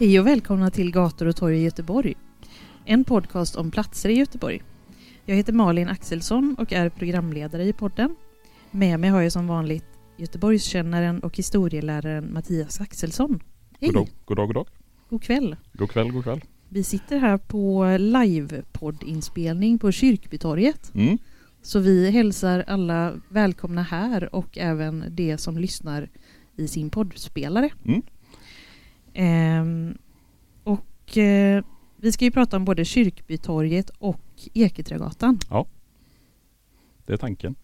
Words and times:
Hej 0.00 0.20
och 0.20 0.26
välkomna 0.26 0.70
till 0.70 0.92
Gator 0.92 1.26
och 1.26 1.36
torg 1.36 1.58
i 1.58 1.62
Göteborg. 1.62 2.14
En 2.84 3.04
podcast 3.04 3.56
om 3.56 3.70
platser 3.70 4.08
i 4.08 4.12
Göteborg. 4.12 4.62
Jag 5.24 5.36
heter 5.36 5.52
Malin 5.52 5.88
Axelsson 5.88 6.56
och 6.58 6.72
är 6.72 6.88
programledare 6.88 7.64
i 7.64 7.72
podden. 7.72 8.16
Med 8.70 9.00
mig 9.00 9.10
har 9.10 9.22
jag 9.22 9.32
som 9.32 9.46
vanligt 9.46 9.84
Göteborgskännaren 10.16 11.20
och 11.20 11.36
historieläraren 11.36 12.32
Mattias 12.32 12.80
Axelsson. 12.80 13.40
Hej! 13.80 13.90
God 13.90 13.94
dag, 13.94 14.08
god 14.24 14.36
dag, 14.36 14.46
god 14.46 14.54
dag. 14.54 14.66
God 15.08 15.22
kväll! 15.22 15.56
God 15.72 15.90
kväll, 15.90 16.12
god 16.12 16.24
kväll. 16.24 16.44
Vi 16.68 16.84
sitter 16.84 17.18
här 17.18 17.38
på 17.38 17.96
livepoddinspelning 17.98 19.78
på 19.78 19.92
Kyrkbytorget. 19.92 20.94
Mm. 20.94 21.18
Så 21.62 21.78
vi 21.78 22.10
hälsar 22.10 22.64
alla 22.66 23.14
välkomna 23.28 23.82
här 23.82 24.34
och 24.34 24.58
även 24.58 25.04
de 25.08 25.38
som 25.38 25.58
lyssnar 25.58 26.08
i 26.56 26.68
sin 26.68 26.90
poddspelare. 26.90 27.70
Mm. 27.84 28.02
Ehm, 29.20 29.98
och 30.64 31.18
eh, 31.18 31.64
vi 31.96 32.12
ska 32.12 32.24
ju 32.24 32.30
prata 32.30 32.56
om 32.56 32.64
både 32.64 32.84
Kyrkbytorget 32.84 33.90
och 33.98 34.20
Eketrädgatan. 34.54 35.38
Det 37.06 37.12
är 37.12 37.16
tanken. 37.16 37.54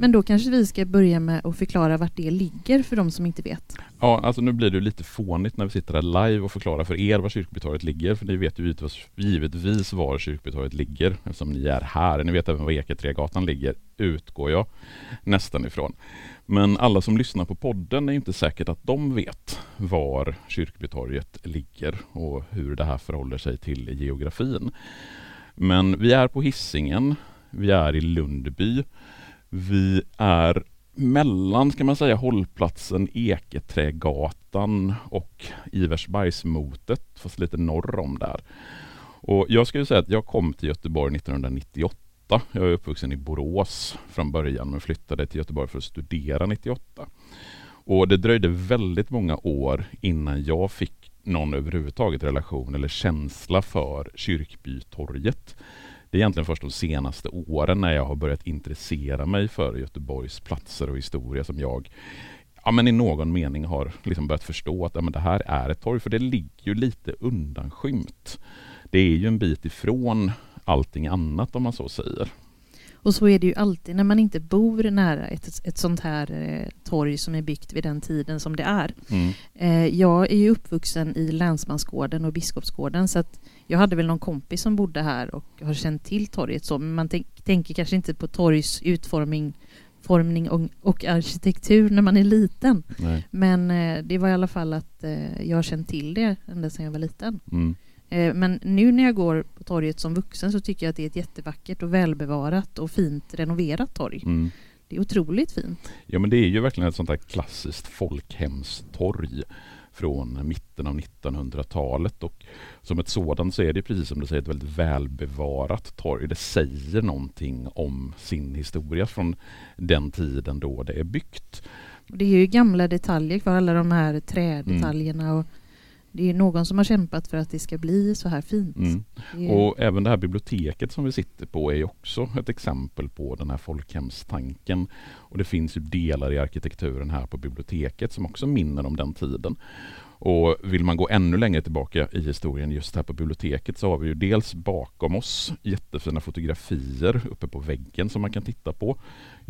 Men 0.00 0.12
då 0.12 0.22
kanske 0.22 0.50
vi 0.50 0.66
ska 0.66 0.84
börja 0.84 1.20
med 1.20 1.46
att 1.46 1.56
förklara 1.56 1.96
vart 1.96 2.16
det 2.16 2.30
ligger 2.30 2.82
för 2.82 2.96
de 2.96 3.10
som 3.10 3.26
inte 3.26 3.42
vet. 3.42 3.76
Ja, 4.00 4.20
alltså 4.22 4.42
nu 4.42 4.52
blir 4.52 4.70
det 4.70 4.80
lite 4.80 5.04
fånigt 5.04 5.56
när 5.56 5.64
vi 5.64 5.70
sitter 5.70 5.94
här 5.94 6.28
live 6.28 6.44
och 6.44 6.52
förklarar 6.52 6.84
för 6.84 7.00
er 7.00 7.18
var 7.18 7.28
Kyrkbytorget 7.28 7.82
ligger. 7.82 8.14
För 8.14 8.26
ni 8.26 8.36
vet 8.36 8.58
ju 8.58 8.64
givetvis, 8.64 8.98
givetvis 9.16 9.92
var 9.92 10.18
Kyrkbytorget 10.18 10.74
ligger 10.74 11.10
eftersom 11.24 11.52
ni 11.52 11.66
är 11.66 11.80
här. 11.80 12.24
Ni 12.24 12.32
vet 12.32 12.48
även 12.48 12.64
var 12.64 12.72
Eketregatan 12.72 13.46
ligger, 13.46 13.74
utgår 13.96 14.50
jag 14.50 14.66
nästan 15.22 15.66
ifrån. 15.66 15.92
Men 16.46 16.76
alla 16.76 17.00
som 17.00 17.18
lyssnar 17.18 17.44
på 17.44 17.54
podden 17.54 18.08
är 18.08 18.12
inte 18.12 18.32
säkert 18.32 18.68
att 18.68 18.82
de 18.82 19.14
vet 19.14 19.60
var 19.76 20.34
Kyrkbytorget 20.48 21.46
ligger 21.46 21.98
och 22.12 22.44
hur 22.50 22.76
det 22.76 22.84
här 22.84 22.98
förhåller 22.98 23.38
sig 23.38 23.58
till 23.58 24.00
geografin. 24.02 24.70
Men 25.54 25.98
vi 25.98 26.12
är 26.12 26.28
på 26.28 26.42
Hisingen. 26.42 27.14
Vi 27.50 27.70
är 27.70 27.96
i 27.96 28.00
Lundby. 28.00 28.84
Vi 29.50 30.02
är 30.16 30.64
mellan, 30.94 31.70
ska 31.70 31.84
man 31.84 31.96
säga, 31.96 32.14
hållplatsen 32.14 33.08
Eketrägatan 33.14 34.94
och 35.04 35.46
Iversbergsmotet, 35.72 37.04
fast 37.14 37.38
lite 37.38 37.56
norr 37.56 37.98
om 37.98 38.18
där. 38.18 38.40
Och 39.22 39.46
jag 39.48 39.66
skulle 39.66 39.86
säga 39.86 40.00
att 40.00 40.08
jag 40.08 40.26
kom 40.26 40.52
till 40.52 40.68
Göteborg 40.68 41.16
1998. 41.16 41.96
Jag 42.52 42.64
är 42.64 42.72
uppvuxen 42.72 43.12
i 43.12 43.16
Borås 43.16 43.98
från 44.08 44.32
början 44.32 44.70
men 44.70 44.80
flyttade 44.80 45.26
till 45.26 45.38
Göteborg 45.38 45.68
för 45.68 45.78
att 45.78 45.84
studera 45.84 46.46
98. 46.46 47.06
Och 47.84 48.08
det 48.08 48.16
dröjde 48.16 48.48
väldigt 48.48 49.10
många 49.10 49.36
år 49.36 49.84
innan 50.00 50.44
jag 50.44 50.72
fick 50.72 51.12
någon 51.22 51.54
överhuvudtaget 51.54 52.22
relation 52.22 52.74
eller 52.74 52.88
känsla 52.88 53.62
för 53.62 54.10
Kyrkbytorget. 54.14 55.56
Det 56.10 56.18
är 56.18 56.20
egentligen 56.20 56.44
först 56.44 56.62
de 56.62 56.70
senaste 56.70 57.28
åren 57.28 57.80
när 57.80 57.92
jag 57.92 58.04
har 58.04 58.16
börjat 58.16 58.46
intressera 58.46 59.26
mig 59.26 59.48
för 59.48 59.76
Göteborgs 59.76 60.40
platser 60.40 60.90
och 60.90 60.96
historia 60.98 61.44
som 61.44 61.58
jag 61.58 61.90
ja, 62.64 62.70
men 62.70 62.88
i 62.88 62.92
någon 62.92 63.32
mening 63.32 63.64
har 63.64 63.92
liksom 64.02 64.26
börjat 64.26 64.44
förstå 64.44 64.84
att 64.86 64.94
ja, 64.94 65.00
men 65.00 65.12
det 65.12 65.20
här 65.20 65.42
är 65.46 65.68
ett 65.68 65.80
torg, 65.80 66.00
för 66.00 66.10
det 66.10 66.18
ligger 66.18 66.64
ju 66.64 66.74
lite 66.74 67.12
undanskymt. 67.20 68.38
Det 68.84 68.98
är 68.98 69.16
ju 69.16 69.26
en 69.26 69.38
bit 69.38 69.64
ifrån 69.64 70.30
allting 70.64 71.06
annat 71.06 71.56
om 71.56 71.62
man 71.62 71.72
så 71.72 71.88
säger. 71.88 72.28
Och 73.02 73.14
så 73.14 73.28
är 73.28 73.38
det 73.38 73.46
ju 73.46 73.54
alltid 73.54 73.96
när 73.96 74.04
man 74.04 74.18
inte 74.18 74.40
bor 74.40 74.90
nära 74.90 75.26
ett, 75.26 75.60
ett 75.64 75.78
sånt 75.78 76.00
här 76.00 76.32
eh, 76.32 76.68
torg 76.84 77.18
som 77.18 77.34
är 77.34 77.42
byggt 77.42 77.72
vid 77.72 77.82
den 77.82 78.00
tiden 78.00 78.40
som 78.40 78.56
det 78.56 78.62
är. 78.62 78.94
Mm. 79.08 79.32
Eh, 79.54 79.86
jag 79.86 80.30
är 80.30 80.36
ju 80.36 80.50
uppvuxen 80.50 81.16
i 81.16 81.32
Länsmansgården 81.32 82.24
och 82.24 82.32
Biskopsgården 82.32 83.08
så 83.08 83.18
att 83.18 83.40
jag 83.66 83.78
hade 83.78 83.96
väl 83.96 84.06
någon 84.06 84.18
kompis 84.18 84.62
som 84.62 84.76
bodde 84.76 85.02
här 85.02 85.34
och 85.34 85.44
har 85.62 85.74
känt 85.74 86.04
till 86.04 86.26
torget 86.26 86.64
så, 86.64 86.78
men 86.78 86.94
man 86.94 87.08
tänk, 87.08 87.44
tänker 87.44 87.74
kanske 87.74 87.96
inte 87.96 88.14
på 88.14 88.26
torgs 88.26 88.82
utformning 88.82 89.54
formning 90.02 90.50
och, 90.50 90.60
och 90.80 91.04
arkitektur 91.04 91.90
när 91.90 92.02
man 92.02 92.16
är 92.16 92.24
liten. 92.24 92.82
Nej. 92.98 93.28
Men 93.30 93.70
eh, 93.70 94.02
det 94.02 94.18
var 94.18 94.28
i 94.28 94.32
alla 94.32 94.46
fall 94.46 94.72
att 94.72 95.04
eh, 95.04 95.42
jag 95.48 95.56
har 95.56 95.62
känt 95.62 95.88
till 95.88 96.14
det 96.14 96.36
ända 96.46 96.70
sedan 96.70 96.84
jag 96.84 96.92
var 96.92 96.98
liten. 96.98 97.40
Mm. 97.52 97.76
Eh, 98.10 98.34
men 98.34 98.60
nu 98.62 98.92
när 98.92 99.02
jag 99.02 99.14
går 99.14 99.44
på 99.54 99.64
torget 99.64 100.00
som 100.00 100.14
vuxen 100.14 100.52
så 100.52 100.60
tycker 100.60 100.86
jag 100.86 100.90
att 100.90 100.96
det 100.96 101.02
är 101.02 101.06
ett 101.06 101.16
jättevackert 101.16 101.82
och 101.82 101.94
välbevarat 101.94 102.78
och 102.78 102.90
fint 102.90 103.34
renoverat 103.34 103.94
torg. 103.94 104.22
Mm. 104.24 104.50
Det 104.88 104.96
är 104.96 105.00
otroligt 105.00 105.52
fint. 105.52 105.92
Ja 106.06 106.18
men 106.18 106.30
det 106.30 106.36
är 106.36 106.48
ju 106.48 106.60
verkligen 106.60 106.88
ett 106.88 106.96
sånt 106.96 107.08
här 107.08 107.16
klassiskt 107.16 107.86
folkhemstorg 107.86 109.42
från 109.92 110.48
mitten 110.48 110.86
av 110.86 111.00
1900-talet 111.00 112.22
och 112.22 112.44
som 112.82 112.98
ett 112.98 113.08
sådant 113.08 113.54
så 113.54 113.62
är 113.62 113.72
det 113.72 113.82
precis 113.82 114.08
som 114.08 114.20
du 114.20 114.26
säger 114.26 114.42
ett 114.42 114.48
väldigt 114.48 114.78
välbevarat 114.78 115.96
torg. 115.96 116.28
Det 116.28 116.34
säger 116.34 117.02
någonting 117.02 117.68
om 117.74 118.14
sin 118.18 118.54
historia 118.54 119.06
från 119.06 119.36
den 119.76 120.10
tiden 120.10 120.60
då 120.60 120.82
det 120.82 120.92
är 120.92 121.04
byggt. 121.04 121.62
Det 122.06 122.24
är 122.24 122.28
ju 122.28 122.46
gamla 122.46 122.88
detaljer 122.88 123.38
kvar, 123.38 123.52
alla 123.52 123.74
de 123.74 123.92
här 123.92 124.20
trädetaljerna 124.20 125.34
och 125.34 125.46
det 126.12 126.30
är 126.30 126.34
någon 126.34 126.66
som 126.66 126.78
har 126.78 126.84
kämpat 126.84 127.28
för 127.28 127.36
att 127.36 127.50
det 127.50 127.58
ska 127.58 127.78
bli 127.78 128.14
så 128.14 128.28
här 128.28 128.40
fint. 128.40 128.76
Mm. 128.76 129.50
Och 129.50 129.80
även 129.80 130.04
det 130.04 130.10
här 130.10 130.16
biblioteket 130.16 130.92
som 130.92 131.04
vi 131.04 131.12
sitter 131.12 131.46
på 131.46 131.72
är 131.72 131.76
ju 131.76 131.84
också 131.84 132.28
ett 132.38 132.48
exempel 132.48 133.08
på 133.08 133.34
den 133.34 133.50
här 133.50 133.56
folkhemstanken. 133.56 134.88
Och 135.02 135.38
det 135.38 135.44
finns 135.44 135.76
ju 135.76 135.80
delar 135.80 136.32
i 136.32 136.38
arkitekturen 136.38 137.10
här 137.10 137.26
på 137.26 137.36
biblioteket 137.36 138.12
som 138.12 138.26
också 138.26 138.46
minner 138.46 138.86
om 138.86 138.96
den 138.96 139.14
tiden. 139.14 139.56
Och 140.22 140.56
vill 140.64 140.84
man 140.84 140.96
gå 140.96 141.08
ännu 141.10 141.36
längre 141.36 141.62
tillbaka 141.62 142.08
i 142.12 142.20
historien 142.20 142.70
just 142.70 142.96
här 142.96 143.02
på 143.02 143.12
biblioteket 143.12 143.78
så 143.78 143.90
har 143.90 143.98
vi 143.98 144.08
ju 144.08 144.14
dels 144.14 144.54
bakom 144.54 145.16
oss 145.16 145.52
jättefina 145.62 146.20
fotografier 146.20 147.20
uppe 147.30 147.48
på 147.48 147.58
väggen 147.58 148.08
som 148.08 148.22
man 148.22 148.32
kan 148.32 148.42
titta 148.42 148.72
på. 148.72 149.00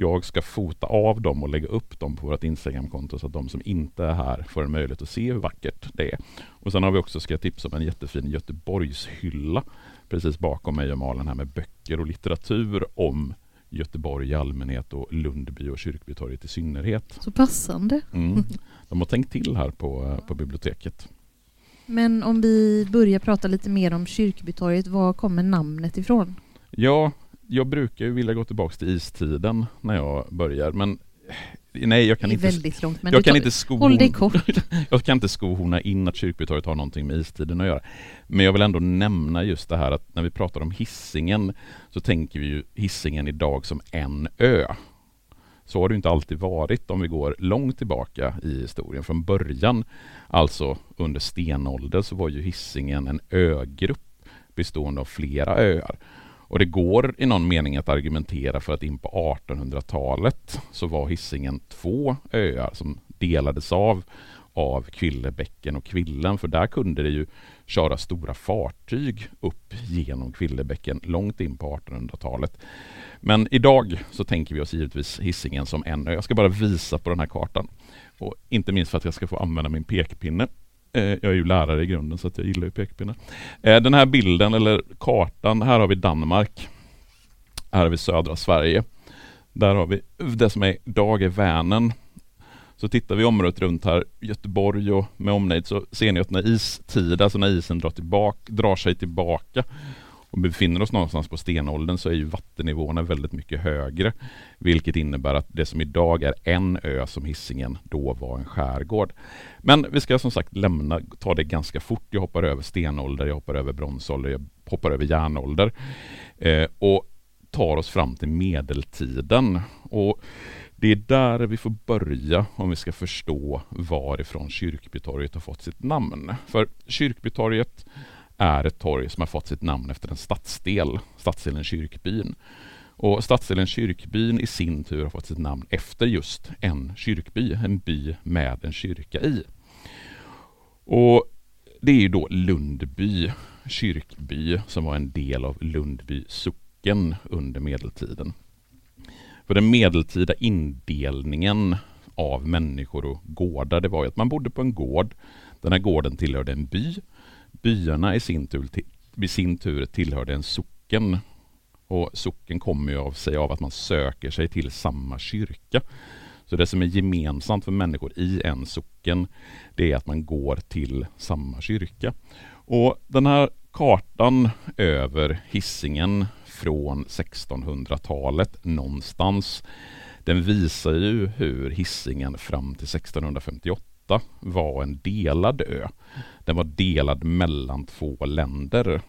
Jag 0.00 0.24
ska 0.24 0.42
fota 0.42 0.86
av 0.86 1.20
dem 1.20 1.42
och 1.42 1.48
lägga 1.48 1.66
upp 1.66 2.00
dem 2.00 2.16
på 2.16 2.26
vårt 2.26 2.44
Instagramkonto 2.44 3.18
så 3.18 3.26
att 3.26 3.32
de 3.32 3.48
som 3.48 3.60
inte 3.64 4.04
är 4.04 4.14
här 4.14 4.42
får 4.48 4.64
en 4.64 4.70
möjlighet 4.70 5.02
att 5.02 5.08
se 5.08 5.32
hur 5.32 5.38
vackert 5.38 5.90
det 5.94 6.12
är. 6.12 6.18
Och 6.48 6.72
sen 6.72 6.82
har 6.82 6.90
vi 6.90 6.98
också, 6.98 7.20
ska 7.20 7.34
jag 7.34 7.40
tipsa 7.40 7.68
om, 7.68 7.74
en 7.74 7.82
jättefin 7.82 8.30
Göteborgshylla 8.30 9.64
precis 10.08 10.38
bakom 10.38 10.76
mig 10.76 10.92
och 10.92 10.98
Malen 10.98 11.28
här 11.28 11.34
med 11.34 11.46
böcker 11.46 12.00
och 12.00 12.06
litteratur 12.06 12.84
om 12.94 13.34
Göteborg 13.68 14.28
i 14.28 14.34
allmänhet 14.34 14.92
och 14.92 15.12
Lundby 15.12 15.68
och 15.68 15.78
Kyrkbytorget 15.78 16.44
i 16.44 16.48
synnerhet. 16.48 17.18
Så 17.20 17.30
passande. 17.30 18.00
Mm. 18.12 18.44
De 18.88 18.98
har 18.98 19.06
tänkt 19.06 19.32
till 19.32 19.56
här 19.56 19.70
på, 19.70 20.04
eh, 20.04 20.26
på 20.26 20.34
biblioteket. 20.34 21.08
Men 21.86 22.22
om 22.22 22.40
vi 22.40 22.86
börjar 22.90 23.18
prata 23.18 23.48
lite 23.48 23.70
mer 23.70 23.94
om 23.94 24.06
Kyrkbytorget, 24.06 24.86
var 24.86 25.12
kommer 25.12 25.42
namnet 25.42 25.98
ifrån? 25.98 26.34
Ja, 26.70 27.12
jag 27.50 27.66
brukar 27.66 28.04
ju 28.04 28.12
vilja 28.12 28.34
gå 28.34 28.44
tillbaka 28.44 28.76
till 28.76 28.96
istiden 28.96 29.66
när 29.80 29.94
jag 29.94 30.26
börjar, 30.30 30.72
men 30.72 30.98
eh, 31.72 31.86
nej, 31.86 32.06
jag 32.06 32.18
kan 32.18 32.32
inte 32.32 32.46
väldigt 32.46 32.82
långt. 32.82 33.02
Men 33.02 33.12
jag 33.12 33.24
kan 33.24 33.36
inte 33.36 33.50
sko 33.50 33.76
Håll 33.76 33.96
dig 33.96 34.12
kort. 34.12 34.34
jag 34.90 35.02
kan 35.02 35.16
inte 35.16 35.28
skohorna 35.28 35.80
in 35.80 36.08
att 36.08 36.16
Kyrkbytorget 36.16 36.66
har 36.66 36.74
någonting 36.74 37.06
med 37.06 37.16
istiden 37.16 37.60
att 37.60 37.66
göra. 37.66 37.80
Men 38.26 38.44
jag 38.44 38.52
vill 38.52 38.62
ändå 38.62 38.78
nämna 38.78 39.44
just 39.44 39.68
det 39.68 39.76
här 39.76 39.92
att 39.92 40.14
när 40.14 40.22
vi 40.22 40.30
pratar 40.30 40.60
om 40.60 40.70
hissingen 40.70 41.52
så 41.90 42.00
tänker 42.00 42.40
vi 42.40 42.46
ju 42.46 42.62
hissingen 42.74 43.28
idag 43.28 43.66
som 43.66 43.80
en 43.90 44.28
ö. 44.38 44.66
Så 45.64 45.80
har 45.80 45.88
det 45.88 45.94
inte 45.94 46.10
alltid 46.10 46.38
varit 46.38 46.90
om 46.90 47.00
vi 47.00 47.08
går 47.08 47.36
långt 47.38 47.78
tillbaka 47.78 48.34
i 48.42 48.60
historien. 48.60 49.04
Från 49.04 49.24
början, 49.24 49.84
alltså 50.28 50.78
under 50.96 51.20
stenålder, 51.20 52.02
så 52.02 52.16
var 52.16 52.28
ju 52.28 52.42
hissingen 52.42 53.08
en 53.08 53.20
ögrupp 53.30 54.00
bestående 54.54 55.00
av 55.00 55.04
flera 55.04 55.56
öar. 55.56 55.96
Och 56.50 56.58
det 56.58 56.64
går 56.64 57.14
i 57.18 57.26
någon 57.26 57.48
mening 57.48 57.76
att 57.76 57.88
argumentera 57.88 58.60
för 58.60 58.72
att 58.72 58.82
in 58.82 58.98
på 58.98 59.36
1800-talet 59.48 60.60
så 60.72 60.86
var 60.86 61.08
hissingen 61.08 61.60
två 61.68 62.16
öar 62.32 62.70
som 62.72 63.00
delades 63.18 63.72
av 63.72 64.02
av 64.52 64.82
Kvillebäcken 64.82 65.76
och 65.76 65.84
Kvillen, 65.84 66.38
för 66.38 66.48
där 66.48 66.66
kunde 66.66 67.02
det 67.02 67.08
ju 67.08 67.26
köra 67.66 67.96
stora 67.96 68.34
fartyg 68.34 69.28
upp 69.40 69.74
genom 69.88 70.32
Kvillebäcken 70.32 71.00
långt 71.02 71.40
in 71.40 71.56
på 71.56 71.76
1800-talet. 71.76 72.58
Men 73.20 73.48
idag 73.50 74.04
så 74.10 74.24
tänker 74.24 74.54
vi 74.54 74.60
oss 74.60 74.72
givetvis 74.72 75.20
hissingen 75.20 75.66
som 75.66 75.82
en 75.86 76.08
ö. 76.08 76.12
Jag 76.12 76.24
ska 76.24 76.34
bara 76.34 76.48
visa 76.48 76.98
på 76.98 77.10
den 77.10 77.20
här 77.20 77.26
kartan. 77.26 77.68
Och 78.18 78.34
inte 78.48 78.72
minst 78.72 78.90
för 78.90 78.98
att 78.98 79.04
jag 79.04 79.14
ska 79.14 79.26
få 79.26 79.36
använda 79.36 79.70
min 79.70 79.84
pekpinne. 79.84 80.48
Eh, 80.92 81.02
jag 81.02 81.24
är 81.24 81.32
ju 81.32 81.44
lärare 81.44 81.82
i 81.82 81.86
grunden 81.86 82.18
så 82.18 82.28
att 82.28 82.38
jag 82.38 82.46
gillar 82.46 82.64
ju 82.64 82.70
pekpinnar. 82.70 83.14
Eh, 83.62 83.80
den 83.80 83.94
här 83.94 84.06
bilden 84.06 84.54
eller 84.54 84.82
kartan, 84.98 85.62
här 85.62 85.80
har 85.80 85.86
vi 85.86 85.94
Danmark. 85.94 86.68
Här 87.72 87.80
har 87.80 87.88
vi 87.88 87.96
södra 87.96 88.36
Sverige. 88.36 88.84
Där 89.52 89.74
har 89.74 89.86
vi 89.86 90.00
det 90.16 90.50
som 90.50 90.62
är 90.62 90.76
idag 90.84 91.22
är 91.22 91.28
Vänern. 91.28 91.92
Så 92.76 92.88
tittar 92.88 93.14
vi 93.14 93.24
området 93.24 93.60
runt 93.60 93.84
här, 93.84 94.04
Göteborg 94.20 94.92
och 94.92 95.06
med 95.16 95.34
omnejd, 95.34 95.66
så 95.66 95.84
ser 95.92 96.12
ni 96.12 96.20
att 96.20 96.30
när 96.30 96.46
istid, 96.46 97.22
alltså 97.22 97.38
när 97.38 97.48
isen 97.48 97.78
drar, 97.78 97.90
tillbaka, 97.90 98.38
drar 98.46 98.76
sig 98.76 98.94
tillbaka 98.94 99.64
och 100.30 100.38
befinner 100.38 100.82
oss 100.82 100.92
någonstans 100.92 101.28
på 101.28 101.36
stenåldern 101.36 101.98
så 101.98 102.08
är 102.08 102.14
ju 102.14 102.24
vattennivåerna 102.24 103.02
väldigt 103.02 103.32
mycket 103.32 103.60
högre. 103.60 104.12
Vilket 104.58 104.96
innebär 104.96 105.34
att 105.34 105.46
det 105.48 105.66
som 105.66 105.80
idag 105.80 106.22
är 106.22 106.34
en 106.44 106.78
ö 106.82 107.06
som 107.06 107.24
hissingen 107.24 107.78
då 107.82 108.12
var 108.12 108.38
en 108.38 108.44
skärgård. 108.44 109.12
Men 109.58 109.86
vi 109.92 110.00
ska 110.00 110.18
som 110.18 110.30
sagt 110.30 110.56
lämna, 110.56 111.00
ta 111.18 111.34
det 111.34 111.44
ganska 111.44 111.80
fort. 111.80 112.06
Jag 112.10 112.20
hoppar 112.20 112.42
över 112.42 112.62
stenålder, 112.62 113.26
jag 113.26 113.34
hoppar 113.34 113.54
över 113.54 113.72
bronsålder, 113.72 114.30
jag 114.30 114.46
hoppar 114.66 114.90
över 114.90 115.04
järnålder. 115.04 115.72
Eh, 116.38 116.66
och 116.78 117.06
tar 117.50 117.76
oss 117.76 117.88
fram 117.88 118.16
till 118.16 118.28
medeltiden. 118.28 119.60
Och 119.82 120.20
det 120.76 120.92
är 120.92 120.96
där 120.96 121.38
vi 121.38 121.56
får 121.56 121.74
börja 121.86 122.46
om 122.56 122.70
vi 122.70 122.76
ska 122.76 122.92
förstå 122.92 123.62
varifrån 123.68 124.50
Kyrkbytorget 124.50 125.34
har 125.34 125.40
fått 125.40 125.62
sitt 125.62 125.82
namn. 125.82 126.34
För 126.46 126.68
Kyrkbytorget 126.86 127.86
är 128.40 128.64
ett 128.64 128.78
torg 128.78 129.10
som 129.10 129.20
har 129.20 129.26
fått 129.26 129.46
sitt 129.46 129.62
namn 129.62 129.90
efter 129.90 130.08
en 130.08 130.16
stadsdel, 130.16 130.98
stadsdelen 131.16 131.64
Kyrkbyn. 131.64 132.34
Och 132.96 133.24
stadsdelen 133.24 133.66
Kyrkbyn 133.66 134.40
i 134.40 134.46
sin 134.46 134.84
tur 134.84 135.02
har 135.02 135.10
fått 135.10 135.26
sitt 135.26 135.38
namn 135.38 135.66
efter 135.70 136.06
just 136.06 136.50
en 136.60 136.92
kyrkby, 136.96 137.52
en 137.52 137.78
by 137.78 138.16
med 138.22 138.64
en 138.64 138.72
kyrka 138.72 139.20
i. 139.20 139.42
Och 140.84 141.24
det 141.80 141.92
är 141.92 142.00
ju 142.00 142.08
då 142.08 142.28
Lundby 142.30 143.32
kyrkby 143.68 144.58
som 144.66 144.84
var 144.84 144.96
en 144.96 145.10
del 145.10 145.44
av 145.44 145.62
Lundby 145.62 146.24
socken 146.28 147.14
under 147.24 147.60
medeltiden. 147.60 148.32
För 149.46 149.54
den 149.54 149.70
medeltida 149.70 150.34
indelningen 150.34 151.76
av 152.14 152.48
människor 152.48 153.04
och 153.04 153.20
gårdar, 153.24 153.80
det 153.80 153.88
var 153.88 154.04
ju 154.04 154.08
att 154.08 154.16
man 154.16 154.28
bodde 154.28 154.50
på 154.50 154.60
en 154.60 154.74
gård. 154.74 155.14
Den 155.60 155.72
här 155.72 155.78
gården 155.78 156.16
tillhörde 156.16 156.52
en 156.52 156.66
by 156.66 156.94
byarna 157.62 158.14
i 158.14 158.20
sin 158.20 158.46
tur, 158.46 158.68
i 159.16 159.28
sin 159.28 159.58
tur 159.58 159.86
tillhörde 159.86 160.34
en 160.34 160.42
socken. 160.42 161.18
Och 161.86 162.10
socken 162.12 162.60
kommer 162.60 162.92
ju 162.92 162.98
av 162.98 163.12
sig 163.12 163.36
av 163.36 163.52
att 163.52 163.60
man 163.60 163.70
söker 163.70 164.30
sig 164.30 164.48
till 164.48 164.70
samma 164.70 165.18
kyrka. 165.18 165.80
Så 166.46 166.56
det 166.56 166.66
som 166.66 166.82
är 166.82 166.86
gemensamt 166.86 167.64
för 167.64 167.72
människor 167.72 168.12
i 168.16 168.42
en 168.44 168.66
socken, 168.66 169.26
det 169.74 169.92
är 169.92 169.96
att 169.96 170.06
man 170.06 170.24
går 170.24 170.56
till 170.56 171.06
samma 171.16 171.60
kyrka. 171.60 172.14
Och 172.52 172.96
den 173.06 173.26
här 173.26 173.50
kartan 173.72 174.48
över 174.76 175.40
hissingen 175.50 176.26
från 176.44 177.04
1600-talet 177.04 178.64
någonstans, 178.64 179.62
den 180.24 180.42
visar 180.42 180.92
ju 180.92 181.26
hur 181.26 181.70
hissingen 181.70 182.38
fram 182.38 182.74
till 182.74 182.86
1658 182.86 184.20
var 184.40 184.82
en 184.82 185.00
delad 185.02 185.60
ö. 185.60 185.88
Den 186.50 186.56
var 186.56 186.64
delad 186.64 187.24
mellan 187.24 187.86
två 187.86 188.24
länder. 188.26 189.00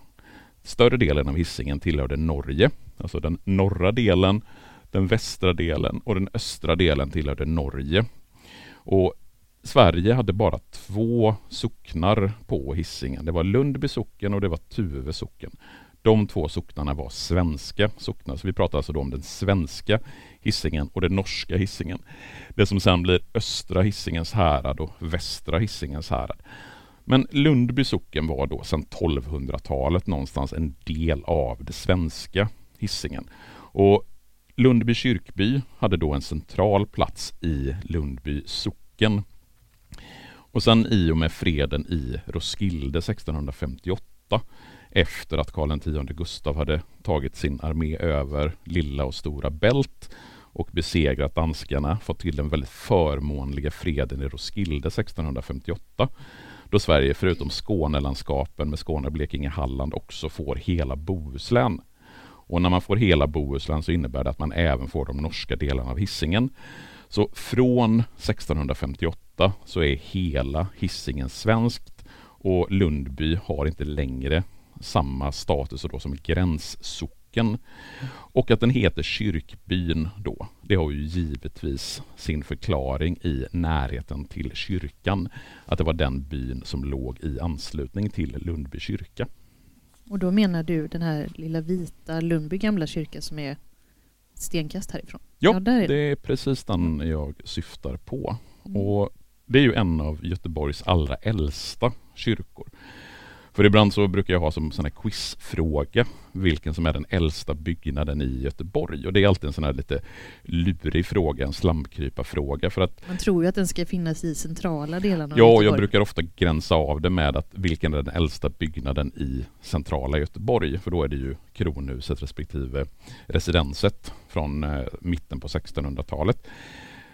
Större 0.64 0.98
delen 0.98 1.28
av 1.28 1.36
Hisingen 1.36 1.80
tillhörde 1.80 2.18
Norge, 2.18 2.70
alltså 2.98 3.20
den 3.20 3.38
norra 3.44 3.92
delen, 3.92 4.42
den 4.92 5.08
västra 5.08 5.54
delen 5.54 6.02
och 6.04 6.16
den 6.16 6.30
östra 6.34 6.76
delen 6.76 7.12
tillhörde 7.12 7.46
Norge. 7.46 8.06
Och 8.74 9.14
Sverige 9.64 10.14
hade 10.14 10.34
bara 10.34 10.60
två 10.72 11.36
socknar 11.50 12.32
på 12.48 12.74
Hisingen. 12.74 13.26
Det 13.26 13.32
var 13.32 13.44
Lundby 13.44 13.88
socken 13.88 14.34
och 14.34 14.42
det 14.42 14.48
var 14.48 14.58
Tuve 14.58 15.14
socken. 15.14 15.52
De 16.02 16.28
två 16.28 16.50
socknarna 16.50 16.94
var 16.94 17.10
svenska 17.10 17.90
socknar, 17.98 18.36
så 18.36 18.48
vi 18.48 18.54
pratar 18.54 18.78
alltså 18.78 18.94
då 18.94 19.00
om 19.00 19.10
den 19.10 19.22
svenska 19.22 20.00
Hisingen 20.42 20.90
och 20.94 21.02
den 21.02 21.16
norska 21.16 21.58
Hisingen. 21.58 22.00
Det 22.50 22.66
som 22.66 22.80
sen 22.80 23.02
blir 23.02 23.22
östra 23.34 23.82
Hisingens 23.82 24.34
härad 24.34 24.80
och 24.80 24.92
västra 25.00 25.60
Hisingens 25.60 26.10
härad. 26.10 26.42
Men 27.12 27.28
Lundby 27.31 27.84
socken 27.84 28.28
var 28.28 28.48
då 28.48 28.63
sedan 28.63 28.86
1200-talet 28.86 30.08
någonstans 30.08 30.54
en 30.54 30.75
del 30.84 31.24
av 31.24 31.63
det 31.63 31.74
svenska 31.74 32.50
Hisingen. 32.78 33.30
Och 33.54 34.04
Lundby 34.56 34.94
kyrkby 34.94 35.62
hade 35.78 35.98
då 35.98 36.13
en 36.13 36.22
central 36.22 36.88
plats 36.88 37.34
i 37.42 37.75
Lundby 37.84 38.44
socken. 38.46 39.24
Och 40.28 40.63
sen 40.63 40.88
i 40.90 41.12
och 41.12 41.18
med 41.18 41.31
freden 41.31 41.86
i 41.90 42.22
Roskilde 42.25 43.00
1658 43.00 44.42
efter 44.92 45.38
att 45.38 45.52
Karl 45.52 45.72
X 45.72 46.18
Gustav 46.18 46.56
hade 46.56 46.81
tagit 47.04 47.36
sin 47.36 47.60
armé 47.62 47.98
över 47.98 48.52
Lilla 48.63 49.06
och 49.06 49.16
Stora 49.16 49.50
Bält 49.50 50.10
och 50.54 50.69
besegrat 50.72 51.36
danskarna, 51.36 51.98
fått 51.98 52.19
till 52.19 52.36
den 52.36 52.50
väldigt 52.50 52.69
förmånliga 52.69 53.72
freden 53.72 54.22
i 54.22 54.28
Roskilde 54.28 54.88
1658 54.88 56.10
då 56.72 56.80
Sverige 56.80 57.14
förutom 57.14 57.50
Skånelandskapen 57.50 58.70
med 58.70 58.80
Skåne, 58.80 59.10
Blekinge, 59.10 59.50
Halland 59.50 59.94
också 59.94 60.30
får 60.30 60.56
hela 60.56 60.96
Bohuslän. 60.96 61.82
Och 62.24 62.62
när 62.62 62.70
man 62.70 62.82
får 62.82 62.96
hela 62.96 63.28
Bohuslän 63.28 63.84
så 63.84 63.92
innebär 63.92 64.24
det 64.24 64.30
att 64.30 64.40
man 64.40 64.52
även 64.52 64.88
får 64.88 65.06
de 65.06 65.18
norska 65.18 65.56
delarna 65.56 65.92
av 65.92 65.98
Hisingen. 65.98 66.50
Så 67.08 67.30
från 67.34 68.00
1658 68.00 69.54
så 69.66 69.84
är 69.84 69.96
hela 69.96 70.68
Hisingen 70.78 71.30
svenskt 71.30 72.06
och 72.24 72.72
Lundby 72.72 73.38
har 73.44 73.66
inte 73.66 73.84
längre 73.84 74.44
samma 74.80 75.32
status 75.32 75.86
då 75.92 76.00
som 76.00 76.18
gränssocken. 76.24 77.21
Och 78.33 78.51
att 78.51 78.60
den 78.60 78.69
heter 78.69 79.04
kyrkbyn 79.04 80.10
då, 80.18 80.48
det 80.62 80.75
har 80.75 80.92
ju 80.92 81.04
givetvis 81.04 82.01
sin 82.16 82.44
förklaring 82.44 83.18
i 83.18 83.45
närheten 83.51 84.25
till 84.25 84.51
kyrkan. 84.54 85.30
Att 85.66 85.78
det 85.78 85.83
var 85.83 85.94
den 85.94 86.24
byn 86.24 86.62
som 86.66 86.83
låg 86.83 87.19
i 87.19 87.39
anslutning 87.39 88.10
till 88.10 88.38
Lundby 88.45 88.80
kyrka. 88.80 89.28
Och 90.10 90.19
då 90.19 90.31
menar 90.31 90.63
du 90.63 90.88
den 90.88 91.01
här 91.01 91.28
lilla 91.36 91.62
vita 91.62 92.19
Lundby 92.22 92.57
gamla 92.57 92.88
kyrka 92.88 93.22
som 93.22 93.39
är 93.39 93.58
stenkast 94.34 94.91
härifrån? 94.91 95.22
Ja, 95.39 95.51
ja 95.65 95.72
är 95.72 95.82
det. 95.82 95.88
det 95.88 96.12
är 96.12 96.15
precis 96.15 96.63
den 96.63 97.00
jag 97.00 97.41
syftar 97.44 97.98
på. 97.98 98.38
Mm. 98.65 98.77
Och 98.77 99.10
det 99.46 99.60
är 99.60 99.63
ju 99.63 99.74
en 99.74 100.01
av 100.01 100.25
Göteborgs 100.25 100.84
allra 100.86 101.15
äldsta 101.15 101.94
kyrkor. 102.15 102.70
För 103.53 103.63
ibland 103.65 103.93
så 103.93 104.08
brukar 104.08 104.34
jag 104.34 104.39
ha 104.39 104.51
som 104.51 104.72
sån 104.72 104.86
här 104.86 104.89
quizfråga 104.89 106.05
vilken 106.31 106.74
som 106.74 106.86
är 106.86 106.93
den 106.93 107.05
äldsta 107.10 107.53
byggnaden 107.53 108.22
i 108.22 108.41
Göteborg. 108.41 109.08
Och 109.08 109.13
det 109.13 109.24
är 109.24 109.27
alltid 109.27 109.48
en 109.48 109.53
sån 109.53 109.63
här 109.63 109.74
lite 109.74 110.01
lurig 110.43 111.05
fråga, 111.05 111.46
en 111.46 111.53
slamkryparfråga. 111.53 112.70
För 112.70 112.81
att, 112.81 113.08
Man 113.08 113.17
tror 113.17 113.43
ju 113.43 113.50
att 113.50 113.55
den 113.55 113.67
ska 113.67 113.86
finnas 113.86 114.24
i 114.24 114.36
centrala 114.36 115.00
delarna 115.00 115.34
av 115.34 115.39
Ja, 115.39 115.46
Göteborg. 115.46 115.65
jag 115.65 115.75
brukar 115.77 116.00
ofta 116.00 116.22
gränsa 116.22 116.75
av 116.75 117.01
det 117.01 117.10
med 117.10 117.38
att 117.38 117.48
vilken 117.51 117.93
är 117.93 118.01
den 118.01 118.15
äldsta 118.15 118.50
byggnaden 118.50 119.12
i 119.15 119.46
centrala 119.62 120.17
Göteborg? 120.20 120.79
För 120.79 120.91
då 120.91 121.03
är 121.03 121.08
det 121.08 121.15
ju 121.15 121.36
kronhuset 121.53 122.24
respektive 122.24 122.86
residenset 123.27 124.13
från 124.29 124.63
eh, 124.63 124.81
mitten 125.00 125.39
på 125.39 125.48
1600-talet. 125.48 126.48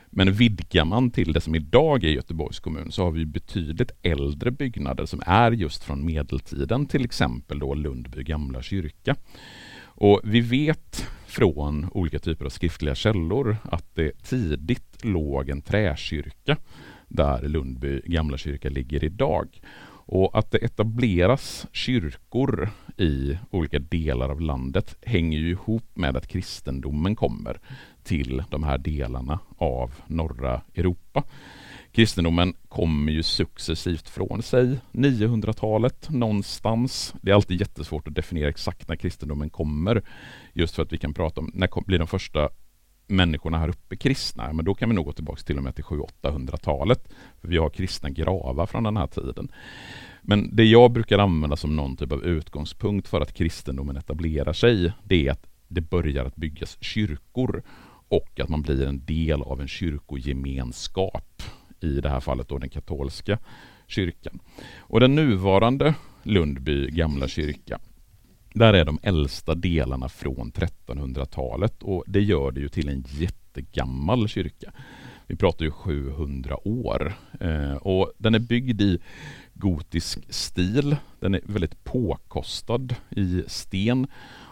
Men 0.09 0.33
vidgar 0.33 0.85
man 0.85 1.11
till 1.11 1.33
det 1.33 1.41
som 1.41 1.55
idag 1.55 2.03
är 2.03 2.09
Göteborgs 2.09 2.59
kommun 2.59 2.91
så 2.91 3.03
har 3.03 3.11
vi 3.11 3.25
betydligt 3.25 3.91
äldre 4.01 4.51
byggnader 4.51 5.05
som 5.05 5.21
är 5.25 5.51
just 5.51 5.83
från 5.83 6.05
medeltiden, 6.05 6.85
till 6.85 7.05
exempel 7.05 7.59
då 7.59 7.73
Lundby 7.73 8.23
gamla 8.23 8.61
kyrka. 8.61 9.15
Och 9.83 10.21
vi 10.23 10.41
vet 10.41 11.07
från 11.25 11.89
olika 11.91 12.19
typer 12.19 12.45
av 12.45 12.49
skriftliga 12.49 12.95
källor 12.95 13.57
att 13.63 13.95
det 13.95 14.23
tidigt 14.23 15.05
låg 15.05 15.49
en 15.49 15.61
träkyrka 15.61 16.57
där 17.07 17.47
Lundby 17.47 18.01
gamla 18.05 18.37
kyrka 18.37 18.69
ligger 18.69 19.03
idag. 19.03 19.61
Och 20.09 20.37
att 20.37 20.51
det 20.51 20.57
etableras 20.57 21.67
kyrkor 21.71 22.69
i 22.97 23.37
olika 23.51 23.79
delar 23.79 24.29
av 24.29 24.41
landet 24.41 24.95
hänger 25.01 25.39
ju 25.39 25.49
ihop 25.49 25.89
med 25.93 26.17
att 26.17 26.27
kristendomen 26.27 27.15
kommer 27.15 27.59
till 28.07 28.43
de 28.49 28.63
här 28.63 28.77
delarna 28.77 29.39
av 29.57 29.93
norra 30.07 30.61
Europa. 30.75 31.23
Kristendomen 31.91 32.53
kommer 32.67 33.11
ju 33.11 33.23
successivt 33.23 34.09
från 34.09 34.41
sig 34.43 34.79
900-talet 34.91 36.09
någonstans. 36.09 37.13
Det 37.21 37.31
är 37.31 37.35
alltid 37.35 37.59
jättesvårt 37.59 38.07
att 38.07 38.15
definiera 38.15 38.49
exakt 38.49 38.87
när 38.87 38.95
kristendomen 38.95 39.49
kommer. 39.49 40.01
Just 40.53 40.75
för 40.75 40.83
att 40.83 40.93
vi 40.93 40.97
kan 40.97 41.13
prata 41.13 41.41
om 41.41 41.51
när 41.53 41.85
blir 41.85 41.99
de 41.99 42.07
första 42.07 42.49
människorna 43.07 43.57
här 43.59 43.69
uppe 43.69 43.95
kristna? 43.95 44.53
Men 44.53 44.65
då 44.65 44.73
kan 44.73 44.89
vi 44.89 44.95
nog 44.95 45.05
gå 45.05 45.13
tillbaka 45.13 45.41
till 45.41 45.57
och 45.57 45.63
med 45.63 45.75
till 45.75 45.83
700-800-talet. 45.83 47.09
För 47.41 47.47
vi 47.47 47.57
har 47.57 47.69
kristna 47.69 48.09
gravar 48.09 48.65
från 48.65 48.83
den 48.83 48.97
här 48.97 49.07
tiden. 49.07 49.51
Men 50.21 50.55
det 50.55 50.63
jag 50.63 50.91
brukar 50.91 51.19
använda 51.19 51.55
som 51.55 51.75
någon 51.75 51.97
typ 51.97 52.11
av 52.11 52.23
utgångspunkt 52.23 53.07
för 53.07 53.21
att 53.21 53.33
kristendomen 53.33 53.97
etablerar 53.97 54.53
sig, 54.53 54.93
det 55.03 55.27
är 55.27 55.31
att 55.31 55.47
det 55.67 55.81
börjar 55.81 56.25
att 56.25 56.35
byggas 56.35 56.77
kyrkor 56.81 57.63
och 58.09 58.39
att 58.39 58.49
man 58.49 58.61
blir 58.61 58.87
en 58.87 59.05
del 59.05 59.41
av 59.41 59.61
en 59.61 59.67
kyrkogemenskap. 59.67 61.43
I 61.79 62.01
det 62.01 62.09
här 62.09 62.19
fallet 62.19 62.49
då 62.49 62.57
den 62.57 62.69
katolska 62.69 63.39
kyrkan. 63.87 64.39
Och 64.77 64.99
den 64.99 65.15
nuvarande 65.15 65.95
Lundby 66.23 66.89
gamla 66.89 67.27
kyrka, 67.27 67.79
där 68.53 68.73
är 68.73 68.85
de 68.85 68.99
äldsta 69.03 69.55
delarna 69.55 70.09
från 70.09 70.51
1300-talet 70.51 71.83
och 71.83 72.03
det 72.07 72.21
gör 72.21 72.51
det 72.51 72.59
ju 72.59 72.69
till 72.69 72.89
en 72.89 73.03
jättegammal 73.07 74.27
kyrka. 74.27 74.73
Vi 75.27 75.35
pratar 75.35 75.65
ju 75.65 75.71
700 75.71 76.67
år 76.67 77.13
eh, 77.39 77.73
och 77.73 78.11
den 78.17 78.35
är 78.35 78.39
byggd 78.39 78.81
i 78.81 78.99
gotisk 79.53 80.33
stil. 80.33 80.95
Den 81.19 81.35
är 81.35 81.41
väldigt 81.43 81.83
påkostad 81.83 82.95
i 83.09 83.43
sten 83.47 84.07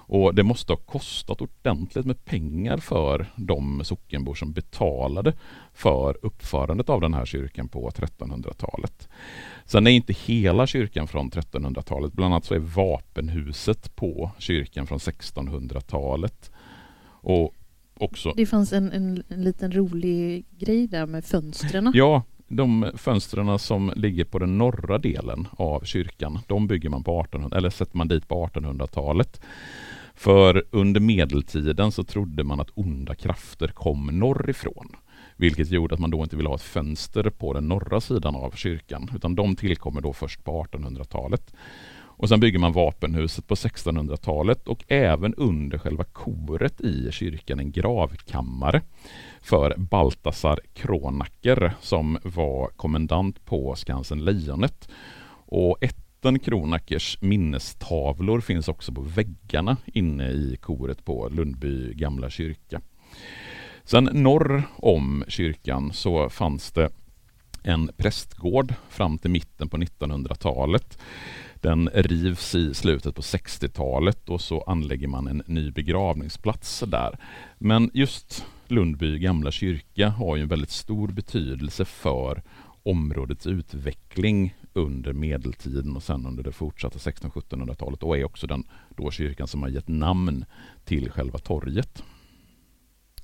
och 0.07 0.35
det 0.35 0.43
måste 0.43 0.73
ha 0.73 0.77
kostat 0.77 1.41
ordentligt 1.41 2.05
med 2.05 2.25
pengar 2.25 2.77
för 2.77 3.25
de 3.35 3.83
sockenbor 3.83 4.35
som 4.35 4.53
betalade 4.53 5.33
för 5.73 6.17
uppförandet 6.21 6.89
av 6.89 7.01
den 7.01 7.13
här 7.13 7.25
kyrkan 7.25 7.67
på 7.67 7.89
1300-talet. 7.89 9.09
Sen 9.65 9.87
är 9.87 9.91
inte 9.91 10.13
hela 10.13 10.67
kyrkan 10.67 11.07
från 11.07 11.31
1300-talet, 11.31 12.13
bland 12.13 12.33
annat 12.33 12.45
så 12.45 12.53
är 12.53 12.59
vapenhuset 12.59 13.95
på 13.95 14.31
kyrkan 14.37 14.87
från 14.87 14.97
1600-talet. 14.97 16.51
Och 17.07 17.53
också... 17.97 18.33
Det 18.35 18.45
fanns 18.45 18.73
en, 18.73 18.91
en, 18.91 19.23
en 19.29 19.43
liten 19.43 19.71
rolig 19.71 20.45
grej 20.57 20.87
där 20.87 21.05
med 21.05 21.25
fönstren. 21.25 21.91
Ja, 21.95 22.23
de 22.47 22.91
fönstren 22.95 23.59
som 23.59 23.91
ligger 23.95 24.25
på 24.25 24.39
den 24.39 24.57
norra 24.57 24.97
delen 24.97 25.47
av 25.51 25.83
kyrkan, 25.83 26.39
de 26.47 26.67
bygger 26.67 26.89
man 26.89 27.03
på 27.03 27.19
1800 27.21 27.57
eller 27.57 27.69
sätter 27.69 27.97
man 27.97 28.07
dit 28.07 28.27
på 28.27 28.47
1800-talet. 28.47 29.41
För 30.15 30.63
under 30.71 30.99
medeltiden 30.99 31.91
så 31.91 32.03
trodde 32.03 32.43
man 32.43 32.59
att 32.59 32.71
onda 32.73 33.15
krafter 33.15 33.67
kom 33.67 34.19
norrifrån. 34.19 34.95
Vilket 35.37 35.71
gjorde 35.71 35.93
att 35.93 36.01
man 36.01 36.11
då 36.11 36.23
inte 36.23 36.35
ville 36.35 36.49
ha 36.49 36.55
ett 36.55 36.61
fönster 36.61 37.29
på 37.29 37.53
den 37.53 37.67
norra 37.67 38.01
sidan 38.01 38.35
av 38.35 38.51
kyrkan, 38.51 39.11
utan 39.15 39.35
de 39.35 39.55
tillkommer 39.55 40.01
då 40.01 40.13
först 40.13 40.43
på 40.43 40.63
1800-talet. 40.63 41.53
Och 42.17 42.29
sen 42.29 42.39
bygger 42.39 42.59
man 42.59 42.71
vapenhuset 42.71 43.47
på 43.47 43.55
1600-talet 43.55 44.67
och 44.67 44.83
även 44.87 45.33
under 45.33 45.77
själva 45.77 46.03
koret 46.03 46.81
i 46.81 47.11
kyrkan 47.11 47.59
en 47.59 47.71
gravkammare 47.71 48.81
för 49.41 49.73
Baltasar 49.77 50.59
Kronacker 50.73 51.73
som 51.81 52.17
var 52.23 52.67
kommendant 52.67 53.45
på 53.45 53.75
Skansen 53.75 54.25
Lejonet. 54.25 54.89
Och 55.47 55.77
ätten 56.25 56.39
Kronackers 56.39 57.17
minnestavlor 57.21 58.41
finns 58.41 58.67
också 58.67 58.91
på 58.91 59.01
väggarna 59.01 59.77
inne 59.85 60.31
i 60.31 60.57
koret 60.61 61.05
på 61.05 61.29
Lundby 61.29 61.93
gamla 61.93 62.29
kyrka. 62.29 62.81
Sen 63.83 64.09
norr 64.13 64.63
om 64.77 65.23
kyrkan 65.27 65.93
så 65.93 66.29
fanns 66.29 66.71
det 66.71 66.89
en 67.63 67.91
prästgård 67.97 68.73
fram 68.89 69.17
till 69.17 69.31
mitten 69.31 69.69
på 69.69 69.77
1900-talet. 69.77 70.97
Den 71.55 71.89
rivs 71.93 72.55
i 72.55 72.73
slutet 72.73 73.15
på 73.15 73.21
60-talet 73.21 74.29
och 74.29 74.41
så 74.41 74.61
anlägger 74.61 75.07
man 75.07 75.27
en 75.27 75.43
ny 75.47 75.71
begravningsplats 75.71 76.83
där. 76.87 77.17
Men 77.57 77.91
just 77.93 78.45
Lundby 78.67 79.19
gamla 79.19 79.51
kyrka 79.51 80.09
har 80.09 80.35
ju 80.35 80.41
en 80.41 80.47
väldigt 80.47 80.71
stor 80.71 81.07
betydelse 81.07 81.85
för 81.85 82.41
områdets 82.85 83.47
utveckling 83.47 84.55
under 84.73 85.13
medeltiden 85.13 85.95
och 85.95 86.03
sen 86.03 86.25
under 86.25 86.43
det 86.43 86.51
fortsatta 86.51 86.97
1600-1700-talet 86.97 88.03
och 88.03 88.17
är 88.17 88.23
också 88.23 88.47
den 88.47 88.63
då 88.97 89.11
kyrkan 89.11 89.47
som 89.47 89.61
har 89.61 89.69
gett 89.69 89.87
namn 89.87 90.45
till 90.85 91.11
själva 91.11 91.39
torget. 91.39 92.03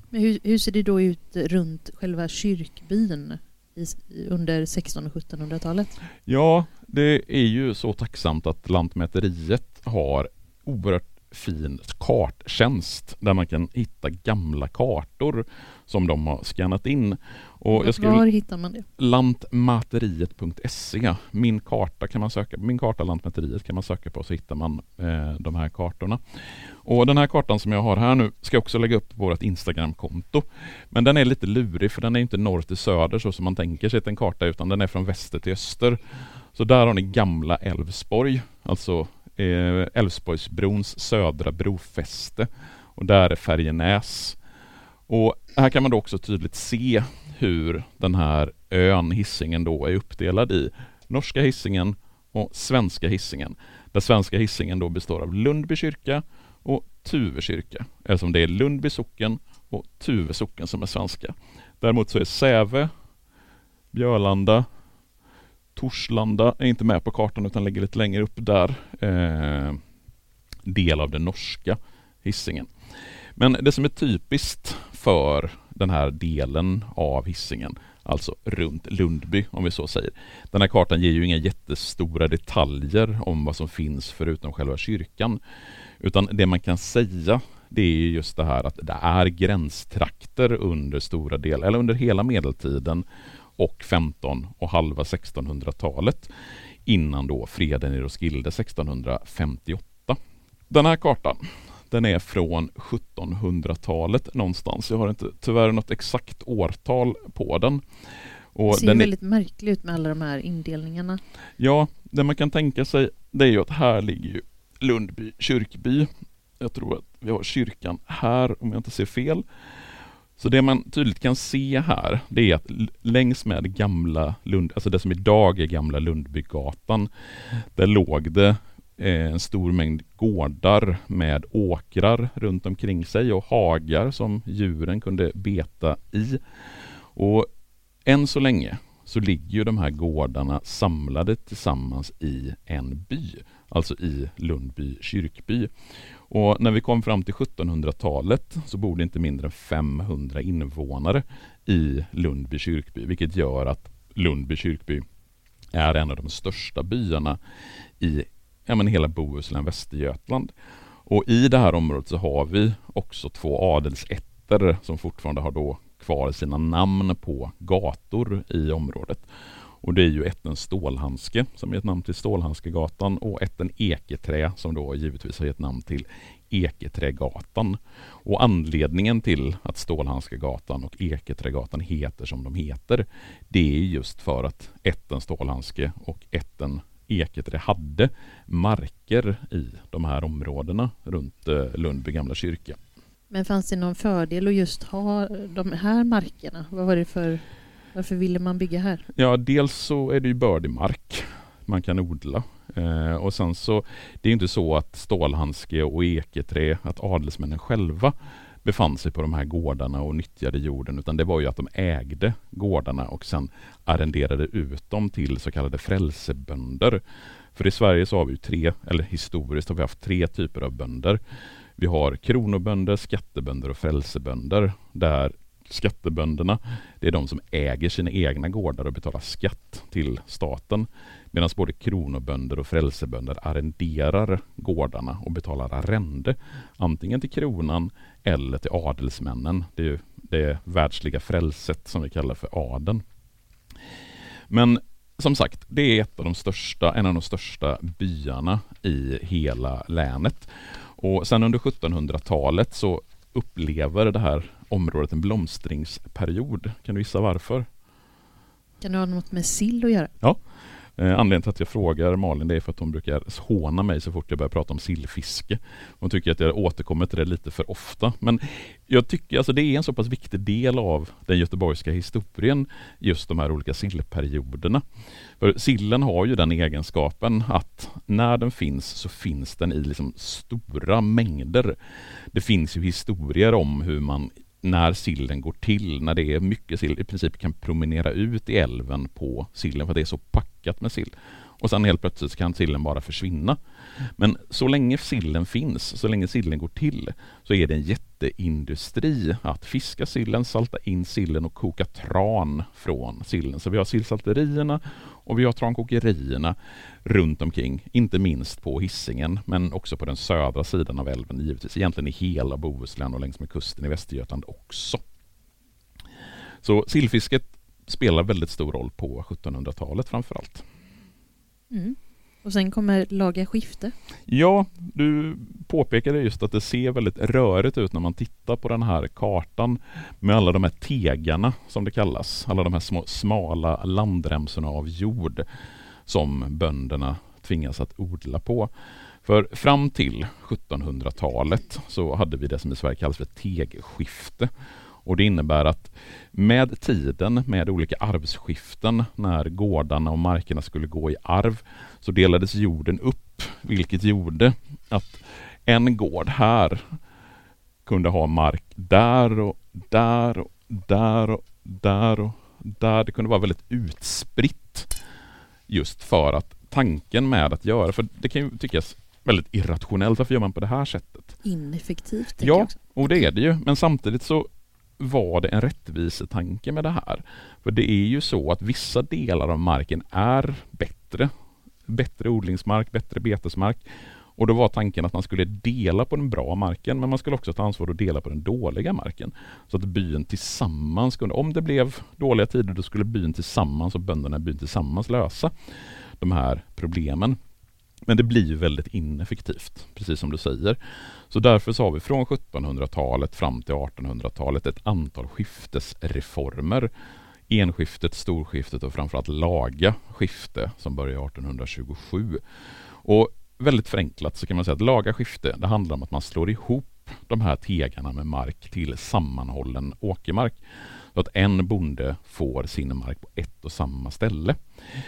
Men 0.09 0.21
hur, 0.21 0.39
hur 0.43 0.57
ser 0.57 0.71
det 0.71 0.83
då 0.83 1.01
ut 1.01 1.35
runt 1.35 1.89
själva 1.93 2.27
kyrkbyn 2.27 3.37
i, 3.75 3.85
under 4.27 4.61
1600 4.61 5.11
och 5.15 5.21
1700-talet? 5.21 5.99
Ja, 6.23 6.65
det 6.87 7.21
är 7.27 7.47
ju 7.47 7.73
så 7.73 7.93
tacksamt 7.93 8.47
att 8.47 8.69
Lantmäteriet 8.69 9.81
har 9.83 10.29
oerhört 10.63 11.10
fin 11.31 11.79
karttjänst 11.97 13.15
där 13.19 13.33
man 13.33 13.47
kan 13.47 13.69
hitta 13.73 14.09
gamla 14.09 14.67
kartor 14.67 15.45
som 15.85 16.07
de 16.07 16.27
har 16.27 16.43
skannat 16.43 16.85
in. 16.85 17.17
Och 17.43 17.87
jag 17.87 17.93
skulle, 17.93 18.11
Var 18.11 18.25
hittar 18.25 18.57
man 18.57 18.73
det? 18.73 18.83
Lantmäteriet.se 18.97 21.15
Min 21.31 21.59
karta 21.59 22.07
kan 22.07 22.21
man 22.21 22.29
söka 22.29 22.57
Min 22.57 22.77
karta 22.77 23.03
Lantmäteriet 23.03 23.63
kan 23.63 23.75
man 23.75 23.83
söka 23.83 24.09
på 24.09 24.23
så 24.23 24.33
hittar 24.33 24.55
man 24.55 24.81
eh, 24.97 25.33
de 25.39 25.55
här 25.55 25.69
kartorna. 25.69 26.19
Och 26.69 27.05
den 27.05 27.17
här 27.17 27.27
kartan 27.27 27.59
som 27.59 27.71
jag 27.71 27.81
har 27.81 27.97
här 27.97 28.15
nu 28.15 28.31
ska 28.41 28.55
jag 28.55 28.61
också 28.61 28.77
lägga 28.77 28.95
upp 28.95 29.09
på 29.09 29.15
vårt 29.23 29.43
Instagramkonto. 29.43 30.41
Men 30.89 31.03
den 31.03 31.17
är 31.17 31.25
lite 31.25 31.45
lurig 31.45 31.91
för 31.91 32.01
den 32.01 32.15
är 32.15 32.19
inte 32.19 32.37
norr 32.37 32.61
till 32.61 32.77
söder 32.77 33.19
så 33.19 33.31
som 33.31 33.45
man 33.45 33.55
tänker 33.55 33.89
sig 33.89 34.01
en 34.05 34.15
karta 34.15 34.45
utan 34.45 34.69
den 34.69 34.81
är 34.81 34.87
från 34.87 35.05
väster 35.05 35.39
till 35.39 35.53
öster. 35.53 35.97
Så 36.53 36.63
där 36.63 36.87
har 36.87 36.93
ni 36.93 37.01
gamla 37.01 37.55
Älvsborg, 37.55 38.41
alltså 38.63 39.07
Eh, 39.35 39.87
Älvsborgsbrons 39.93 40.99
södra 40.99 41.51
brofäste. 41.51 42.47
Och 42.95 43.05
där 43.05 43.29
är 43.29 43.35
Färjenäs. 43.35 44.37
Och 45.07 45.35
här 45.55 45.69
kan 45.69 45.83
man 45.83 45.91
då 45.91 45.97
också 45.97 46.17
tydligt 46.17 46.55
se 46.55 47.03
hur 47.37 47.83
den 47.97 48.15
här 48.15 48.51
ön 48.69 49.11
Hisingen 49.11 49.63
då 49.63 49.85
är 49.85 49.95
uppdelad 49.95 50.51
i 50.51 50.69
norska 51.07 51.41
Hisingen 51.41 51.95
och 52.31 52.55
svenska 52.55 53.07
Hisingen. 53.07 53.55
Där 53.91 53.99
svenska 53.99 54.37
Hisingen 54.37 54.79
då 54.79 54.89
består 54.89 55.21
av 55.21 55.33
Lundby 55.33 55.75
kyrka 55.75 56.23
och 56.63 56.87
Tuve 57.03 57.41
kyrka. 57.41 57.85
Eftersom 58.05 58.31
det 58.31 58.39
är 58.39 58.47
Lundby 58.47 58.89
socken 58.89 59.39
och 59.69 59.85
Tuve 59.99 60.33
socken 60.33 60.67
som 60.67 60.81
är 60.81 60.85
svenska. 60.85 61.33
Däremot 61.79 62.09
så 62.09 62.19
är 62.19 62.23
Säve, 62.23 62.89
Björlanda, 63.91 64.65
Torslanda 65.73 66.55
är 66.59 66.65
inte 66.65 66.83
med 66.83 67.03
på 67.03 67.11
kartan 67.11 67.45
utan 67.45 67.63
ligger 67.63 67.81
lite 67.81 67.97
längre 67.97 68.23
upp 68.23 68.35
där. 68.35 68.75
Eh, 68.99 69.73
del 70.63 71.01
av 71.01 71.09
den 71.09 71.25
norska 71.25 71.77
hissingen. 72.21 72.67
Men 73.31 73.57
det 73.61 73.71
som 73.71 73.85
är 73.85 73.89
typiskt 73.89 74.77
för 74.91 75.51
den 75.69 75.89
här 75.89 76.11
delen 76.11 76.85
av 76.95 77.25
hissingen, 77.25 77.79
alltså 78.03 78.35
runt 78.43 78.91
Lundby 78.91 79.45
om 79.51 79.63
vi 79.63 79.71
så 79.71 79.87
säger. 79.87 80.11
Den 80.51 80.61
här 80.61 80.67
kartan 80.67 81.01
ger 81.01 81.11
ju 81.11 81.25
inga 81.25 81.37
jättestora 81.37 82.27
detaljer 82.27 83.19
om 83.25 83.45
vad 83.45 83.55
som 83.55 83.67
finns 83.69 84.11
förutom 84.11 84.53
själva 84.53 84.77
kyrkan. 84.77 85.39
Utan 85.99 86.29
det 86.31 86.45
man 86.45 86.59
kan 86.59 86.77
säga 86.77 87.41
det 87.69 87.81
är 87.81 87.95
just 87.95 88.37
det 88.37 88.45
här 88.45 88.63
att 88.63 88.79
det 88.83 88.97
är 89.01 89.25
gränstrakter 89.25 90.53
under 90.53 90.99
stora 90.99 91.37
delar, 91.37 91.67
eller 91.67 91.79
under 91.79 91.93
hela 91.93 92.23
medeltiden 92.23 93.03
och 93.55 93.83
15 93.83 94.47
och 94.57 94.69
halva 94.69 95.03
1600-talet 95.03 96.29
innan 96.85 97.27
då 97.27 97.45
freden 97.45 97.93
i 97.93 97.99
Roskilde 97.99 98.49
1658. 98.49 100.15
Den 100.67 100.85
här 100.85 100.95
kartan 100.95 101.37
den 101.89 102.05
är 102.05 102.19
från 102.19 102.69
1700-talet 102.69 104.33
någonstans. 104.33 104.91
Jag 104.91 104.97
har 104.97 105.09
inte 105.09 105.25
tyvärr 105.39 105.71
något 105.71 105.91
exakt 105.91 106.43
årtal 106.45 107.15
på 107.33 107.57
den. 107.57 107.81
Och 108.53 108.73
det 108.73 108.79
ser 108.79 108.87
den 108.87 108.97
väldigt 108.97 109.21
är... 109.21 109.25
märklig 109.25 109.71
ut 109.71 109.83
med 109.83 109.95
alla 109.95 110.09
de 110.09 110.21
här 110.21 110.37
indelningarna. 110.37 111.19
Ja, 111.57 111.87
det 112.03 112.23
man 112.23 112.35
kan 112.35 112.51
tänka 112.51 112.85
sig 112.85 113.09
det 113.31 113.45
är 113.45 113.49
ju 113.49 113.61
att 113.61 113.69
här 113.69 114.01
ligger 114.01 114.29
ju 114.29 114.41
Lundby 114.79 115.31
kyrkby. 115.39 116.07
Jag 116.59 116.73
tror 116.73 116.97
att 116.97 117.05
vi 117.19 117.31
har 117.31 117.43
kyrkan 117.43 117.99
här 118.05 118.63
om 118.63 118.71
jag 118.71 118.79
inte 118.79 118.91
ser 118.91 119.05
fel. 119.05 119.43
Så 120.41 120.49
det 120.49 120.61
man 120.61 120.83
tydligt 120.91 121.19
kan 121.19 121.35
se 121.35 121.79
här, 121.79 122.19
det 122.29 122.51
är 122.51 122.55
att 122.55 122.71
längs 123.01 123.45
med 123.45 123.75
gamla 123.75 124.35
Lund, 124.43 124.71
alltså 124.75 124.89
det 124.89 124.99
som 124.99 125.11
idag 125.11 125.59
är 125.59 125.65
gamla 125.65 125.99
Lundbygatan, 125.99 127.09
där 127.75 127.87
låg 127.87 128.31
det 128.31 128.55
eh, 128.97 129.31
en 129.31 129.39
stor 129.39 129.71
mängd 129.71 130.03
gårdar 130.15 130.97
med 131.07 131.45
åkrar 131.51 132.29
runt 132.33 132.65
omkring 132.65 133.05
sig 133.05 133.33
och 133.33 133.45
hagar 133.45 134.11
som 134.11 134.41
djuren 134.45 135.01
kunde 135.01 135.31
beta 135.35 135.97
i. 136.11 136.37
Och 137.13 137.45
än 138.05 138.27
så 138.27 138.39
länge 138.39 138.77
så 139.03 139.19
ligger 139.19 139.49
ju 139.49 139.63
de 139.63 139.77
här 139.77 139.89
gårdarna 139.89 140.61
samlade 140.63 141.35
tillsammans 141.35 142.11
i 142.19 142.51
en 142.65 143.05
by, 143.09 143.35
alltså 143.69 143.93
i 143.93 144.29
Lundby 144.35 144.97
kyrkby. 145.01 145.67
Och 146.33 146.61
när 146.61 146.71
vi 146.71 146.81
kom 146.81 147.01
fram 147.01 147.23
till 147.23 147.33
1700-talet 147.33 148.57
så 148.65 148.77
bor 148.77 148.97
det 148.97 149.03
inte 149.03 149.19
mindre 149.19 149.47
än 149.47 149.51
500 149.51 150.41
invånare 150.41 151.23
i 151.65 152.05
Lundby 152.11 152.59
kyrkby, 152.59 153.05
vilket 153.05 153.35
gör 153.35 153.65
att 153.65 153.89
Lundby 154.13 154.55
kyrkby 154.55 155.01
är 155.71 155.95
en 155.95 156.11
av 156.11 156.17
de 156.17 156.29
största 156.29 156.83
byarna 156.83 157.39
i 157.99 158.23
ja, 158.65 158.75
men 158.75 158.87
hela 158.87 159.07
Bohuslän, 159.07 159.65
Västergötland. 159.65 160.51
Och 161.03 161.23
i 161.27 161.47
det 161.47 161.57
här 161.57 161.75
området 161.75 162.07
så 162.07 162.17
har 162.17 162.45
vi 162.45 162.71
också 162.93 163.29
två 163.29 163.75
adelsätter 163.75 164.77
som 164.81 164.97
fortfarande 164.97 165.41
har 165.41 165.51
då 165.51 165.77
kvar 165.99 166.31
sina 166.31 166.57
namn 166.57 167.15
på 167.15 167.51
gator 167.59 168.43
i 168.49 168.71
området. 168.71 169.27
Och 169.81 169.93
det 169.93 170.03
är 170.03 170.09
ju 170.09 170.23
ätten 170.23 170.55
Stålhandske 170.55 171.45
som 171.55 171.73
gett 171.73 171.83
namn 171.83 172.01
till 172.01 172.13
Stålhandskegatan 172.13 173.17
och 173.17 173.41
ätten 173.41 173.69
Eketrä 173.77 174.51
som 174.57 174.75
då 174.75 174.95
givetvis 174.95 175.39
har 175.39 175.45
gett 175.45 175.59
namn 175.59 175.81
till 175.81 176.07
Eketrägatan. 176.49 177.77
Och 178.03 178.43
anledningen 178.43 179.21
till 179.21 179.55
att 179.63 179.77
Stålhandskegatan 179.77 180.83
och 180.83 181.01
Eketrägatan 181.01 181.79
heter 181.79 182.25
som 182.25 182.43
de 182.43 182.55
heter 182.55 183.05
det 183.49 183.77
är 183.77 183.83
just 183.83 184.21
för 184.21 184.43
att 184.43 184.69
ätten 184.83 185.21
Stålhandske 185.21 185.91
och 186.05 186.25
ätten 186.31 186.81
Eketrä 187.07 187.57
hade 187.57 188.09
marker 188.45 189.35
i 189.51 189.65
de 189.89 190.05
här 190.05 190.23
områdena 190.23 190.89
runt 191.03 191.47
eh, 191.47 191.73
Lundby 191.75 192.11
gamla 192.11 192.35
kyrka. 192.35 192.75
Men 193.27 193.45
fanns 193.45 193.69
det 193.69 193.75
någon 193.75 193.95
fördel 193.95 194.47
att 194.47 194.53
just 194.53 194.83
ha 194.83 195.27
de 195.27 195.71
här 195.71 196.03
markerna? 196.03 196.65
Vad 196.69 196.85
var 196.85 196.95
det 196.95 197.05
för, 197.05 197.39
varför 197.93 198.15
ville 198.15 198.39
man 198.39 198.57
bygga 198.57 198.79
här? 198.79 199.05
Ja, 199.15 199.37
dels 199.37 199.73
så 199.73 200.11
är 200.11 200.19
det 200.19 200.27
ju 200.27 200.33
bördig 200.33 200.71
mark 200.71 201.23
man 201.65 201.81
kan 201.81 201.99
odla. 201.99 202.43
Eh, 202.75 203.15
och 203.15 203.33
sen 203.33 203.55
så, 203.55 203.83
det 204.21 204.29
är 204.29 204.33
inte 204.33 204.47
så 204.47 204.75
att 204.75 204.95
stålhandske 204.95 205.83
och 205.83 206.05
eketrä, 206.05 206.77
att 206.81 207.03
adelsmännen 207.03 207.59
själva 207.59 208.13
befann 208.63 208.97
sig 208.97 209.11
på 209.11 209.21
de 209.21 209.33
här 209.33 209.45
gårdarna 209.45 210.01
och 210.01 210.15
nyttjade 210.15 210.57
jorden, 210.57 210.99
utan 210.99 211.17
det 211.17 211.23
var 211.23 211.39
ju 211.39 211.47
att 211.47 211.55
de 211.55 211.67
ägde 211.73 212.33
gårdarna 212.51 213.07
och 213.07 213.25
sen 213.25 213.49
arrenderade 213.83 214.43
ut 214.43 214.89
dem 214.89 215.09
till 215.09 215.37
så 215.37 215.51
kallade 215.51 215.77
frälsebönder. 215.77 217.01
För 217.53 217.67
i 217.67 217.71
Sverige 217.71 218.05
så 218.05 218.17
har 218.17 218.25
vi 218.25 218.37
tre, 218.37 218.73
eller 218.87 219.03
historiskt 219.03 219.69
har 219.69 219.75
vi 219.75 219.81
haft 219.81 220.01
tre 220.01 220.27
typer 220.27 220.61
av 220.61 220.71
bönder. 220.71 221.19
Vi 221.75 221.87
har 221.87 222.15
kronobönder, 222.15 222.95
skattebönder 222.95 223.69
och 223.69 223.77
frälsebönder 223.77 224.71
där 224.91 225.31
skattebönderna, 225.71 226.59
det 226.99 227.07
är 227.07 227.11
de 227.11 227.27
som 227.27 227.39
äger 227.51 227.89
sina 227.89 228.11
egna 228.11 228.49
gårdar 228.49 228.85
och 228.85 228.93
betalar 228.93 229.19
skatt 229.19 229.83
till 229.89 230.19
staten. 230.25 230.87
Medan 231.25 231.49
både 231.55 231.73
kronobönder 231.73 232.59
och 232.59 232.67
frälsebönder 232.67 233.47
arrenderar 233.47 234.41
gårdarna 234.55 235.17
och 235.25 235.31
betalar 235.31 235.73
arrende. 235.73 236.35
Antingen 236.77 237.21
till 237.21 237.29
kronan 237.29 237.91
eller 238.23 238.57
till 238.57 238.71
adelsmännen. 238.73 239.63
Det 239.75 239.87
är 239.87 239.99
det 240.15 240.57
världsliga 240.63 241.19
frälset 241.19 241.87
som 241.87 242.01
vi 242.01 242.09
kallar 242.09 242.35
för 242.35 242.49
adeln. 242.51 243.03
Men 244.47 244.79
som 245.17 245.35
sagt, 245.35 245.65
det 245.67 245.81
är 245.81 246.01
ett 246.01 246.19
av 246.19 246.25
de 246.25 246.35
största, 246.35 246.93
en 246.95 247.05
av 247.05 247.13
de 247.13 247.21
största 247.21 247.77
byarna 247.81 248.59
i 248.81 249.19
hela 249.21 249.83
länet. 249.87 250.49
Och 250.95 251.27
sen 251.27 251.43
under 251.43 251.59
1700-talet 251.59 252.73
så 252.73 253.01
upplever 253.33 254.05
det 254.05 254.19
här 254.19 254.51
området 254.69 255.13
en 255.13 255.21
blomstringsperiod. 255.21 256.71
Kan 256.83 256.95
du 256.95 257.01
gissa 257.01 257.21
varför? 257.21 257.65
Kan 258.79 258.91
det 258.91 258.97
ha 258.97 259.05
något 259.05 259.31
med 259.31 259.45
sill 259.45 259.85
att 259.85 259.91
göra? 259.91 260.07
Ja, 260.19 260.37
Eh, 260.95 261.19
anledningen 261.19 261.41
till 261.41 261.49
att 261.49 261.59
jag 261.59 261.67
frågar 261.67 262.15
Malin 262.15 262.47
det 262.47 262.55
är 262.55 262.59
för 262.59 262.71
att 262.71 262.79
hon 262.79 262.91
brukar 262.91 263.23
håna 263.39 263.83
mig 263.83 264.01
så 264.01 264.11
fort 264.11 264.25
jag 264.27 264.37
börjar 264.37 264.49
prata 264.49 264.73
om 264.73 264.79
sillfiske. 264.79 265.59
Hon 265.99 266.09
tycker 266.09 266.31
att 266.31 266.39
jag 266.39 266.57
återkommer 266.57 267.05
till 267.05 267.17
det 267.17 267.25
lite 267.25 267.51
för 267.51 267.71
ofta. 267.71 268.13
Men 268.19 268.39
jag 268.87 269.07
tycker 269.07 269.37
alltså 269.37 269.53
det 269.53 269.61
är 269.61 269.77
en 269.77 269.83
så 269.83 269.93
pass 269.93 270.07
viktig 270.07 270.39
del 270.39 270.79
av 270.79 271.09
den 271.25 271.39
göteborgska 271.39 271.91
historien, 271.91 272.67
just 272.99 273.27
de 273.27 273.39
här 273.39 273.51
olika 273.51 273.73
sillperioderna. 273.73 274.81
För 275.39 275.53
sillen 275.57 276.03
har 276.03 276.25
ju 276.25 276.35
den 276.35 276.51
egenskapen 276.51 277.43
att 277.47 277.89
när 278.05 278.37
den 278.37 278.51
finns 278.51 278.85
så 278.85 279.09
finns 279.09 279.55
den 279.55 279.73
i 279.73 279.79
liksom 279.79 280.13
stora 280.15 281.01
mängder. 281.01 281.75
Det 282.31 282.41
finns 282.41 282.77
ju 282.77 282.83
historier 282.83 283.53
om 283.53 283.81
hur 283.81 283.99
man 283.99 284.31
när 284.61 284.93
sillen 284.93 285.41
går 285.41 285.55
till, 285.59 286.01
när 286.03 286.15
det 286.15 286.33
är 286.33 286.39
mycket 286.39 286.79
sill, 286.79 286.99
i 286.99 287.03
princip 287.03 287.37
kan 287.37 287.53
promenera 287.53 288.11
ut 288.11 288.49
i 288.49 288.57
älven 288.57 289.09
på 289.09 289.47
sillen 289.53 289.87
för 289.87 289.93
det 289.93 290.01
är 290.01 290.05
så 290.05 290.17
packat 290.17 290.81
med 290.81 290.91
sill. 290.91 291.15
Och 291.61 291.69
sen 291.69 291.85
helt 291.85 292.01
plötsligt 292.01 292.35
kan 292.35 292.53
sillen 292.53 292.83
bara 292.83 293.01
försvinna. 293.01 293.57
Men 294.15 294.37
så 294.49 294.67
länge 294.67 294.97
sillen 294.97 295.45
finns, 295.45 295.97
så 295.99 296.07
länge 296.07 296.27
sillen 296.27 296.59
går 296.59 296.67
till, 296.67 297.13
så 297.43 297.53
är 297.53 297.67
det 297.67 297.73
en 297.73 297.81
jätteindustri 297.81 299.35
att 299.41 299.65
fiska 299.65 300.05
sillen, 300.05 300.45
salta 300.45 300.77
in 300.83 301.05
sillen 301.05 301.45
och 301.45 301.53
koka 301.53 301.85
tran 301.85 302.63
från 302.73 303.23
sillen. 303.25 303.59
Så 303.59 303.69
vi 303.69 303.77
har 303.77 303.85
sillsalterierna 303.85 304.79
och 305.31 305.39
vi 305.39 305.45
har 305.45 305.51
trankokerierna 305.51 306.55
runt 307.03 307.41
omkring, 307.41 307.83
inte 307.91 308.19
minst 308.19 308.61
på 308.61 308.79
hissingen 308.79 309.39
men 309.45 309.73
också 309.73 309.97
på 309.97 310.05
den 310.05 310.15
södra 310.15 310.63
sidan 310.63 310.99
av 310.99 311.07
älven 311.07 311.39
givetvis, 311.39 311.77
egentligen 311.77 312.07
i 312.07 312.11
hela 312.11 312.57
Bohuslän 312.57 313.13
och 313.13 313.19
längs 313.19 313.39
med 313.39 313.49
kusten 313.49 313.85
i 313.85 313.87
Västergötland 313.87 314.43
också. 314.47 314.97
Så 316.61 316.83
sillfisket 316.87 317.43
spelar 317.87 318.23
väldigt 318.23 318.49
stor 318.49 318.71
roll 318.71 318.91
på 318.95 319.25
1700-talet 319.29 320.09
framför 320.09 320.35
allt. 320.35 320.63
Mm. 321.71 321.95
Och 322.43 322.53
sen 322.53 322.71
kommer 322.71 323.05
laga 323.09 323.45
skifte. 323.45 323.91
Ja, 324.25 324.65
du 324.77 325.37
påpekade 325.67 326.21
just 326.21 326.43
att 326.43 326.51
det 326.51 326.61
ser 326.61 326.91
väldigt 326.91 327.17
rörigt 327.17 327.77
ut 327.77 327.93
när 327.93 327.99
man 327.99 328.13
tittar 328.13 328.55
på 328.55 328.67
den 328.67 328.83
här 328.83 329.07
kartan 329.07 329.79
med 330.19 330.35
alla 330.35 330.51
de 330.51 330.63
här 330.63 330.71
tegarna 330.71 331.53
som 331.67 331.85
det 331.85 331.91
kallas. 331.91 332.45
Alla 332.47 332.63
de 332.63 332.73
här 332.73 332.79
små 332.79 333.03
smala 333.07 333.83
landremsorna 333.83 334.67
av 334.67 334.89
jord 334.89 335.43
som 336.05 336.45
bönderna 336.49 337.15
tvingas 337.41 337.79
att 337.79 337.93
odla 337.99 338.39
på. 338.39 338.69
För 339.23 339.47
fram 339.51 339.89
till 339.89 340.25
1700-talet 340.47 341.79
så 341.87 342.15
hade 342.15 342.37
vi 342.37 342.47
det 342.47 342.59
som 342.59 342.71
i 342.71 342.75
Sverige 342.75 342.95
kallas 342.95 343.17
för 343.17 343.25
tegskifte. 343.25 344.49
Och 345.03 345.17
det 345.17 345.23
innebär 345.23 345.65
att 345.65 345.91
med 346.31 346.79
tiden, 346.81 347.43
med 347.47 347.69
olika 347.69 347.95
arvsskiften, 347.99 349.03
när 349.15 349.49
gårdarna 349.49 350.11
och 350.11 350.19
markerna 350.19 350.61
skulle 350.61 350.87
gå 350.87 351.11
i 351.11 351.15
arv, 351.23 351.61
så 351.99 352.11
delades 352.11 352.55
jorden 352.55 352.99
upp, 352.99 353.41
vilket 353.61 354.03
gjorde 354.03 354.53
att 354.89 355.23
en 355.65 355.97
gård 355.97 356.29
här 356.29 356.81
kunde 357.83 358.09
ha 358.09 358.27
mark 358.27 358.63
där 358.75 359.39
och 359.39 359.57
där 359.71 360.37
och 360.37 360.51
där 360.67 361.29
och 361.29 361.45
där 361.63 362.19
och 362.19 362.31
där. 362.59 363.03
Det 363.03 363.11
kunde 363.11 363.29
vara 363.29 363.39
väldigt 363.39 363.65
utspritt 363.69 365.03
just 365.67 366.03
för 366.03 366.33
att 366.33 366.55
tanken 366.69 367.29
med 367.29 367.53
att 367.53 367.65
göra, 367.65 367.91
för 367.91 368.07
det 368.19 368.29
kan 368.29 368.41
ju 368.41 368.57
tyckas 368.57 368.97
väldigt 369.23 369.47
irrationellt, 369.51 370.19
varför 370.19 370.33
gör 370.33 370.39
man 370.39 370.53
på 370.53 370.59
det 370.59 370.67
här 370.67 370.85
sättet? 370.85 371.37
Ineffektivt. 371.43 372.35
Ja, 372.39 372.67
och 372.93 373.09
det 373.09 373.25
är 373.25 373.31
det 373.31 373.41
ju, 373.41 373.57
men 373.65 373.75
samtidigt 373.75 374.23
så 374.23 374.47
var 375.01 375.41
det 375.41 375.47
en 375.47 375.61
rättvisetanke 375.61 376.71
med 376.71 376.83
det 376.83 376.89
här. 376.89 377.21
För 377.63 377.71
det 377.71 377.91
är 377.91 378.05
ju 378.05 378.21
så 378.21 378.51
att 378.51 378.61
vissa 378.61 379.01
delar 379.01 379.47
av 379.47 379.59
marken 379.59 380.03
är 380.09 380.53
bättre. 380.71 381.29
Bättre 381.85 382.29
odlingsmark, 382.29 382.91
bättre 382.91 383.19
betesmark. 383.19 383.77
Och 384.41 384.47
då 384.47 384.53
var 384.53 384.67
tanken 384.67 385.05
att 385.05 385.13
man 385.13 385.23
skulle 385.23 385.45
dela 385.45 386.05
på 386.05 386.15
den 386.15 386.29
bra 386.29 386.55
marken 386.55 386.99
men 386.99 387.09
man 387.09 387.19
skulle 387.19 387.35
också 387.35 387.53
ta 387.53 387.63
ansvar 387.63 387.89
och 387.89 387.95
dela 387.95 388.21
på 388.21 388.29
den 388.29 388.43
dåliga 388.43 388.93
marken. 388.93 389.31
Så 389.67 389.77
att 389.77 389.83
byn 389.83 390.25
tillsammans 390.25 391.17
kunde, 391.17 391.35
om 391.35 391.53
det 391.53 391.61
blev 391.61 391.95
dåliga 392.15 392.47
tider 392.47 392.73
då 392.73 392.81
skulle 392.81 393.03
byn 393.03 393.33
tillsammans 393.33 393.95
och 393.95 394.01
bönderna 394.01 394.37
i 394.37 394.39
byn 394.39 394.57
tillsammans 394.57 395.09
lösa 395.09 395.51
de 396.19 396.31
här 396.31 396.65
problemen. 396.75 397.37
Men 398.05 398.17
det 398.17 398.23
blir 398.23 398.55
väldigt 398.55 398.87
ineffektivt, 398.87 399.87
precis 399.95 400.19
som 400.19 400.31
du 400.31 400.37
säger. 400.37 400.77
Så 401.33 401.39
därför 401.39 401.71
så 401.71 401.83
har 401.83 401.91
vi 401.91 401.99
från 401.99 402.25
1700-talet 402.25 403.35
fram 403.35 403.61
till 403.61 403.75
1800-talet 403.75 404.65
ett 404.65 404.79
antal 404.83 405.27
skiftesreformer. 405.27 406.89
Enskiftet, 407.47 408.13
storskiftet 408.13 408.83
och 408.83 408.93
framförallt 408.93 409.27
laga 409.27 409.95
skifte 410.09 410.71
som 410.77 410.95
börjar 410.95 411.25
1827. 411.27 412.39
Och 412.83 413.29
väldigt 413.57 413.89
förenklat 413.89 414.37
så 414.37 414.47
kan 414.47 414.55
man 414.55 414.65
säga 414.65 414.75
att 414.75 414.81
laga 414.81 415.13
skifte, 415.13 415.55
det 415.57 415.67
handlar 415.67 415.95
om 415.95 416.03
att 416.03 416.11
man 416.11 416.21
slår 416.21 416.49
ihop 416.49 417.09
de 417.27 417.41
här 417.41 417.55
tegarna 417.55 418.11
med 418.11 418.25
mark 418.25 418.69
till 418.71 418.97
sammanhållen 418.97 419.93
åkermark. 419.99 420.53
Så 421.13 421.19
att 421.19 421.27
en 421.33 421.67
bonde 421.67 422.15
får 422.23 422.63
sin 422.63 422.97
mark 422.97 423.21
på 423.21 423.27
ett 423.35 423.65
och 423.65 423.71
samma 423.71 424.11
ställe. 424.11 424.55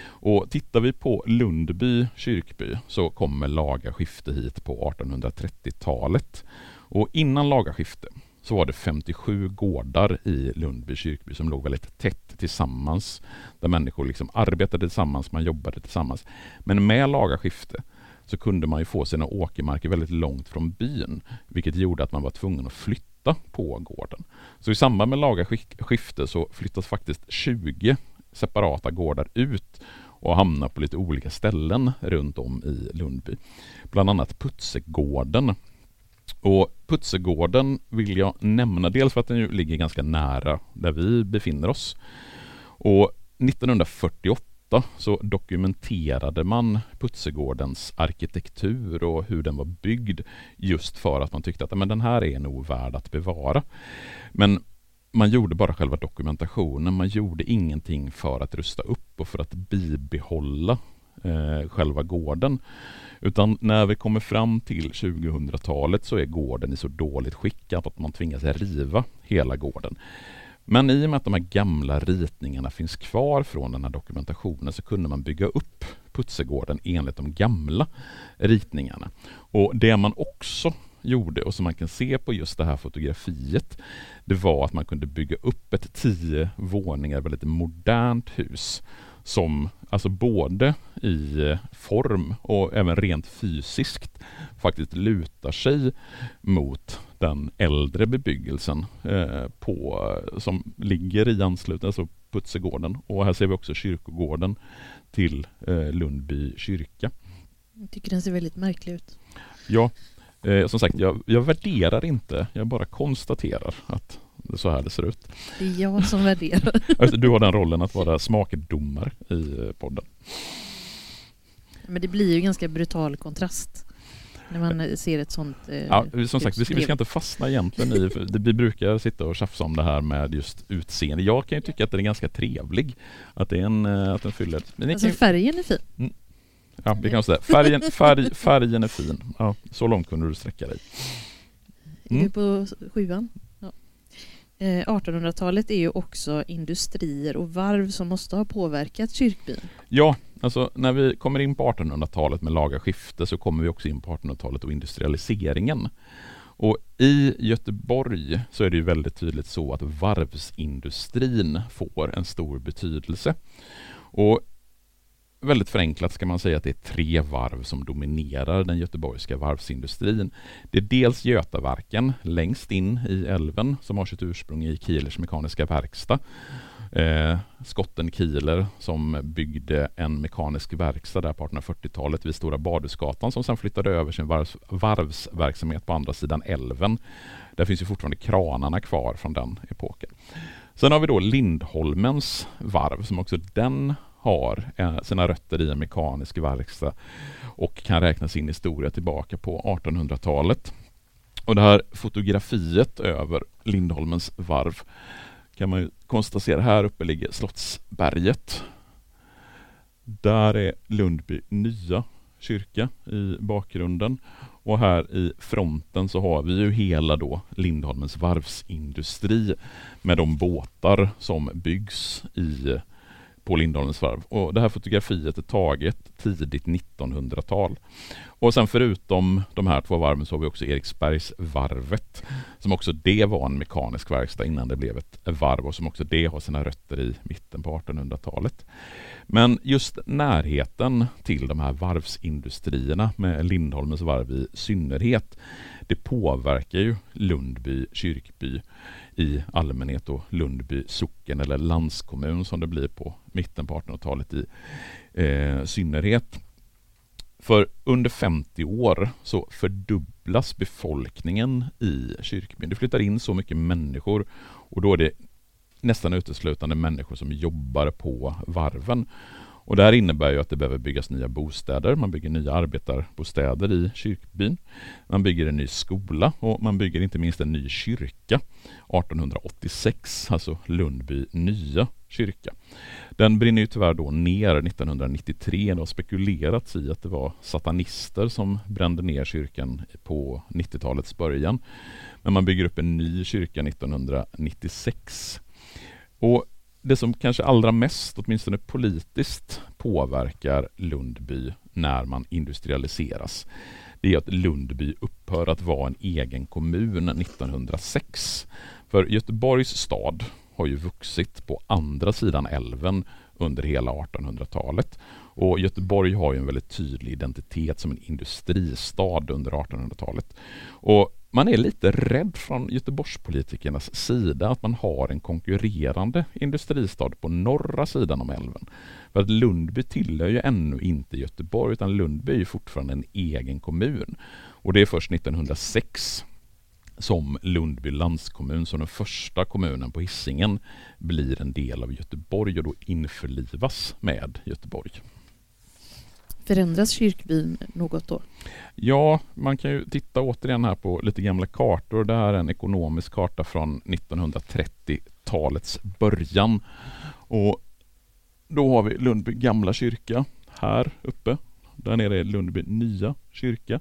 Och 0.05 0.49
tittar 0.49 0.79
vi 0.79 0.93
på 0.93 1.23
Lundby 1.27 2.07
kyrkby 2.15 2.77
så 2.87 3.09
kommer 3.09 3.47
laga 3.47 3.93
skifte 3.93 4.33
hit 4.33 4.63
på 4.63 4.93
1830-talet. 4.97 6.43
Och 6.75 7.09
innan 7.11 7.49
laga 7.49 7.73
skifte 7.73 8.07
så 8.41 8.55
var 8.55 8.65
det 8.65 8.73
57 8.73 9.49
gårdar 9.49 10.17
i 10.23 10.51
Lundby 10.55 10.95
kyrkby 10.95 11.33
som 11.33 11.49
låg 11.49 11.63
väldigt 11.63 11.97
tätt 11.97 12.39
tillsammans. 12.39 13.21
Där 13.59 13.67
människor 13.67 14.05
liksom 14.05 14.29
arbetade 14.33 14.85
tillsammans, 14.85 15.31
man 15.31 15.43
jobbade 15.43 15.79
tillsammans. 15.79 16.25
Men 16.59 16.87
med 16.87 17.09
laga 17.09 17.37
skifte 17.37 17.83
så 18.25 18.37
kunde 18.37 18.67
man 18.67 18.79
ju 18.79 18.85
få 18.85 19.05
sina 19.05 19.25
åkermarker 19.25 19.89
väldigt 19.89 20.09
långt 20.09 20.49
från 20.49 20.71
byn, 20.71 21.21
vilket 21.47 21.75
gjorde 21.75 22.03
att 22.03 22.11
man 22.11 22.21
var 22.21 22.29
tvungen 22.29 22.67
att 22.67 22.73
flytta 22.73 23.12
på 23.51 23.79
gården. 23.79 24.23
Så 24.59 24.71
i 24.71 24.75
samband 24.75 25.09
med 25.09 25.19
laga 25.19 25.45
skifte 25.79 26.27
så 26.27 26.47
flyttas 26.51 26.87
faktiskt 26.87 27.31
20 27.31 27.97
separata 28.31 28.91
gårdar 28.91 29.27
ut 29.33 29.81
och 30.23 30.35
hamnar 30.35 30.69
på 30.69 30.81
lite 30.81 30.97
olika 30.97 31.29
ställen 31.29 31.91
runt 31.99 32.37
om 32.37 32.61
i 32.65 32.97
Lundby. 32.97 33.35
Bland 33.83 34.09
annat 34.09 34.39
Putsegården. 34.39 35.55
Och 36.41 36.77
Putsegården 36.87 37.79
vill 37.89 38.17
jag 38.17 38.35
nämna 38.39 38.89
dels 38.89 39.13
för 39.13 39.19
att 39.19 39.27
den 39.27 39.37
ju 39.37 39.51
ligger 39.51 39.75
ganska 39.75 40.03
nära 40.03 40.59
där 40.73 40.91
vi 40.91 41.23
befinner 41.23 41.67
oss. 41.69 41.97
Och 42.65 43.11
1948 43.37 44.52
så 44.97 45.19
dokumenterade 45.21 46.43
man 46.43 46.79
Putsegårdens 46.99 47.93
arkitektur 47.95 49.03
och 49.03 49.23
hur 49.23 49.43
den 49.43 49.57
var 49.57 49.65
byggd 49.65 50.21
just 50.57 50.97
för 50.97 51.21
att 51.21 51.31
man 51.31 51.41
tyckte 51.41 51.63
att 51.63 51.77
men 51.77 51.87
den 51.87 52.01
här 52.01 52.23
är 52.23 52.39
nog 52.39 52.67
värd 52.67 52.95
att 52.95 53.11
bevara. 53.11 53.63
Men 54.31 54.63
man 55.11 55.29
gjorde 55.29 55.55
bara 55.55 55.73
själva 55.73 55.95
dokumentationen, 55.95 56.93
man 56.93 57.07
gjorde 57.07 57.51
ingenting 57.51 58.11
för 58.11 58.39
att 58.39 58.55
rusta 58.55 58.83
upp 58.83 59.19
och 59.19 59.27
för 59.27 59.41
att 59.41 59.53
bibehålla 59.53 60.77
eh, 61.23 61.69
själva 61.69 62.03
gården. 62.03 62.59
Utan 63.21 63.57
när 63.61 63.85
vi 63.85 63.95
kommer 63.95 64.19
fram 64.19 64.61
till 64.61 64.91
2000-talet 64.91 66.05
så 66.05 66.17
är 66.17 66.25
gården 66.25 66.73
i 66.73 66.77
så 66.77 66.87
dåligt 66.87 67.33
skick 67.33 67.73
att 67.73 67.99
man 67.99 68.11
tvingas 68.11 68.43
riva 68.43 69.03
hela 69.21 69.55
gården. 69.55 69.95
Men 70.65 70.89
i 70.89 71.05
och 71.05 71.09
med 71.09 71.17
att 71.17 71.23
de 71.23 71.33
här 71.33 71.39
gamla 71.39 71.99
ritningarna 71.99 72.69
finns 72.69 72.95
kvar 72.95 73.43
från 73.43 73.71
den 73.71 73.83
här 73.83 73.91
dokumentationen 73.91 74.73
så 74.73 74.81
kunde 74.81 75.09
man 75.09 75.23
bygga 75.23 75.45
upp 75.45 75.85
Putsegården 76.11 76.79
enligt 76.83 77.15
de 77.15 77.33
gamla 77.33 77.87
ritningarna. 78.37 79.09
Och 79.33 79.75
det 79.75 79.97
man 79.97 80.13
också 80.17 80.73
gjorde 81.01 81.41
och 81.41 81.53
som 81.53 81.63
man 81.63 81.73
kan 81.73 81.87
se 81.87 82.17
på 82.17 82.33
just 82.33 82.57
det 82.57 82.65
här 82.65 82.77
fotografiet 82.77 83.77
det 84.25 84.35
var 84.35 84.65
att 84.65 84.73
man 84.73 84.85
kunde 84.85 85.07
bygga 85.07 85.35
upp 85.41 85.73
ett 85.73 85.93
tio 85.93 86.49
våningar 86.55 87.21
väldigt 87.21 87.43
modernt 87.43 88.29
hus 88.29 88.83
som 89.23 89.69
alltså 89.89 90.09
både 90.09 90.73
i 91.01 91.55
form 91.71 92.35
och 92.41 92.73
även 92.73 92.95
rent 92.95 93.27
fysiskt 93.27 94.19
faktiskt 94.61 94.93
lutar 94.93 95.51
sig 95.51 95.91
mot 96.41 96.99
den 97.17 97.51
äldre 97.57 98.05
bebyggelsen 98.05 98.85
eh, 99.03 99.47
på, 99.59 100.07
som 100.37 100.73
ligger 100.77 101.27
i 101.27 101.41
anslutning, 101.43 101.87
alltså 101.87 102.07
Putsegården. 102.31 102.97
Och 103.07 103.25
här 103.25 103.33
ser 103.33 103.47
vi 103.47 103.53
också 103.53 103.73
kyrkogården 103.73 104.55
till 105.11 105.47
eh, 105.67 105.91
Lundby 105.91 106.53
kyrka. 106.57 107.11
Jag 107.73 107.91
tycker 107.91 108.09
den 108.09 108.21
ser 108.21 108.31
väldigt 108.31 108.55
märklig 108.55 108.93
ut. 108.93 109.19
Ja, 109.67 109.89
eh, 110.43 110.67
som 110.67 110.79
sagt, 110.79 110.99
jag, 110.99 111.23
jag 111.25 111.41
värderar 111.41 112.05
inte, 112.05 112.47
jag 112.53 112.67
bara 112.67 112.85
konstaterar 112.85 113.75
att 113.85 114.19
det 114.43 114.53
är 114.53 114.57
så 114.57 114.69
här 114.69 114.81
det 114.81 114.89
ser 114.89 115.05
ut. 115.05 115.27
Det 115.59 115.65
är 115.65 115.81
jag 115.81 116.05
som 116.05 116.23
värderar. 116.23 117.17
Du 117.17 117.29
har 117.29 117.39
den 117.39 117.51
rollen 117.51 117.81
att 117.81 117.95
vara 117.95 118.19
smakdomare 118.19 119.11
i 119.29 119.59
eh, 119.59 119.71
podden. 119.79 120.05
Men 121.87 122.01
det 122.01 122.07
blir 122.07 122.33
ju 122.33 122.41
ganska 122.41 122.67
brutal 122.67 123.17
kontrast 123.17 123.85
när 124.49 124.59
man 124.59 124.97
ser 124.97 125.19
ett 125.19 125.31
sånt 125.31 125.57
eh, 125.67 125.85
Ja, 125.85 126.05
som 126.27 126.39
sagt, 126.39 126.57
vi 126.57 126.65
ska, 126.65 126.75
vi 126.75 126.81
ska 126.81 126.91
inte 126.91 127.05
fastna 127.05 127.49
egentligen 127.49 127.93
i, 127.93 128.09
vi 128.39 128.53
brukar 128.53 128.97
sitta 128.97 129.25
och 129.25 129.35
tjafsa 129.35 129.63
om 129.63 129.75
det 129.75 129.83
här 129.83 130.01
med 130.01 130.33
just 130.33 130.65
utseende. 130.67 131.23
Jag 131.23 131.45
kan 131.45 131.57
ju 131.57 131.61
tycka 131.61 131.83
att 131.83 131.91
den 131.91 131.99
är 131.99 132.03
ganska 132.03 132.29
trevlig. 132.29 132.95
Att, 133.33 133.49
det 133.49 133.59
är 133.59 133.65
en, 133.65 133.85
eh, 133.85 134.13
att 134.13 134.23
den 134.23 134.31
fyller 134.31 134.57
ett... 134.57 134.73
Men 134.75 134.89
alltså 134.89 135.07
kan... 135.07 135.15
färgen 135.15 135.59
är 135.59 135.63
fin. 135.63 135.77
Mm. 135.97 136.13
Ja, 136.83 136.93
det 136.93 137.09
kan 137.09 137.15
man 137.15 137.23
säga. 137.23 137.41
Färgen, 137.41 137.81
färg, 137.91 138.35
färgen 138.35 138.83
är 138.83 138.87
fin. 138.87 139.23
Ja, 139.39 139.55
så 139.71 139.87
långt 139.87 140.09
kunde 140.09 140.27
du 140.27 140.35
sträcka 140.35 140.67
dig. 140.67 140.77
Mm. 142.09 142.21
Är 142.21 142.25
du 142.25 142.31
på 142.31 142.67
sjuan? 142.93 143.29
Eh, 144.57 144.65
1800-talet 144.67 145.71
är 145.71 145.77
ju 145.77 145.89
också 145.89 146.43
industrier 146.47 147.37
och 147.37 147.53
varv 147.53 147.89
som 147.89 148.07
måste 148.07 148.35
ha 148.35 148.45
påverkat 148.45 149.11
kyrkbyn. 149.11 149.59
Ja, 149.89 150.15
alltså 150.41 150.71
när 150.75 150.91
vi 150.91 151.15
kommer 151.15 151.39
in 151.39 151.55
på 151.55 151.71
1800-talet 151.71 152.41
med 152.41 152.53
laga 152.53 152.79
skifte 152.79 153.25
så 153.25 153.37
kommer 153.37 153.63
vi 153.63 153.69
också 153.69 153.87
in 153.87 154.01
på 154.01 154.17
1800-talet 154.17 154.63
och 154.63 154.71
industrialiseringen. 154.71 155.89
Och 156.55 156.77
i 156.97 157.35
Göteborg 157.39 158.39
så 158.51 158.63
är 158.63 158.69
det 158.69 158.77
ju 158.77 158.83
väldigt 158.83 159.15
tydligt 159.15 159.47
så 159.47 159.73
att 159.73 159.81
varvsindustrin 159.81 161.61
får 161.69 162.17
en 162.17 162.25
stor 162.25 162.59
betydelse. 162.59 163.35
Och 163.95 164.39
väldigt 165.43 165.69
förenklat 165.69 166.11
ska 166.11 166.25
man 166.25 166.39
säga 166.39 166.57
att 166.57 166.63
det 166.63 166.69
är 166.69 166.93
tre 166.93 167.21
varv 167.21 167.63
som 167.63 167.85
dominerar 167.85 168.63
den 168.63 168.77
göteborgska 168.77 169.37
varvsindustrin. 169.37 170.31
Det 170.71 170.77
är 170.77 170.81
dels 170.81 171.25
Götaverken 171.25 172.13
längst 172.21 172.71
in 172.71 172.99
i 173.09 173.25
älven 173.25 173.77
som 173.81 173.97
har 173.97 174.05
sitt 174.05 174.23
ursprung 174.23 174.63
i 174.63 174.77
Kielers 174.77 175.19
mekaniska 175.19 175.65
verkstad. 175.65 176.19
Eh, 176.91 177.37
Skotten 177.65 178.11
Kieler 178.11 178.65
som 178.79 179.21
byggde 179.23 179.87
en 179.95 180.21
mekanisk 180.21 180.73
verkstad 180.73 181.21
där 181.21 181.33
på 181.33 181.47
1840-talet 181.47 182.25
vid 182.25 182.35
Stora 182.35 182.57
Badhusgatan 182.57 183.31
som 183.31 183.43
sen 183.43 183.57
flyttade 183.57 183.89
över 183.89 184.11
sin 184.11 184.27
varvs 184.27 184.57
varvsverksamhet 184.69 185.85
på 185.85 185.93
andra 185.93 186.13
sidan 186.13 186.41
älven. 186.45 186.97
Där 187.55 187.65
finns 187.65 187.81
ju 187.81 187.85
fortfarande 187.85 188.17
kranarna 188.17 188.81
kvar 188.81 189.13
från 189.13 189.33
den 189.33 189.59
epoken. 189.69 190.09
Sen 190.75 190.91
har 190.91 190.99
vi 190.99 191.07
då 191.07 191.19
Lindholmens 191.19 192.47
varv 192.57 193.03
som 193.03 193.19
också 193.19 193.37
den 193.37 193.93
har 194.23 194.71
eh, 194.75 194.99
sina 195.01 195.27
rötter 195.27 195.61
i 195.61 195.71
en 195.71 195.79
mekanisk 195.79 196.37
verkstad 196.37 196.93
och 197.41 197.75
kan 197.75 198.01
räkna 198.01 198.27
sin 198.27 198.47
historia 198.47 198.89
tillbaka 198.89 199.37
på 199.37 199.79
1800-talet. 199.83 200.73
Och 201.45 201.55
det 201.55 201.61
här 201.61 201.81
fotografiet 201.91 202.99
över 202.99 203.43
Lindholmens 203.63 204.31
varv 204.35 204.81
kan 205.55 205.69
man 205.69 205.79
ju 205.79 205.89
konstatera. 206.07 206.61
Här 206.61 206.83
uppe 206.83 207.03
ligger 207.03 207.31
Slottsberget. 207.31 208.63
Där 210.03 210.57
är 210.57 210.73
Lundby 210.87 211.41
nya 211.49 212.03
kyrka 212.39 212.89
i 213.05 213.37
bakgrunden 213.39 214.17
och 214.63 214.79
här 214.79 215.15
i 215.15 215.33
fronten 215.39 216.09
så 216.09 216.21
har 216.21 216.43
vi 216.43 216.53
ju 216.53 216.71
hela 216.71 217.15
då 217.15 217.41
Lindholmens 217.49 218.17
varvsindustri 218.17 219.55
med 220.01 220.17
de 220.17 220.37
båtar 220.37 221.09
som 221.19 221.49
byggs 221.53 222.23
i 222.33 222.77
på 223.43 223.55
Lindholmens 223.55 224.01
varv. 224.01 224.23
Och 224.29 224.53
det 224.53 224.61
här 224.61 224.69
fotografiet 224.69 225.37
är 225.37 225.41
taget 225.41 226.17
tidigt 226.17 226.65
1900-tal. 226.65 227.79
Och 228.25 228.53
sen 228.53 228.67
förutom 228.67 229.41
de 229.53 229.67
här 229.67 229.81
två 229.81 229.97
varven 229.97 230.25
så 230.25 230.35
har 230.35 230.39
vi 230.41 230.47
också 230.47 230.65
Eriksbergsvarvet 230.65 232.23
som 232.59 232.71
också 232.71 232.93
det 232.93 233.25
var 233.25 233.45
en 233.45 233.57
mekanisk 233.57 234.11
verkstad 234.11 234.45
innan 234.45 234.67
det 234.67 234.75
blev 234.75 234.97
ett 234.97 235.19
varv 235.25 235.65
och 235.65 235.75
som 235.75 235.87
också 235.87 236.03
det 236.03 236.25
har 236.25 236.39
sina 236.39 236.63
rötter 236.63 236.99
i 236.99 237.13
mitten 237.23 237.63
på 237.63 237.79
1800-talet. 237.79 238.65
Men 239.27 239.59
just 239.63 239.97
närheten 240.05 241.05
till 241.23 241.47
de 241.47 241.59
här 241.59 241.73
varvsindustrierna 241.73 243.09
med 243.15 243.45
Lindholmens 243.45 244.01
varv 244.01 244.31
i 244.31 244.47
synnerhet 244.53 245.37
det 245.87 245.95
påverkar 245.95 246.79
ju 246.79 246.95
Lundby 247.13 247.85
kyrkby 247.91 248.61
i 249.15 249.43
allmänhet 249.53 250.09
och 250.09 250.21
Lundby 250.29 250.83
socken 250.87 251.39
eller 251.39 251.57
landskommun 251.57 252.45
som 252.45 252.59
det 252.59 252.67
blir 252.67 252.87
på 252.87 253.15
mitten 253.25 253.67
på 253.67 253.79
1800-talet 253.79 254.33
i 254.33 254.45
eh, 255.13 255.63
synnerhet. 255.63 256.39
För 257.39 257.67
under 257.83 258.09
50 258.09 258.63
år 258.63 259.09
så 259.23 259.47
fördubblas 259.51 260.57
befolkningen 260.57 261.65
i 261.79 262.15
kyrkbyn. 262.21 262.69
Det 262.69 262.75
flyttar 262.75 262.99
in 262.99 263.19
så 263.19 263.33
mycket 263.33 263.57
människor 263.57 264.25
och 264.69 264.81
då 264.81 264.93
är 264.93 264.97
det 264.97 265.11
nästan 265.81 266.13
uteslutande 266.13 266.75
människor 266.75 267.15
som 267.15 267.31
jobbar 267.31 267.91
på 267.91 268.35
varven. 268.47 269.05
Och 269.65 269.75
det 269.75 269.83
här 269.83 269.93
innebär 269.93 270.31
ju 270.31 270.39
att 270.39 270.49
det 270.49 270.55
behöver 270.55 270.77
byggas 270.77 271.09
nya 271.09 271.27
bostäder. 271.27 271.95
Man 271.95 272.11
bygger 272.11 272.29
nya 272.29 272.53
arbetarbostäder 272.53 273.71
i 273.71 273.91
kyrkbyn. 273.95 274.57
Man 275.07 275.23
bygger 275.23 275.47
en 275.47 275.57
ny 275.57 275.67
skola 275.67 276.33
och 276.39 276.63
man 276.63 276.77
bygger 276.77 277.01
inte 277.01 277.19
minst 277.19 277.41
en 277.41 277.51
ny 277.51 277.69
kyrka 277.69 278.35
1886, 278.35 280.31
alltså 280.31 280.57
Lundby 280.65 281.25
nya 281.31 281.87
kyrka. 282.07 282.53
Den 283.09 283.39
brinner 283.39 283.61
ju 283.61 283.67
tyvärr 283.67 283.93
då 283.93 284.11
ner 284.11 284.55
1993. 284.55 285.73
Det 285.73 285.81
har 285.81 285.85
spekulerats 285.85 286.75
i 286.75 286.91
att 286.91 287.01
det 287.01 287.09
var 287.09 287.31
satanister 287.41 288.27
som 288.27 288.59
brände 288.67 289.01
ner 289.01 289.25
kyrkan 289.25 289.81
på 290.03 290.43
90-talets 290.49 291.17
början. 291.17 291.59
Men 292.21 292.33
man 292.33 292.45
bygger 292.45 292.65
upp 292.65 292.79
en 292.79 292.97
ny 292.97 293.23
kyrka 293.23 293.61
1996. 293.61 295.41
Och 296.19 296.45
det 296.83 296.95
som 296.95 297.13
kanske 297.13 297.43
allra 297.43 297.71
mest, 297.71 298.19
åtminstone 298.19 298.57
politiskt, 298.57 299.61
påverkar 299.77 300.69
Lundby 300.75 301.53
när 301.73 302.05
man 302.05 302.25
industrialiseras, 302.29 303.47
det 304.01 304.13
är 304.13 304.17
att 304.17 304.33
Lundby 304.33 304.95
upphör 305.01 305.49
att 305.49 305.61
vara 305.61 305.87
en 305.87 305.95
egen 305.99 306.45
kommun 306.45 307.09
1906. 307.09 308.47
För 308.89 309.05
Göteborgs 309.05 309.69
stad 309.69 310.23
har 310.55 310.65
ju 310.65 310.75
vuxit 310.75 311.47
på 311.47 311.61
andra 311.67 312.13
sidan 312.13 312.45
älven 312.45 313.05
under 313.37 313.63
hela 313.63 313.91
1800-talet. 313.91 314.99
Och 315.35 315.59
Göteborg 315.59 316.13
har 316.13 316.33
ju 316.33 316.39
en 316.39 316.45
väldigt 316.45 316.69
tydlig 316.69 317.11
identitet 317.11 317.79
som 317.79 317.91
en 317.91 318.03
industristad 318.03 319.31
under 319.31 319.51
1800-talet. 319.51 320.35
Och 320.67 321.22
man 321.33 321.47
är 321.47 321.57
lite 321.57 321.91
rädd 321.91 322.37
från 322.37 322.69
Göteborgspolitikernas 322.69 323.95
sida 323.95 324.49
att 324.49 324.61
man 324.61 324.73
har 324.73 325.11
en 325.11 325.19
konkurrerande 325.19 326.25
industristad 326.33 327.09
på 327.09 327.29
norra 327.29 327.85
sidan 327.85 328.21
om 328.21 328.29
älven. 328.29 328.65
För 329.13 329.19
att 329.19 329.29
Lundby 329.29 329.83
tillhör 329.83 330.27
ju 330.27 330.39
ännu 330.39 330.79
inte 330.79 331.17
Göteborg 331.17 331.73
utan 331.73 331.97
Lundby 331.97 332.41
är 332.41 332.45
fortfarande 332.45 332.93
en 332.93 333.03
egen 333.13 333.59
kommun. 333.59 334.15
Och 334.35 334.73
det 334.73 334.81
är 334.81 334.85
först 334.85 335.11
1906 335.11 336.25
som 336.97 337.37
Lundby 337.41 337.91
landskommun, 337.91 338.65
som 338.65 338.79
den 338.79 338.87
första 338.87 339.45
kommunen 339.45 339.91
på 339.91 339.99
Hisingen, 339.99 340.59
blir 340.97 341.41
en 341.41 341.53
del 341.53 341.83
av 341.83 341.93
Göteborg 341.93 342.57
och 342.57 342.63
då 342.63 342.73
införlivas 342.79 343.95
med 343.99 344.39
Göteborg. 344.45 344.91
Förändras 346.45 346.89
kyrkbyn 346.89 347.57
något 347.73 348.07
då? 348.07 348.21
Ja, 348.75 349.19
man 349.33 349.57
kan 349.57 349.71
ju 349.71 349.85
titta 349.85 350.21
återigen 350.21 350.65
här 350.65 350.75
på 350.75 350.99
lite 351.03 351.21
gamla 351.21 351.45
kartor. 351.45 352.03
Det 352.03 352.13
här 352.13 352.33
är 352.33 352.37
en 352.37 352.49
ekonomisk 352.49 353.13
karta 353.13 353.43
från 353.43 353.81
1930-talets 353.81 355.79
början. 355.83 356.59
Och 357.27 357.61
då 358.47 358.75
har 358.75 358.83
vi 358.83 358.97
Lundby 358.97 359.33
gamla 359.33 359.73
kyrka 359.73 360.25
här 360.59 360.91
uppe. 361.01 361.37
Där 361.75 361.97
nere 361.97 362.19
är 362.19 362.23
Lundby 362.23 362.63
nya 362.63 363.15
kyrka. 363.31 363.79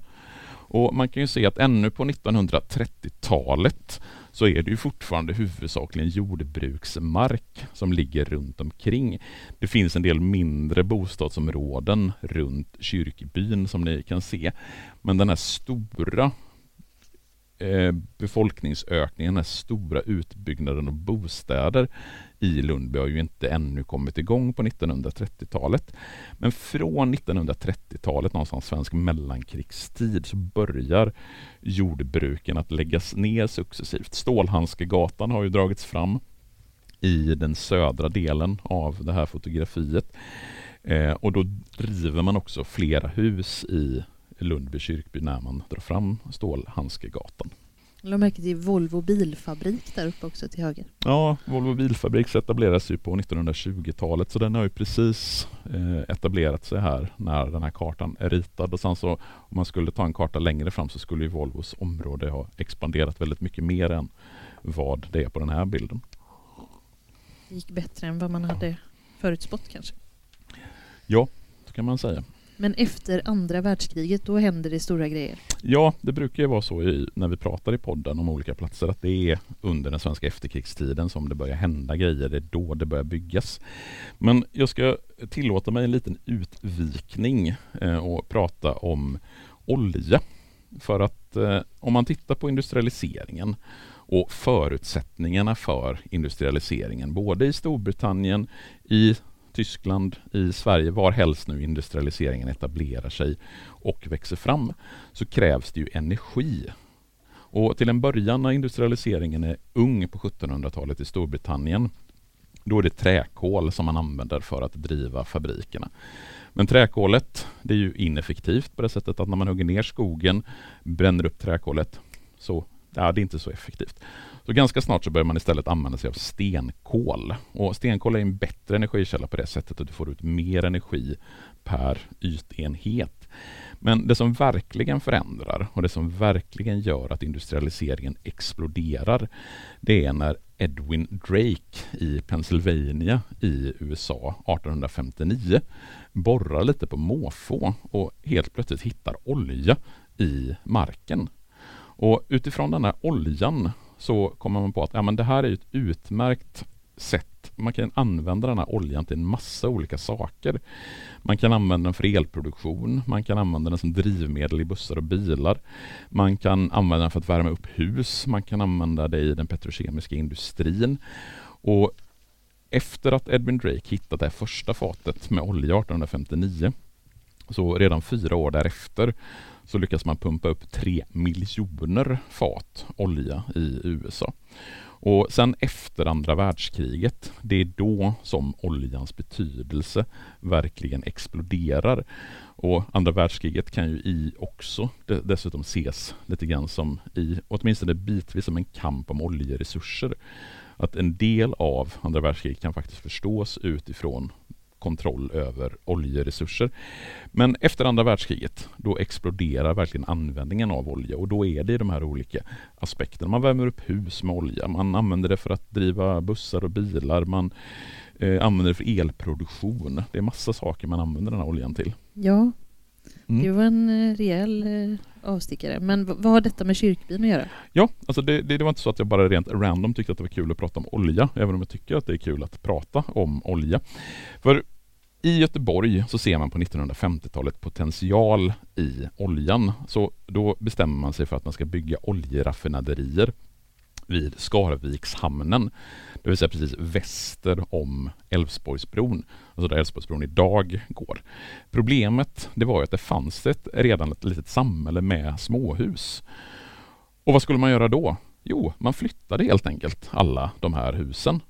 Och 0.73 0.93
man 0.93 1.09
kan 1.09 1.21
ju 1.21 1.27
se 1.27 1.45
att 1.45 1.57
ännu 1.57 1.89
på 1.89 2.05
1930-talet 2.05 4.01
så 4.31 4.47
är 4.47 4.63
det 4.63 4.71
ju 4.71 4.77
fortfarande 4.77 5.33
huvudsakligen 5.33 6.09
jordbruksmark 6.09 7.65
som 7.73 7.93
ligger 7.93 8.25
runt 8.25 8.61
omkring. 8.61 9.19
Det 9.59 9.67
finns 9.67 9.95
en 9.95 10.01
del 10.01 10.19
mindre 10.19 10.83
bostadsområden 10.83 12.11
runt 12.21 12.77
kyrkbyn 12.79 13.67
som 13.67 13.81
ni 13.81 14.03
kan 14.03 14.21
se. 14.21 14.51
Men 15.01 15.17
den 15.17 15.29
här 15.29 15.35
stora 15.35 16.31
eh, 17.57 17.91
befolkningsökningen, 18.17 19.33
den 19.33 19.43
här 19.43 19.43
stora 19.43 20.01
utbyggnaden 20.01 20.87
av 20.87 20.93
bostäder 20.93 21.87
i 22.43 22.61
Lundby 22.61 22.99
har 22.99 23.07
ju 23.07 23.19
inte 23.19 23.49
ännu 23.49 23.83
kommit 23.83 24.17
igång 24.17 24.53
på 24.53 24.63
1930-talet. 24.63 25.93
Men 26.33 26.51
från 26.51 27.15
1930-talet, 27.15 28.33
någonstans 28.33 28.65
svensk 28.65 28.93
mellankrigstid, 28.93 30.25
så 30.25 30.35
börjar 30.35 31.13
jordbruken 31.61 32.57
att 32.57 32.71
läggas 32.71 33.15
ner 33.15 33.47
successivt. 33.47 34.13
Stålhandskegatan 34.13 35.31
har 35.31 35.43
ju 35.43 35.49
dragits 35.49 35.85
fram 35.85 36.19
i 36.99 37.35
den 37.35 37.55
södra 37.55 38.09
delen 38.09 38.61
av 38.63 39.05
det 39.05 39.13
här 39.13 39.25
fotografiet. 39.25 40.13
Eh, 40.83 41.11
och 41.11 41.31
då 41.31 41.45
river 41.77 42.21
man 42.21 42.37
också 42.37 42.63
flera 42.63 43.07
hus 43.07 43.63
i 43.63 44.03
Lundby 44.37 44.79
kyrkby 44.79 45.21
när 45.21 45.41
man 45.41 45.63
drar 45.69 45.79
fram 45.79 46.17
Stålhandskegatan. 46.31 47.49
Jag 48.03 48.09
lade 48.09 48.19
märke 48.19 48.41
till 48.41 48.55
Volvo 48.55 49.01
bilfabrik 49.01 49.95
där 49.95 50.07
uppe 50.07 50.25
också 50.25 50.47
till 50.47 50.63
höger. 50.63 50.85
Ja, 51.05 51.37
Volvo 51.45 51.73
bilfabrik 51.73 52.35
etablerades 52.35 52.91
ju 52.91 52.97
på 52.97 53.15
1920-talet 53.15 54.31
så 54.31 54.39
den 54.39 54.55
har 54.55 54.63
ju 54.63 54.69
precis 54.69 55.47
eh, 55.73 55.99
etablerat 56.15 56.65
sig 56.65 56.79
här 56.79 57.13
när 57.17 57.45
den 57.45 57.63
här 57.63 57.71
kartan 57.71 58.15
är 58.19 58.29
ritad 58.29 58.73
och 58.73 58.79
sen 58.79 58.95
så 58.95 59.11
om 59.11 59.19
man 59.49 59.65
skulle 59.65 59.91
ta 59.91 60.05
en 60.05 60.13
karta 60.13 60.39
längre 60.39 60.71
fram 60.71 60.89
så 60.89 60.99
skulle 60.99 61.23
ju 61.23 61.29
Volvos 61.29 61.75
område 61.79 62.29
ha 62.29 62.47
expanderat 62.57 63.21
väldigt 63.21 63.41
mycket 63.41 63.63
mer 63.63 63.91
än 63.91 64.09
vad 64.61 65.07
det 65.11 65.23
är 65.23 65.29
på 65.29 65.39
den 65.39 65.49
här 65.49 65.65
bilden. 65.65 66.01
Det 67.49 67.55
gick 67.55 67.71
bättre 67.71 68.07
än 68.07 68.19
vad 68.19 68.31
man 68.31 68.43
hade 68.43 68.77
förutspått 69.19 69.69
kanske. 69.69 69.95
Ja, 71.05 71.27
så 71.65 71.73
kan 71.73 71.85
man 71.85 71.97
säga. 71.97 72.23
Men 72.57 72.73
efter 72.73 73.21
andra 73.25 73.61
världskriget, 73.61 74.25
då 74.25 74.37
händer 74.37 74.69
det 74.69 74.79
stora 74.79 75.07
grejer. 75.07 75.39
Ja, 75.61 75.93
det 76.01 76.11
brukar 76.11 76.43
ju 76.43 76.47
vara 76.47 76.61
så 76.61 76.83
i, 76.83 77.07
när 77.15 77.27
vi 77.27 77.37
pratar 77.37 77.73
i 77.73 77.77
podden 77.77 78.19
om 78.19 78.29
olika 78.29 78.55
platser 78.55 78.87
att 78.87 79.01
det 79.01 79.31
är 79.31 79.39
under 79.61 79.91
den 79.91 79.99
svenska 79.99 80.27
efterkrigstiden 80.27 81.09
som 81.09 81.29
det 81.29 81.35
börjar 81.35 81.55
hända 81.55 81.95
grejer. 81.95 82.29
Det 82.29 82.37
är 82.37 82.47
då 82.49 82.73
det 82.73 82.85
börjar 82.85 83.03
byggas. 83.03 83.59
Men 84.17 84.45
jag 84.51 84.69
ska 84.69 84.97
tillåta 85.29 85.71
mig 85.71 85.83
en 85.83 85.91
liten 85.91 86.17
utvikning 86.25 87.55
eh, 87.81 87.97
och 87.97 88.29
prata 88.29 88.73
om 88.73 89.19
olja. 89.65 90.21
För 90.79 90.99
att 90.99 91.35
eh, 91.35 91.59
om 91.79 91.93
man 91.93 92.05
tittar 92.05 92.35
på 92.35 92.49
industrialiseringen 92.49 93.55
och 94.05 94.31
förutsättningarna 94.31 95.55
för 95.55 95.99
industrialiseringen 96.11 97.13
både 97.13 97.45
i 97.45 97.53
Storbritannien, 97.53 98.47
i 98.83 99.15
Tyskland, 99.53 100.15
i 100.31 100.53
Sverige, 100.53 100.91
var 100.91 101.11
helst 101.11 101.47
nu 101.47 101.63
industrialiseringen 101.63 102.47
etablerar 102.47 103.09
sig 103.09 103.37
och 103.65 104.07
växer 104.07 104.35
fram, 104.35 104.73
så 105.13 105.25
krävs 105.25 105.71
det 105.71 105.79
ju 105.79 105.87
energi. 105.93 106.65
Och 107.31 107.77
till 107.77 107.89
en 107.89 108.01
början 108.01 108.41
när 108.41 108.51
industrialiseringen 108.51 109.43
är 109.43 109.57
ung 109.73 110.07
på 110.07 110.17
1700-talet 110.17 110.99
i 110.99 111.05
Storbritannien, 111.05 111.89
då 112.63 112.79
är 112.79 112.83
det 112.83 112.89
träkol 112.89 113.71
som 113.71 113.85
man 113.85 113.97
använder 113.97 114.39
för 114.39 114.61
att 114.61 114.73
driva 114.73 115.25
fabrikerna. 115.25 115.89
Men 116.53 116.67
träkolet, 116.67 117.47
det 117.61 117.73
är 117.73 117.77
ju 117.77 117.93
ineffektivt 117.95 118.75
på 118.75 118.81
det 118.81 118.89
sättet 118.89 119.19
att 119.19 119.27
när 119.27 119.35
man 119.35 119.47
hugger 119.47 119.65
ner 119.65 119.81
skogen, 119.81 120.43
bränner 120.83 121.25
upp 121.25 121.39
träkolet, 121.39 121.99
så 122.37 122.65
ja, 122.95 123.11
det 123.11 123.21
är 123.21 123.23
inte 123.23 123.39
så 123.39 123.49
effektivt. 123.49 123.99
Så 124.45 124.53
ganska 124.53 124.81
snart 124.81 125.03
så 125.03 125.09
börjar 125.09 125.25
man 125.25 125.37
istället 125.37 125.67
använda 125.67 125.97
sig 125.97 126.07
av 126.07 126.13
stenkol. 126.13 127.35
Och 127.51 127.75
stenkol 127.75 128.15
är 128.15 128.19
en 128.19 128.37
bättre 128.37 128.75
energikälla 128.75 129.27
på 129.27 129.37
det 129.37 129.47
sättet 129.47 129.81
att 129.81 129.87
du 129.87 129.93
får 129.93 130.09
ut 130.09 130.21
mer 130.21 130.65
energi 130.65 131.15
per 131.63 131.97
ytenhet. 132.21 133.27
Men 133.79 134.07
det 134.07 134.15
som 134.15 134.33
verkligen 134.33 134.99
förändrar 134.99 135.67
och 135.73 135.81
det 135.81 135.89
som 135.89 136.09
verkligen 136.09 136.79
gör 136.79 137.13
att 137.13 137.23
industrialiseringen 137.23 138.15
exploderar 138.23 139.27
det 139.81 140.05
är 140.05 140.13
när 140.13 140.37
Edwin 140.57 141.07
Drake 141.27 141.79
i 141.99 142.21
Pennsylvania 142.27 143.21
i 143.41 143.73
USA 143.79 144.35
1859 144.47 145.61
borrar 146.11 146.63
lite 146.63 146.87
på 146.87 146.97
måfå 146.97 147.73
och 147.81 148.11
helt 148.23 148.53
plötsligt 148.53 148.81
hittar 148.81 149.15
olja 149.23 149.77
i 150.17 150.55
marken. 150.63 151.29
Och 151.95 152.25
utifrån 152.29 152.71
den 152.71 152.85
här 152.85 152.93
oljan 153.01 153.71
så 154.03 154.29
kommer 154.37 154.61
man 154.61 154.73
på 154.73 154.83
att 154.83 154.93
ja, 154.93 155.01
men 155.01 155.15
det 155.15 155.23
här 155.23 155.43
är 155.43 155.53
ett 155.53 155.67
utmärkt 155.71 156.65
sätt. 156.97 157.51
Man 157.55 157.73
kan 157.73 157.91
använda 157.93 158.47
den 158.47 158.57
här 158.57 158.75
oljan 158.75 159.05
till 159.05 159.17
en 159.17 159.25
massa 159.25 159.69
olika 159.69 159.97
saker. 159.97 160.59
Man 161.21 161.37
kan 161.37 161.53
använda 161.53 161.87
den 161.87 161.93
för 161.93 162.15
elproduktion, 162.17 163.01
man 163.07 163.23
kan 163.23 163.37
använda 163.37 163.69
den 163.69 163.77
som 163.77 163.93
drivmedel 163.93 164.61
i 164.61 164.65
bussar 164.65 164.97
och 164.97 165.03
bilar. 165.03 165.59
Man 166.09 166.37
kan 166.37 166.71
använda 166.71 167.01
den 167.01 167.11
för 167.11 167.19
att 167.19 167.29
värma 167.29 167.49
upp 167.49 167.67
hus, 167.75 168.27
man 168.27 168.43
kan 168.43 168.61
använda 168.61 169.07
det 169.07 169.19
i 169.19 169.35
den 169.35 169.47
petrokemiska 169.47 170.15
industrin. 170.15 170.97
Och 171.61 171.91
efter 172.69 173.11
att 173.11 173.29
Edwin 173.29 173.57
Drake 173.57 173.89
hittat 173.89 174.19
det 174.19 174.29
första 174.29 174.73
fatet 174.73 175.29
med 175.29 175.43
olja 175.43 175.79
1859 175.79 176.71
så 177.49 177.77
redan 177.77 178.01
fyra 178.01 178.35
år 178.35 178.51
därefter 178.51 179.13
så 179.65 179.77
lyckas 179.77 180.05
man 180.05 180.17
pumpa 180.17 180.47
upp 180.49 180.71
tre 180.71 181.05
miljoner 181.09 182.17
fat 182.29 182.85
olja 182.95 183.43
i 183.55 183.79
USA. 183.83 184.33
Och 185.05 185.27
sen 185.29 185.55
efter 185.59 186.05
andra 186.05 186.35
världskriget, 186.35 187.33
det 187.41 187.55
är 187.55 187.65
då 187.65 188.13
som 188.23 188.53
oljans 188.57 189.15
betydelse 189.15 190.05
verkligen 190.39 191.03
exploderar. 191.03 192.03
Och 192.55 192.83
andra 192.93 193.11
världskriget 193.11 193.71
kan 193.71 193.89
ju 193.89 193.95
i 193.95 194.33
också 194.39 194.89
dessutom 195.23 195.61
ses 195.61 196.15
lite 196.25 196.45
grann 196.45 196.67
som 196.67 196.99
i, 197.15 197.39
åtminstone 197.47 197.93
bitvis 197.93 198.45
som 198.45 198.57
en 198.57 198.65
kamp 198.65 199.11
om 199.11 199.21
oljeresurser. 199.21 200.13
Att 200.77 200.95
en 200.95 201.17
del 201.17 201.53
av 201.53 201.93
andra 202.01 202.21
världskriget 202.21 202.61
kan 202.61 202.73
faktiskt 202.73 203.01
förstås 203.01 203.57
utifrån 203.57 204.31
kontroll 204.83 205.31
över 205.33 205.75
oljeresurser. 205.85 206.71
Men 207.31 207.55
efter 207.61 207.85
andra 207.85 208.03
världskriget, 208.03 208.69
då 208.77 208.97
exploderar 208.97 209.73
verkligen 209.73 210.05
användningen 210.05 210.71
av 210.71 210.89
olja 210.89 211.17
och 211.17 211.27
då 211.27 211.45
är 211.45 211.63
det 211.63 211.77
de 211.77 211.89
här 211.89 212.03
olika 212.03 212.39
aspekterna. 212.75 213.31
Man 213.31 213.41
värmer 213.41 213.67
upp 213.67 213.81
hus 213.89 214.23
med 214.23 214.35
olja, 214.35 214.67
man 214.67 214.95
använder 214.95 215.29
det 215.29 215.37
för 215.37 215.49
att 215.49 215.71
driva 215.71 216.21
bussar 216.21 216.63
och 216.63 216.71
bilar, 216.71 217.25
man 217.25 217.53
eh, 218.19 218.45
använder 218.45 218.69
det 218.71 218.73
för 218.73 218.99
elproduktion. 218.99 220.03
Det 220.11 220.17
är 220.17 220.21
massa 220.21 220.53
saker 220.53 220.87
man 220.87 220.99
använder 220.99 221.31
den 221.31 221.39
här 221.39 221.47
oljan 221.47 221.73
till. 221.73 221.93
Ja, 222.13 222.51
Mm. 223.27 223.43
Det 223.43 223.51
var 223.51 223.63
en 223.63 223.89
eh, 223.89 224.15
rejäl 224.15 224.63
eh, 224.63 224.97
avstickare. 225.21 225.79
Men 225.79 226.05
vad 226.05 226.25
har 226.25 226.41
detta 226.41 226.63
med 226.63 226.75
kyrkbyn 226.75 227.23
att 227.23 227.29
göra? 227.29 227.45
Ja, 227.71 227.89
alltså 228.07 228.21
det, 228.21 228.41
det, 228.41 228.57
det, 228.57 228.63
var 228.63 228.69
inte 228.69 228.81
så 228.81 228.89
att 228.89 228.99
jag 228.99 229.07
bara 229.07 229.29
rent 229.29 229.47
random 229.47 229.93
tyckte 229.93 230.11
att 230.11 230.17
det 230.17 230.23
var 230.23 230.29
kul 230.29 230.51
att 230.51 230.57
prata 230.57 230.79
om 230.79 230.85
olja, 230.91 231.29
även 231.35 231.55
om 231.55 231.61
jag 231.61 231.69
tycker 231.69 231.95
att 231.95 232.05
det 232.05 232.13
är 232.13 232.17
kul 232.17 232.43
att 232.43 232.63
prata 232.63 233.03
om 233.07 233.41
olja. 233.43 233.79
För 234.41 234.63
i 235.25 235.39
Göteborg 235.39 236.03
så 236.07 236.17
ser 236.17 236.37
man 236.37 236.49
på 236.49 236.57
1950-talet 236.57 237.61
potential 237.61 238.53
i 238.75 239.07
oljan. 239.17 239.71
Så 239.87 240.11
då 240.25 240.55
bestämmer 240.59 241.01
man 241.01 241.13
sig 241.13 241.25
för 241.25 241.35
att 241.35 241.45
man 241.45 241.53
ska 241.53 241.65
bygga 241.65 241.97
oljeraffinaderier 242.01 243.33
vid 244.07 244.39
Skarvikshamnen. 244.39 245.71
Det 246.23 246.29
vill 246.29 246.37
säga 246.37 246.49
precis 246.49 246.75
väster 246.79 247.65
om 247.69 248.09
Älvsborgsbron. 248.29 249.25
Alltså 249.55 249.67
där 249.67 249.77
Älvsborgsbron 249.77 250.23
idag 250.23 250.81
går. 250.89 251.21
Problemet 251.71 252.49
det 252.53 252.65
var 252.65 252.79
ju 252.79 252.83
att 252.83 252.91
det 252.91 252.97
fanns 252.97 253.47
ett, 253.47 253.67
redan 253.73 254.11
ett 254.11 254.23
litet 254.23 254.47
samhälle 254.47 255.01
med 255.01 255.39
småhus. 255.39 256.23
Och 257.23 257.33
vad 257.33 257.41
skulle 257.41 257.59
man 257.59 257.71
göra 257.71 257.87
då? 257.87 258.15
Jo, 258.43 258.73
man 258.77 258.93
flyttade 258.93 259.43
helt 259.43 259.67
enkelt 259.67 260.09
alla 260.11 260.51
de 260.59 260.73
här 260.73 260.93
husen 260.93 261.41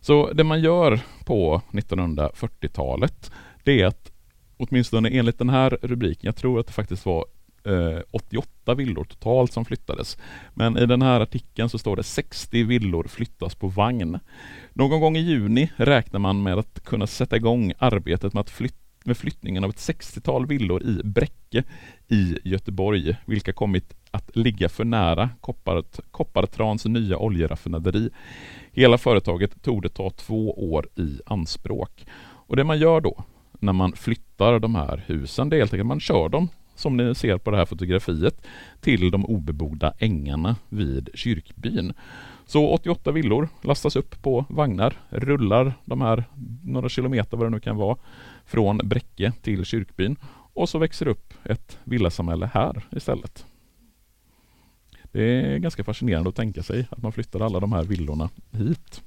så 0.00 0.32
det 0.32 0.44
man 0.44 0.60
gör 0.60 1.00
på 1.24 1.62
1940-talet 1.72 3.30
det 3.64 3.82
är 3.82 3.86
att 3.86 4.12
åtminstone 4.56 5.08
enligt 5.08 5.38
den 5.38 5.50
här 5.50 5.78
rubriken, 5.82 6.26
jag 6.26 6.36
tror 6.36 6.60
att 6.60 6.66
det 6.66 6.72
faktiskt 6.72 7.06
var 7.06 7.24
eh, 7.64 7.98
88 8.10 8.74
villor 8.74 9.04
totalt 9.04 9.52
som 9.52 9.64
flyttades. 9.64 10.18
Men 10.54 10.78
i 10.78 10.86
den 10.86 11.02
här 11.02 11.20
artikeln 11.20 11.68
så 11.68 11.78
står 11.78 11.96
det 11.96 12.02
60 12.02 12.62
villor 12.62 13.04
flyttas 13.08 13.54
på 13.54 13.68
vagn. 13.68 14.18
Någon 14.72 15.00
gång 15.00 15.16
i 15.16 15.20
juni 15.20 15.70
räknar 15.76 16.20
man 16.20 16.42
med 16.42 16.58
att 16.58 16.84
kunna 16.84 17.06
sätta 17.06 17.36
igång 17.36 17.72
arbetet 17.78 18.32
med 18.32 18.40
att 18.40 18.50
flyt 18.50 18.76
med 19.04 19.16
flyttningen 19.16 19.64
av 19.64 19.70
ett 19.70 19.76
60-tal 19.76 20.46
villor 20.46 20.82
i 20.82 21.00
Bräcke 21.04 21.64
i 22.08 22.38
Göteborg, 22.44 23.16
vilka 23.26 23.52
kommit 23.52 23.94
att 24.10 24.36
ligga 24.36 24.68
för 24.68 24.84
nära 24.84 25.30
Koppart, 25.40 26.00
Koppartrans 26.10 26.84
nya 26.84 27.16
oljeraffinaderi. 27.16 28.10
Hela 28.72 28.98
företaget 28.98 29.62
tog 29.62 29.82
det 29.82 29.88
ta 29.88 30.10
två 30.10 30.72
år 30.72 30.88
i 30.96 31.20
anspråk. 31.26 32.06
Och 32.20 32.56
det 32.56 32.64
man 32.64 32.78
gör 32.78 33.00
då 33.00 33.24
när 33.52 33.72
man 33.72 33.92
flyttar 33.92 34.58
de 34.58 34.74
här 34.74 35.04
husen, 35.06 35.48
det 35.48 35.56
är 35.56 35.58
helt 35.58 35.72
enkelt 35.72 35.84
att 35.84 35.88
man 35.88 36.00
kör 36.00 36.28
dem 36.28 36.48
som 36.74 36.96
ni 36.96 37.14
ser 37.14 37.38
på 37.38 37.50
det 37.50 37.56
här 37.56 37.64
fotografiet 37.66 38.46
till 38.80 39.10
de 39.10 39.24
obebodda 39.26 39.92
ängarna 39.98 40.56
vid 40.68 41.10
kyrkbyn. 41.14 41.92
Så 42.46 42.68
88 42.68 43.12
villor 43.12 43.48
lastas 43.62 43.96
upp 43.96 44.22
på 44.22 44.44
vagnar, 44.48 44.96
rullar 45.08 45.72
de 45.84 46.00
här 46.00 46.24
några 46.64 46.88
kilometer 46.88 47.36
vad 47.36 47.46
det 47.46 47.50
nu 47.50 47.60
kan 47.60 47.76
vara 47.76 47.96
från 48.44 48.78
Bräcke 48.78 49.32
till 49.42 49.64
kyrkbyn 49.64 50.16
och 50.54 50.68
så 50.68 50.78
växer 50.78 51.08
upp 51.08 51.34
ett 51.44 51.78
villasamhälle 51.84 52.50
här 52.54 52.82
istället. 52.90 53.46
Det 55.12 55.22
är 55.22 55.58
ganska 55.58 55.84
fascinerande 55.84 56.28
att 56.28 56.36
tänka 56.36 56.62
sig 56.62 56.86
att 56.90 57.02
man 57.02 57.12
flyttar 57.12 57.40
alla 57.40 57.60
de 57.60 57.72
här 57.72 57.84
villorna 57.84 58.30
hit. 58.50 59.02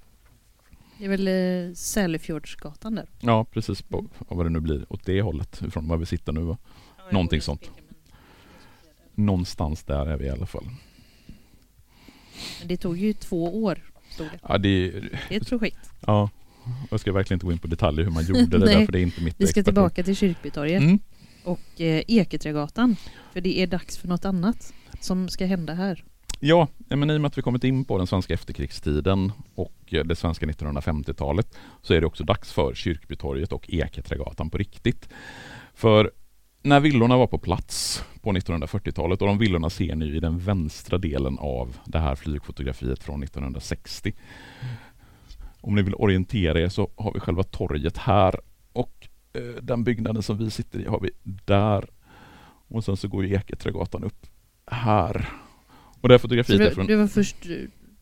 Det 0.98 1.06
är 1.06 1.10
väl 1.10 1.28
eh, 1.28 1.74
Sälefjordsgatan 1.76 2.96
där? 2.96 3.06
Ja, 3.20 3.46
precis 3.46 3.82
på 3.82 4.06
vad 4.18 4.46
det 4.46 4.50
nu 4.50 4.60
blir 4.60 4.94
åt 4.94 5.06
det 5.06 5.22
hållet 5.22 5.62
från 5.72 5.88
var 5.88 5.98
vi 5.98 6.06
sitter 6.06 6.32
nu. 6.32 6.42
Va? 6.42 6.58
Någonting 7.12 7.42
sånt. 7.42 7.72
Någonstans 9.16 9.84
där 9.84 10.06
är 10.06 10.18
vi 10.18 10.26
i 10.26 10.30
alla 10.30 10.46
fall. 10.46 10.64
Men 12.60 12.68
det 12.68 12.78
tog 12.78 12.98
ju 12.98 13.14
två 13.14 13.64
år, 13.64 13.92
stod 14.10 14.28
det. 14.28 14.40
Ja, 14.50 14.58
det, 14.58 14.92
Det 15.30 15.36
är 15.36 15.42
ett 15.42 15.50
projekt. 15.50 15.92
ja, 16.06 16.30
jag 16.92 17.00
ska 17.00 17.12
verkligen 17.14 17.36
inte 17.36 17.46
gå 17.46 17.52
in 17.52 17.58
på 17.60 17.68
detaljer 17.68 18.06
hur 18.06 18.12
man 18.12 18.26
gjorde 18.26 18.46
det 18.46 18.58
där, 18.66 18.86
för 18.86 18.92
det 18.92 19.00
är 19.00 19.04
inte 19.04 19.22
mitt 19.22 19.36
Vi 19.38 19.48
ska 19.48 19.60
expertis. 19.60 19.66
tillbaka 19.66 20.04
till 20.04 20.16
Kyrkbytorget 20.16 20.82
Mm 20.82 21.00
och 21.44 21.82
eh, 21.82 22.04
För 23.34 23.42
det 23.42 23.60
är 23.60 23.68
dags 23.68 23.98
för 23.98 24.08
något 24.08 24.26
annat 24.26 24.74
som 25.00 25.30
ska 25.30 25.46
hända 25.46 25.74
här. 25.74 26.04
Ja, 26.40 26.68
men 26.88 27.10
i 27.10 27.18
och 27.18 27.22
med 27.22 27.30
att 27.30 27.38
vi 27.38 27.42
kommit 27.42 27.64
in 27.64 27.86
på 27.86 27.98
den 27.98 28.08
svenska 28.08 28.34
efterkrigstiden 28.34 29.32
och 29.56 29.94
eh, 29.94 30.04
det 30.04 30.16
svenska 30.16 30.46
1950-talet 30.46 31.58
så 31.82 31.94
är 31.94 32.02
det 32.02 32.08
också 32.08 32.24
dags 32.24 32.54
för 32.54 32.74
Kyrkbytorget 32.74 33.52
och 33.52 33.70
Eketrägatan 33.70 34.50
på 34.50 34.58
riktigt. 34.58 35.10
För 35.74 36.12
när 36.62 36.80
villorna 36.80 37.18
var 37.18 37.28
på 37.28 37.38
plats 37.38 38.04
på 38.22 38.32
1940-talet 38.32 39.22
och 39.22 39.28
de 39.28 39.38
villorna 39.38 39.70
ser 39.70 39.96
ni 39.96 40.06
i 40.06 40.20
den 40.20 40.40
vänstra 40.40 40.98
delen 40.98 41.38
av 41.40 41.78
det 41.86 42.00
här 42.00 42.16
flygfotografiet 42.16 43.04
från 43.04 43.24
1960. 43.24 44.14
Om 45.62 45.76
ni 45.76 45.82
vill 45.82 45.96
orientera 45.96 46.62
er 46.62 46.70
så 46.70 46.90
har 46.96 47.14
vi 47.14 47.20
själva 47.20 47.44
torget 47.44 47.98
här 47.98 48.40
och 48.74 49.08
den 49.62 49.84
byggnaden 49.84 50.24
som 50.24 50.38
vi 50.38 50.52
sitter 50.52 50.80
i 50.80 50.86
har 50.86 51.00
vi 51.00 51.10
där. 51.24 51.90
Och 52.68 52.84
sen 52.84 52.98
så 52.98 53.08
går 53.08 53.26
ju 53.26 53.36
Eketrädgatan 53.36 54.04
upp 54.04 54.28
här. 54.66 55.30
Och 56.02 56.10
det 56.10 56.14
här 56.14 56.20
fotografiet 56.20 56.60
det, 56.60 56.72
från... 56.72 56.88
det 56.88 56.96
var 56.96 57.08
först, 57.08 57.46
eh, 57.46 57.56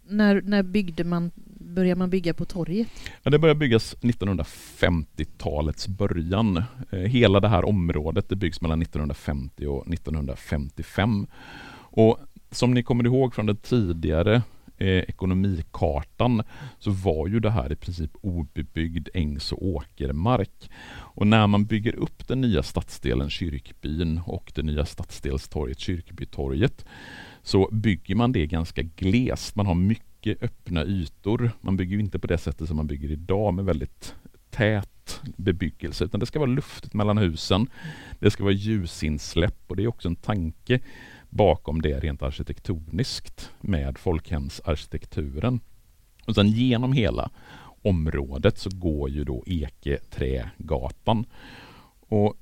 när, 0.08 0.42
när 0.42 0.64
byggde 0.64 1.04
man, 1.04 1.32
började 1.60 2.00
man 2.00 2.10
bygga 2.10 2.34
på 2.34 2.46
torget? 2.46 2.88
Ja, 3.24 3.32
det 3.32 3.40
började 3.40 3.60
byggas 3.60 3.96
1950-talets 4.02 5.88
början. 5.88 6.64
Eh, 6.90 7.00
Hela 7.00 7.40
det 7.40 7.48
här 7.48 7.66
området 7.66 8.30
det 8.30 8.36
byggs 8.36 8.62
mellan 8.62 8.82
1950 8.82 9.66
och 9.66 9.94
1955. 9.94 11.28
Och 11.74 12.20
som 12.52 12.74
ni 12.74 12.84
kommer 12.84 13.06
ihåg 13.06 13.36
från 13.36 13.46
den 13.46 13.58
tidigare 13.58 14.42
eh, 14.82 15.04
ekonomikartan 15.08 16.44
så 16.80 16.92
var 16.92 17.28
ju 17.28 17.40
det 17.40 17.50
här 17.52 17.72
i 17.72 17.76
princip 17.76 18.12
obebyggd 18.22 19.10
ängs 19.14 19.52
och 19.52 19.66
åkermark. 19.66 20.70
Och 20.92 21.28
när 21.28 21.48
man 21.48 21.66
bygger 21.66 21.96
upp 21.96 22.28
den 22.28 22.42
nya 22.42 22.64
stadsdelen 22.64 23.30
Kyrkbyn 23.30 24.22
och 24.26 24.52
det 24.56 24.64
nya 24.64 24.86
stadsdelstorget 24.86 25.80
Kyrkbytorget 25.80 26.86
så 27.44 27.70
bygger 27.72 28.16
man 28.16 28.32
det 28.32 28.48
ganska 28.48 28.82
glest. 28.82 29.56
Man 29.56 29.66
har 29.66 29.76
mycket 29.76 30.44
öppna 30.44 30.86
ytor. 30.86 31.52
Man 31.62 31.78
bygger 31.78 32.00
inte 32.00 32.20
på 32.20 32.28
det 32.28 32.38
sättet 32.38 32.68
som 32.68 32.78
man 32.78 32.88
bygger 32.88 33.12
idag 33.12 33.54
med 33.54 33.66
väldigt 33.66 34.16
tät 34.50 35.22
bebyggelse 35.38 36.04
utan 36.04 36.20
det 36.20 36.26
ska 36.26 36.40
vara 36.40 36.50
luftigt 36.50 36.94
mellan 36.94 37.18
husen. 37.18 37.68
Det 38.20 38.32
ska 38.32 38.44
vara 38.44 38.54
ljusinsläpp 38.54 39.64
och 39.68 39.76
det 39.76 39.84
är 39.84 39.88
också 39.88 40.08
en 40.08 40.16
tanke 40.16 40.80
bakom 41.32 41.82
det 41.82 42.00
rent 42.00 42.22
arkitektoniskt 42.22 43.52
med 43.62 43.98
folkhemsarkitekturen. 43.98 45.60
Och 46.26 46.36
sen 46.36 46.48
genom 46.48 46.94
hela 46.94 47.30
området 47.82 48.58
så 48.58 48.70
går 48.74 49.10
ju 49.10 49.24
då 49.24 49.44
Eketrägatan. 49.46 51.26
Och 52.00 52.38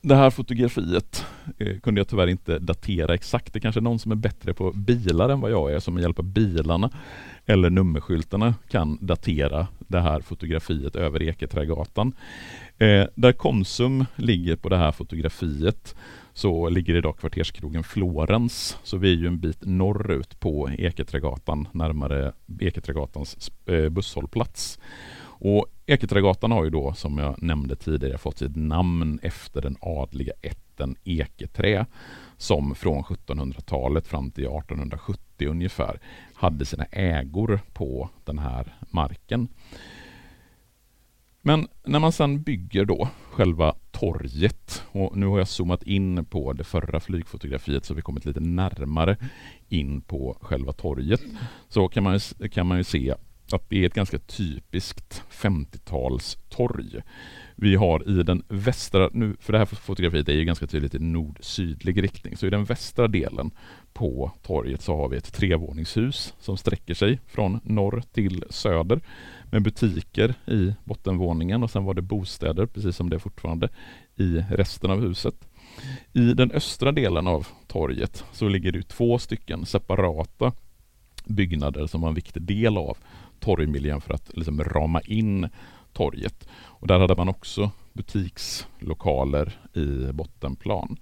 det 0.00 0.14
här 0.14 0.30
fotografiet 0.30 1.26
eh, 1.58 1.78
kunde 1.78 2.00
jag 2.00 2.08
tyvärr 2.08 2.26
inte 2.26 2.58
datera 2.58 3.14
exakt. 3.14 3.52
Det 3.52 3.60
kanske 3.60 3.78
är 3.78 3.82
någon 3.82 3.98
som 3.98 4.12
är 4.12 4.16
bättre 4.16 4.54
på 4.54 4.72
bilar 4.72 5.28
än 5.28 5.40
vad 5.40 5.50
jag 5.50 5.72
är 5.72 5.80
som 5.80 5.94
med 5.94 6.02
hjälp 6.02 6.18
av 6.18 6.24
bilarna 6.24 6.90
eller 7.46 7.70
nummerskyltarna 7.70 8.54
kan 8.68 8.98
datera 9.00 9.66
det 9.78 10.00
här 10.00 10.20
fotografiet 10.20 10.96
över 10.96 11.22
Eketrägatan. 11.22 12.12
Eh, 12.78 13.06
där 13.14 13.32
Konsum 13.32 14.04
ligger 14.16 14.56
på 14.56 14.68
det 14.68 14.76
här 14.76 14.92
fotografiet 14.92 15.94
så 16.34 16.68
ligger 16.68 16.94
idag 16.94 17.18
kvarterskrogen 17.18 17.84
Florens. 17.84 18.78
Så 18.82 18.96
vi 18.96 19.12
är 19.12 19.16
ju 19.16 19.26
en 19.26 19.40
bit 19.40 19.58
norrut 19.60 20.40
på 20.40 20.70
Eketrägatan 20.78 21.68
närmare 21.72 22.32
Eketrägatans 22.60 23.50
eh, 23.66 23.88
busshållplats. 23.88 24.78
Och 25.44 25.66
Eketrägatan 25.86 26.52
har 26.52 26.64
ju 26.64 26.70
då 26.70 26.92
som 26.92 27.18
jag 27.18 27.42
nämnde 27.42 27.76
tidigare 27.76 28.18
fått 28.18 28.38
sitt 28.38 28.56
namn 28.56 29.18
efter 29.22 29.62
den 29.62 29.76
adliga 29.80 30.32
ätten 30.42 30.96
Eketrä 31.04 31.86
som 32.36 32.74
från 32.74 33.02
1700-talet 33.02 34.08
fram 34.08 34.30
till 34.30 34.44
1870 34.44 35.48
ungefär 35.48 36.00
hade 36.34 36.64
sina 36.64 36.84
ägor 36.84 37.60
på 37.72 38.10
den 38.24 38.38
här 38.38 38.76
marken. 38.90 39.48
Men 41.42 41.68
när 41.84 41.98
man 41.98 42.12
sedan 42.12 42.42
bygger 42.42 42.84
då 42.84 43.08
själva 43.30 43.74
torget 43.90 44.82
och 44.92 45.16
nu 45.16 45.26
har 45.26 45.38
jag 45.38 45.48
zoomat 45.48 45.82
in 45.82 46.24
på 46.24 46.52
det 46.52 46.64
förra 46.64 47.00
flygfotografiet 47.00 47.84
så 47.84 47.94
vi 47.94 48.02
kommit 48.02 48.24
lite 48.24 48.40
närmare 48.40 49.16
in 49.68 50.00
på 50.00 50.38
själva 50.40 50.72
torget 50.72 51.20
så 51.68 51.88
kan 51.88 52.02
man, 52.02 52.18
ju- 52.38 52.48
kan 52.48 52.66
man 52.66 52.78
ju 52.78 52.84
se 52.84 53.14
att 53.52 53.68
det 53.68 53.82
är 53.82 53.86
ett 53.86 53.94
ganska 53.94 54.18
typiskt 54.18 55.22
50-talstorg. 55.30 57.02
Vi 57.56 57.74
har 57.74 58.20
i 58.20 58.22
den 58.22 58.42
västra, 58.48 59.10
nu, 59.12 59.36
för 59.40 59.52
det 59.52 59.58
här 59.58 59.66
fotografiet 59.66 60.28
är 60.28 60.32
ju 60.32 60.44
ganska 60.44 60.66
tydligt 60.66 60.94
i 60.94 60.98
nord-sydlig 60.98 62.02
riktning, 62.02 62.36
så 62.36 62.46
i 62.46 62.50
den 62.50 62.64
västra 62.64 63.08
delen 63.08 63.50
på 63.92 64.32
torget 64.42 64.82
så 64.82 64.96
har 64.96 65.08
vi 65.08 65.16
ett 65.16 65.32
trevåningshus 65.32 66.34
som 66.38 66.56
sträcker 66.56 66.94
sig 66.94 67.20
från 67.26 67.60
norr 67.64 68.02
till 68.12 68.44
söder 68.50 69.00
med 69.52 69.62
butiker 69.62 70.34
i 70.46 70.74
bottenvåningen 70.84 71.62
och 71.62 71.70
sen 71.70 71.84
var 71.84 71.94
det 71.94 72.02
bostäder, 72.02 72.66
precis 72.66 72.96
som 72.96 73.10
det 73.10 73.16
är 73.16 73.20
fortfarande, 73.20 73.68
i 74.16 74.44
resten 74.50 74.90
av 74.90 75.00
huset. 75.00 75.34
I 76.12 76.34
den 76.34 76.50
östra 76.50 76.92
delen 76.92 77.26
av 77.26 77.46
torget 77.66 78.24
så 78.32 78.48
ligger 78.48 78.72
det 78.72 78.88
två 78.88 79.18
stycken 79.18 79.66
separata 79.66 80.52
byggnader 81.24 81.86
som 81.86 82.00
var 82.00 82.08
en 82.08 82.14
viktig 82.14 82.42
del 82.42 82.76
av 82.76 82.98
torgmiljön 83.40 84.00
för 84.00 84.14
att 84.14 84.30
liksom 84.36 84.64
rama 84.64 85.00
in 85.00 85.48
torget. 85.92 86.48
Och 86.52 86.86
där 86.86 87.00
hade 87.00 87.16
man 87.16 87.28
också 87.28 87.70
butikslokaler 87.92 89.58
i 89.74 90.12
bottenplan. 90.12 90.96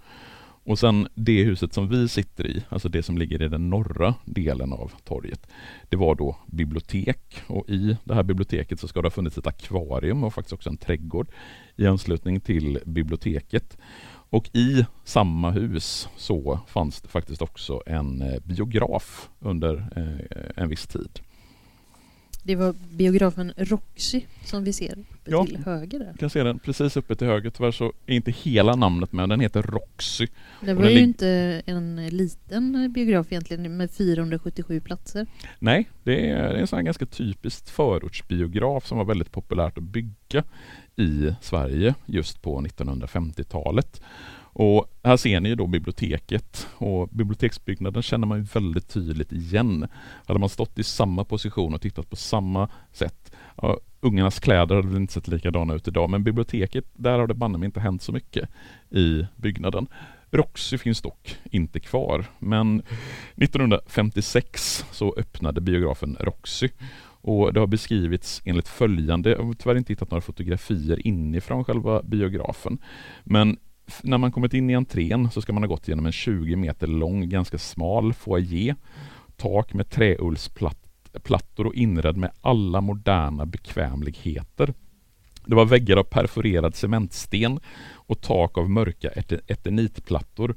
Och 0.71 0.79
sen 0.79 1.09
det 1.15 1.45
huset 1.45 1.73
som 1.73 1.89
vi 1.89 2.09
sitter 2.09 2.47
i, 2.47 2.65
alltså 2.69 2.89
det 2.89 3.03
som 3.03 3.19
ligger 3.19 3.43
i 3.43 3.49
den 3.49 3.71
norra 3.71 4.15
delen 4.25 4.73
av 4.73 4.93
torget, 5.05 5.47
det 5.89 5.97
var 5.97 6.15
då 6.15 6.37
bibliotek 6.47 7.43
och 7.47 7.69
i 7.69 7.97
det 8.05 8.15
här 8.15 8.23
biblioteket 8.23 8.81
så 8.81 8.89
ska 8.89 9.03
det 9.03 9.07
ha 9.07 9.11
funnits 9.11 9.39
ett 9.39 9.47
akvarium 9.47 10.25
och 10.25 10.35
faktiskt 10.35 10.53
också 10.53 10.69
en 10.69 10.77
trädgård 10.77 11.29
i 11.77 11.87
anslutning 11.87 12.41
till 12.41 12.79
biblioteket. 12.85 13.79
Och 14.31 14.51
i 14.53 14.85
samma 15.05 15.51
hus 15.51 16.09
så 16.17 16.61
fanns 16.67 17.01
det 17.01 17.09
faktiskt 17.09 17.43
också 17.43 17.83
en 17.87 18.23
eh, 18.23 18.41
biograf 18.45 19.29
under 19.39 19.89
eh, 19.97 20.63
en 20.63 20.69
viss 20.69 20.87
tid. 20.87 21.21
Det 22.43 22.57
var 22.57 22.75
biografen 22.91 23.53
Roxy 23.57 24.23
som 24.45 24.65
vi 24.65 24.73
ser 24.73 24.93
uppe 24.93 25.31
Ja. 25.31 25.47
till 25.47 25.57
höger 25.57 25.99
där. 25.99 26.15
Kan 26.19 26.31
se 26.31 26.43
den 26.43 26.59
precis 26.59 26.97
uppe 26.97 27.15
till 27.17 27.27
höger. 27.27 27.51
Tyvärr 27.51 27.71
så 27.73 27.93
är 28.07 28.15
inte 28.15 28.31
hela 28.31 28.77
namnet 28.77 29.13
med. 29.13 29.29
Den 29.29 29.41
heter 29.41 29.63
Roxy. 29.63 30.27
Det 30.61 30.75
var 30.75 30.85
ju 30.89 30.95
lig- 30.95 31.03
inte 31.03 31.63
en 31.67 32.07
liten 32.07 32.93
biograf 32.93 33.27
egentligen 33.33 33.77
med 33.77 33.91
477 33.91 34.81
platser. 34.81 35.27
Nej, 35.59 35.89
det 36.05 36.31
är, 36.31 36.43
det 36.43 36.49
är 36.49 36.61
en 36.61 36.67
sån 36.67 36.77
här 36.77 36.85
ganska 36.85 37.07
typiskt 37.07 37.71
förortsbiograf 37.71 38.87
som 38.87 38.99
var 38.99 39.05
väldigt 39.05 39.33
populärt 39.33 39.79
att 39.79 39.85
bygga 39.85 40.45
i 40.97 41.35
Sverige 41.41 41.95
just 42.07 42.43
på 42.43 42.61
1950-talet. 42.61 44.01
Och 44.53 44.87
här 45.03 45.17
ser 45.17 45.41
ni 45.41 45.55
då 45.55 45.67
biblioteket 45.67 46.69
och 46.77 47.09
biblioteksbyggnaden 47.09 48.03
känner 48.03 48.27
man 48.27 48.39
ju 48.39 48.45
väldigt 48.45 48.89
tydligt 48.89 49.33
igen. 49.33 49.89
Hade 50.27 50.41
man 50.41 50.49
stått 50.49 50.79
i 50.79 50.85
samma 50.85 51.25
position 51.25 51.75
och 51.75 51.81
tittat 51.81 52.11
på 52.11 52.17
samma 52.17 52.69
sätt, 52.93 53.33
ja, 53.63 53.79
ungarnas 54.01 54.41
kläder 54.41 54.75
hade 54.75 54.97
inte 54.97 55.13
sett 55.13 55.29
likadana 55.29 55.75
ut 55.75 55.89
idag, 55.89 56.11
men 56.11 56.25
biblioteket, 56.25 56.85
där 56.93 57.19
har 57.19 57.27
det 57.27 57.35
banne 57.35 57.67
inte 57.67 57.81
hänt 57.81 58.03
så 58.03 58.13
mycket 58.13 58.49
i 58.91 59.27
byggnaden. 59.37 59.87
Roxy 60.31 60.79
finns 60.79 61.03
dock 61.03 61.37
inte 61.45 61.81
kvar, 61.81 62.25
men 62.39 62.83
1956 63.37 64.85
så 64.93 65.15
öppnade 65.17 65.61
biografen 65.61 66.17
Roxy 66.21 66.69
och 67.23 67.53
det 67.53 67.61
har 67.61 67.67
beskrivits 67.67 68.43
enligt 68.45 68.69
följande, 68.69 69.31
jag 69.31 69.43
har 69.43 69.55
tyvärr 69.55 69.77
inte 69.77 69.93
hittat 69.93 70.11
några 70.11 70.21
fotografier 70.21 71.07
inifrån 71.07 71.65
själva 71.65 72.03
biografen, 72.03 72.79
men 73.25 73.57
när 74.03 74.19
man 74.19 74.33
kommit 74.33 74.55
in 74.55 74.71
i 74.71 74.75
entrén 74.75 75.31
så 75.31 75.43
ska 75.43 75.53
man 75.53 75.63
ha 75.63 75.69
gått 75.69 75.89
genom 75.89 76.07
en 76.07 76.13
20 76.13 76.57
meter 76.57 76.87
lång, 76.87 77.29
ganska 77.29 77.59
smal 77.59 78.13
foyer, 78.13 78.77
tak 79.37 79.75
med 79.75 79.91
träullsplattor 79.91 81.67
och 81.67 81.75
inredd 81.75 82.17
med 82.17 82.31
alla 82.41 82.81
moderna 82.81 83.47
bekvämligheter. 83.47 84.75
Det 85.47 85.55
var 85.55 85.65
väggar 85.65 85.97
av 85.97 86.03
perforerad 86.03 86.75
cementsten 86.75 87.61
och 87.93 88.21
tak 88.21 88.59
av 88.59 88.71
mörka 88.71 89.09
eternitplattor 89.47 90.55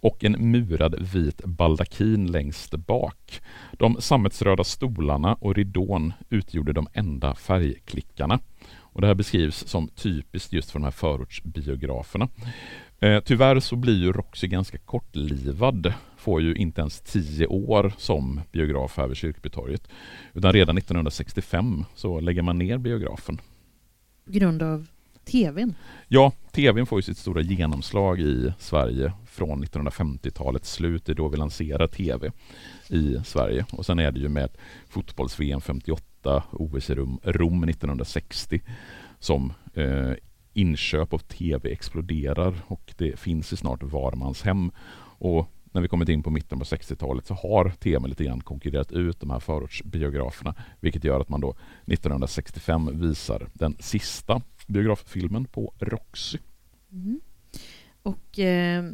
och 0.00 0.24
en 0.24 0.50
murad 0.50 0.94
vit 1.12 1.44
baldakin 1.44 2.26
längst 2.26 2.74
bak. 2.74 3.40
De 3.72 3.96
sammetsröda 4.00 4.64
stolarna 4.64 5.34
och 5.34 5.54
ridån 5.54 6.12
utgjorde 6.30 6.72
de 6.72 6.88
enda 6.92 7.34
färgklickarna. 7.34 8.40
Och 8.96 9.02
det 9.02 9.06
här 9.06 9.14
beskrivs 9.14 9.66
som 9.66 9.88
typiskt 9.88 10.52
just 10.52 10.70
för 10.70 10.78
de 10.78 10.84
här 10.84 10.90
förortsbiograferna. 10.90 12.28
Eh, 13.00 13.20
tyvärr 13.24 13.60
så 13.60 13.76
blir 13.76 13.96
ju 13.96 14.12
Roxy 14.12 14.48
ganska 14.48 14.78
kortlivad, 14.78 15.94
får 16.16 16.42
ju 16.42 16.54
inte 16.54 16.80
ens 16.80 17.00
tio 17.00 17.46
år 17.46 17.92
som 17.98 18.40
biograf 18.52 18.96
här 18.96 19.06
vid 19.06 19.16
Kyrkbytorget. 19.16 19.88
Utan 20.34 20.52
redan 20.52 20.78
1965 20.78 21.84
så 21.94 22.20
lägger 22.20 22.42
man 22.42 22.58
ner 22.58 22.78
biografen. 22.78 23.40
På 24.24 24.32
grund 24.32 24.62
av 24.62 24.86
TVn? 25.26 25.74
Ja, 26.08 26.32
TVn 26.52 26.86
får 26.86 26.98
ju 26.98 27.02
sitt 27.02 27.18
stora 27.18 27.40
genomslag 27.40 28.20
i 28.20 28.52
Sverige 28.58 29.12
från 29.26 29.64
1950-talets 29.64 30.72
slut. 30.72 31.06
Det 31.06 31.12
är 31.12 31.16
då 31.16 31.28
vi 31.28 31.36
lanserar 31.36 31.86
TV 31.86 32.30
i 32.88 33.16
Sverige. 33.24 33.66
Och 33.72 33.86
sen 33.86 33.98
är 33.98 34.12
det 34.12 34.20
ju 34.20 34.28
med 34.28 34.50
fotbolls-VM 34.88 35.60
58, 35.60 36.42
OS 36.52 36.90
i 36.90 36.94
Rom, 36.94 37.20
Rom 37.22 37.64
1960 37.64 38.60
som 39.18 39.52
eh, 39.74 40.12
inköp 40.52 41.12
av 41.12 41.18
TV 41.18 41.72
exploderar 41.72 42.54
och 42.66 42.94
det 42.96 43.18
finns 43.18 43.52
i 43.52 43.56
snart 43.56 43.82
var 43.82 44.12
mans 44.12 44.42
hem. 44.42 44.70
Och 45.18 45.50
när 45.72 45.82
vi 45.82 45.88
kommit 45.88 46.08
in 46.08 46.22
på 46.22 46.30
mitten 46.30 46.58
på 46.58 46.64
60-talet 46.64 47.26
så 47.26 47.34
har 47.34 47.70
TV 47.70 48.08
lite 48.08 48.24
grann 48.24 48.40
konkurrerat 48.40 48.92
ut 48.92 49.20
de 49.20 49.30
här 49.30 49.40
förortsbiograferna, 49.40 50.54
vilket 50.80 51.04
gör 51.04 51.20
att 51.20 51.28
man 51.28 51.40
då 51.40 51.54
1965 51.86 53.00
visar 53.00 53.48
den 53.52 53.76
sista 53.80 54.40
biograffilmen 54.66 55.44
på 55.44 55.74
Roxy. 55.78 56.38
Mm. 56.92 57.20
Och 58.02 58.38
eh, 58.38 58.84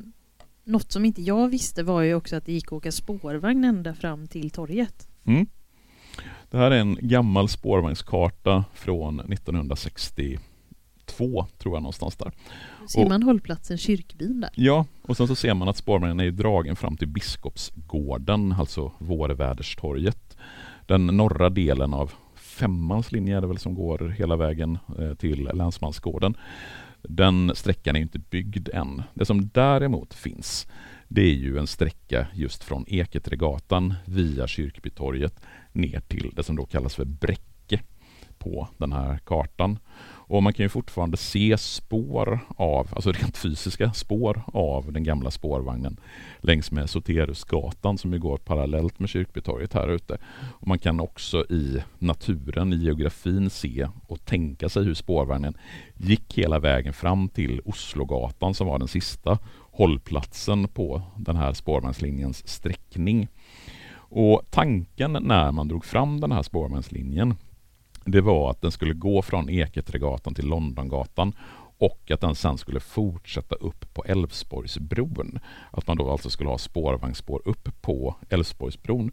något 0.64 0.92
som 0.92 1.04
inte 1.04 1.22
jag 1.22 1.48
visste 1.48 1.82
var 1.82 2.02
ju 2.02 2.14
också 2.14 2.36
att 2.36 2.46
det 2.46 2.52
gick 2.52 2.66
att 2.66 2.72
åka 2.72 2.92
spårvagn 2.92 3.64
ända 3.64 3.94
fram 3.94 4.26
till 4.26 4.50
torget. 4.50 5.08
Mm. 5.24 5.46
Det 6.50 6.58
här 6.58 6.70
är 6.70 6.80
en 6.80 6.98
gammal 7.00 7.48
spårvagnskarta 7.48 8.64
från 8.74 9.20
1960 9.20 10.38
två, 11.16 11.46
tror 11.58 11.74
jag 11.76 11.82
någonstans 11.82 12.16
där. 12.16 12.32
Ser 12.88 13.08
man 13.08 13.22
hållplatsen 13.22 13.78
Kyrkbyn 13.78 14.40
där? 14.40 14.50
Ja, 14.54 14.86
och 15.02 15.16
sen 15.16 15.28
så 15.28 15.34
ser 15.34 15.54
man 15.54 15.68
att 15.68 15.76
spårvagnen 15.76 16.20
är 16.20 16.30
dragen 16.30 16.76
fram 16.76 16.96
till 16.96 17.08
Biskopsgården, 17.08 18.52
alltså 18.52 18.92
Vårväderstorget. 18.98 20.36
Den 20.86 21.06
norra 21.06 21.50
delen 21.50 21.94
av 21.94 22.12
femmans 22.62 23.12
linje 23.12 23.36
är 23.36 23.40
det 23.40 23.46
väl 23.46 23.58
som 23.58 23.74
går 23.74 24.08
hela 24.18 24.36
vägen 24.36 24.78
eh, 24.98 25.14
till 25.14 25.50
Länsmansgården. 25.54 26.36
Den 27.02 27.52
sträckan 27.54 27.96
är 27.96 28.00
inte 28.00 28.18
byggd 28.18 28.68
än. 28.72 29.02
Det 29.14 29.24
som 29.24 29.48
däremot 29.48 30.14
finns, 30.14 30.66
det 31.08 31.22
är 31.22 31.34
ju 31.34 31.58
en 31.58 31.66
sträcka 31.66 32.26
just 32.34 32.64
från 32.64 32.84
Eketregatan 32.88 33.94
via 34.04 34.46
Kyrkbytorget 34.46 35.40
ner 35.72 36.00
till 36.00 36.30
det 36.36 36.42
som 36.42 36.56
då 36.56 36.66
kallas 36.66 36.94
för 36.94 37.04
Bräcke 37.04 37.80
på 38.38 38.68
den 38.78 38.92
här 38.92 39.18
kartan. 39.18 39.78
Och 40.32 40.42
man 40.42 40.52
kan 40.52 40.64
ju 40.64 40.68
fortfarande 40.68 41.16
se 41.16 41.58
spår 41.58 42.40
av, 42.56 42.88
alltså 42.92 43.12
rent 43.12 43.36
fysiska 43.36 43.92
spår 43.92 44.42
av 44.46 44.92
den 44.92 45.04
gamla 45.04 45.30
spårvagnen 45.30 45.96
längs 46.40 46.70
med 46.70 46.90
Soterusgatan 46.90 47.98
som 47.98 48.12
ju 48.12 48.18
går 48.18 48.36
parallellt 48.36 48.98
med 48.98 49.08
Kyrkbytorget 49.08 49.72
här 49.72 49.88
ute. 49.88 50.18
Och 50.60 50.66
man 50.66 50.78
kan 50.78 51.00
också 51.00 51.44
i 51.50 51.82
naturen, 51.98 52.72
i 52.72 52.76
geografin 52.76 53.50
se 53.50 53.88
och 54.06 54.24
tänka 54.24 54.68
sig 54.68 54.84
hur 54.84 54.94
spårvagnen 54.94 55.54
gick 55.96 56.38
hela 56.38 56.58
vägen 56.58 56.92
fram 56.92 57.28
till 57.28 57.60
Oslogatan 57.64 58.54
som 58.54 58.66
var 58.66 58.78
den 58.78 58.88
sista 58.88 59.38
hållplatsen 59.72 60.68
på 60.68 61.02
den 61.16 61.36
här 61.36 61.52
spårvagnslinjens 61.52 62.48
sträckning. 62.48 63.28
Och 63.94 64.42
tanken 64.50 65.12
när 65.12 65.52
man 65.52 65.68
drog 65.68 65.84
fram 65.84 66.20
den 66.20 66.32
här 66.32 66.42
spårvagnslinjen 66.42 67.34
det 68.04 68.20
var 68.20 68.50
att 68.50 68.60
den 68.60 68.72
skulle 68.72 68.94
gå 68.94 69.22
från 69.22 69.50
Eketregatan 69.50 70.34
till 70.34 70.46
Londongatan 70.46 71.32
och 71.78 72.10
att 72.10 72.20
den 72.20 72.34
sen 72.34 72.58
skulle 72.58 72.80
fortsätta 72.80 73.54
upp 73.54 73.94
på 73.94 74.04
Älvsborgsbron. 74.04 75.38
Att 75.70 75.86
man 75.86 75.96
då 75.96 76.10
alltså 76.10 76.30
skulle 76.30 76.50
ha 76.50 76.58
spårvagnsspår 76.58 77.42
upp 77.44 77.82
på 77.82 78.16
Älvsborgsbron. 78.28 79.10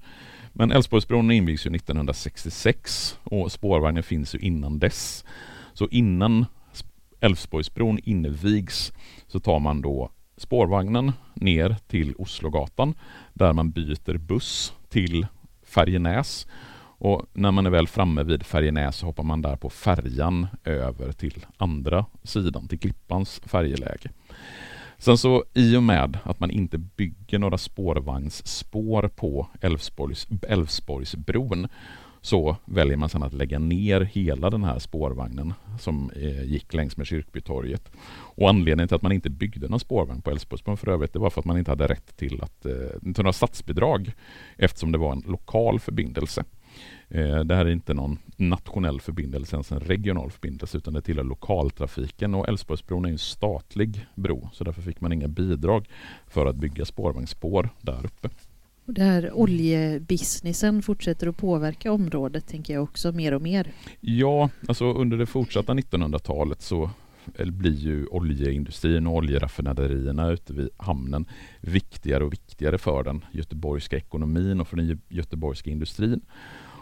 Men 0.53 0.71
Älvsborgsbron 0.71 1.31
invigs 1.31 1.65
ju 1.65 1.75
1966 1.75 3.19
och 3.23 3.51
spårvagnen 3.51 4.03
finns 4.03 4.35
ju 4.35 4.39
innan 4.39 4.79
dess. 4.79 5.25
Så 5.73 5.87
innan 5.87 6.45
Älvsborgsbron 7.19 7.99
invigs 8.03 8.93
så 9.27 9.39
tar 9.39 9.59
man 9.59 9.81
då 9.81 10.09
spårvagnen 10.37 11.11
ner 11.33 11.75
till 11.87 12.15
Oslogatan 12.17 12.93
där 13.33 13.53
man 13.53 13.71
byter 13.71 14.17
buss 14.17 14.73
till 14.89 15.27
Färjenäs 15.63 16.47
och 16.99 17.25
när 17.33 17.51
man 17.51 17.65
är 17.65 17.69
väl 17.69 17.87
framme 17.87 18.23
vid 18.23 18.43
Färjenäs 18.45 18.95
så 18.95 19.05
hoppar 19.05 19.23
man 19.23 19.41
där 19.41 19.55
på 19.55 19.69
färjan 19.69 20.47
över 20.63 21.11
till 21.11 21.45
andra 21.57 22.05
sidan, 22.23 22.67
till 22.67 22.79
Klippans 22.79 23.41
färjeläge. 23.45 24.09
Sen 24.97 25.17
så 25.17 25.43
i 25.53 25.77
och 25.77 25.83
med 25.83 26.17
att 26.23 26.39
man 26.39 26.51
inte 26.51 26.77
bygger 26.77 27.39
några 27.39 27.57
spårvagnsspår 27.57 29.07
på 29.07 29.47
Älvsborgs, 29.61 30.27
Älvsborgsbron 30.47 31.67
så 32.21 32.57
väljer 32.65 32.97
man 32.97 33.09
sedan 33.09 33.23
att 33.23 33.33
lägga 33.33 33.59
ner 33.59 34.01
hela 34.01 34.49
den 34.49 34.63
här 34.63 34.79
spårvagnen 34.79 35.53
som 35.79 36.11
eh, 36.15 36.43
gick 36.43 36.73
längs 36.73 36.97
med 36.97 37.07
Kyrkbytorget. 37.07 37.91
Och 38.11 38.49
anledningen 38.49 38.87
till 38.87 38.95
att 38.95 39.01
man 39.01 39.11
inte 39.11 39.29
byggde 39.29 39.67
någon 39.67 39.79
spårvagn 39.79 40.21
på 40.21 40.31
Älvsborgsbron 40.31 40.77
för 40.77 40.89
övrigt, 40.89 41.13
det 41.13 41.19
var 41.19 41.29
för 41.29 41.41
att 41.41 41.45
man 41.45 41.57
inte 41.57 41.71
hade 41.71 41.87
rätt 41.87 42.17
till, 42.17 42.41
att, 42.41 42.65
eh, 42.65 42.99
till 42.99 43.23
några 43.23 43.33
statsbidrag 43.33 44.11
eftersom 44.57 44.91
det 44.91 44.97
var 44.97 45.11
en 45.11 45.23
lokal 45.27 45.79
förbindelse. 45.79 46.43
Eh, 47.09 47.39
det 47.39 47.55
här 47.55 47.65
är 47.65 47.69
inte 47.69 47.93
någon 47.93 48.17
nationell 48.37 49.01
förbindelse, 49.01 49.55
ens 49.55 49.71
en 49.71 49.79
regional 49.79 50.31
förbindelse, 50.31 50.77
utan 50.77 50.93
det 50.93 51.01
tillhör 51.01 51.23
lokaltrafiken 51.23 52.35
och 52.35 52.47
Älvsborgsbron 52.47 53.05
är 53.05 53.09
en 53.09 53.17
statlig 53.17 54.07
bro, 54.15 54.49
så 54.53 54.63
därför 54.63 54.81
fick 54.81 55.01
man 55.01 55.13
inga 55.13 55.27
bidrag 55.27 55.89
för 56.27 56.45
att 56.45 56.55
bygga 56.55 56.85
spårvagnsspår 56.85 57.69
där 57.81 58.05
uppe. 58.05 58.29
Och 58.85 58.93
det 58.93 59.03
här 59.03 59.31
oljebusinessen 59.33 60.81
fortsätter 60.81 61.27
att 61.27 61.37
påverka 61.37 61.91
området, 61.91 62.47
tänker 62.47 62.73
jag 62.73 62.83
också, 62.83 63.11
mer 63.11 63.33
och 63.33 63.41
mer. 63.41 63.71
Ja, 63.99 64.49
alltså 64.67 64.93
under 64.93 65.17
det 65.17 65.25
fortsatta 65.25 65.73
1900-talet 65.73 66.61
så 66.61 66.89
blir 67.37 67.75
ju 67.75 68.05
oljeindustrin 68.07 69.07
och 69.07 69.15
oljeraffinaderierna 69.15 70.29
ute 70.29 70.53
vid 70.53 70.69
hamnen 70.77 71.25
viktigare 71.61 72.23
och 72.23 72.33
viktigare 72.33 72.77
för 72.77 73.03
den 73.03 73.25
göteborgska 73.31 73.97
ekonomin 73.97 74.61
och 74.61 74.67
för 74.67 74.77
den 74.77 75.01
göteborgska 75.09 75.69
industrin. 75.69 76.21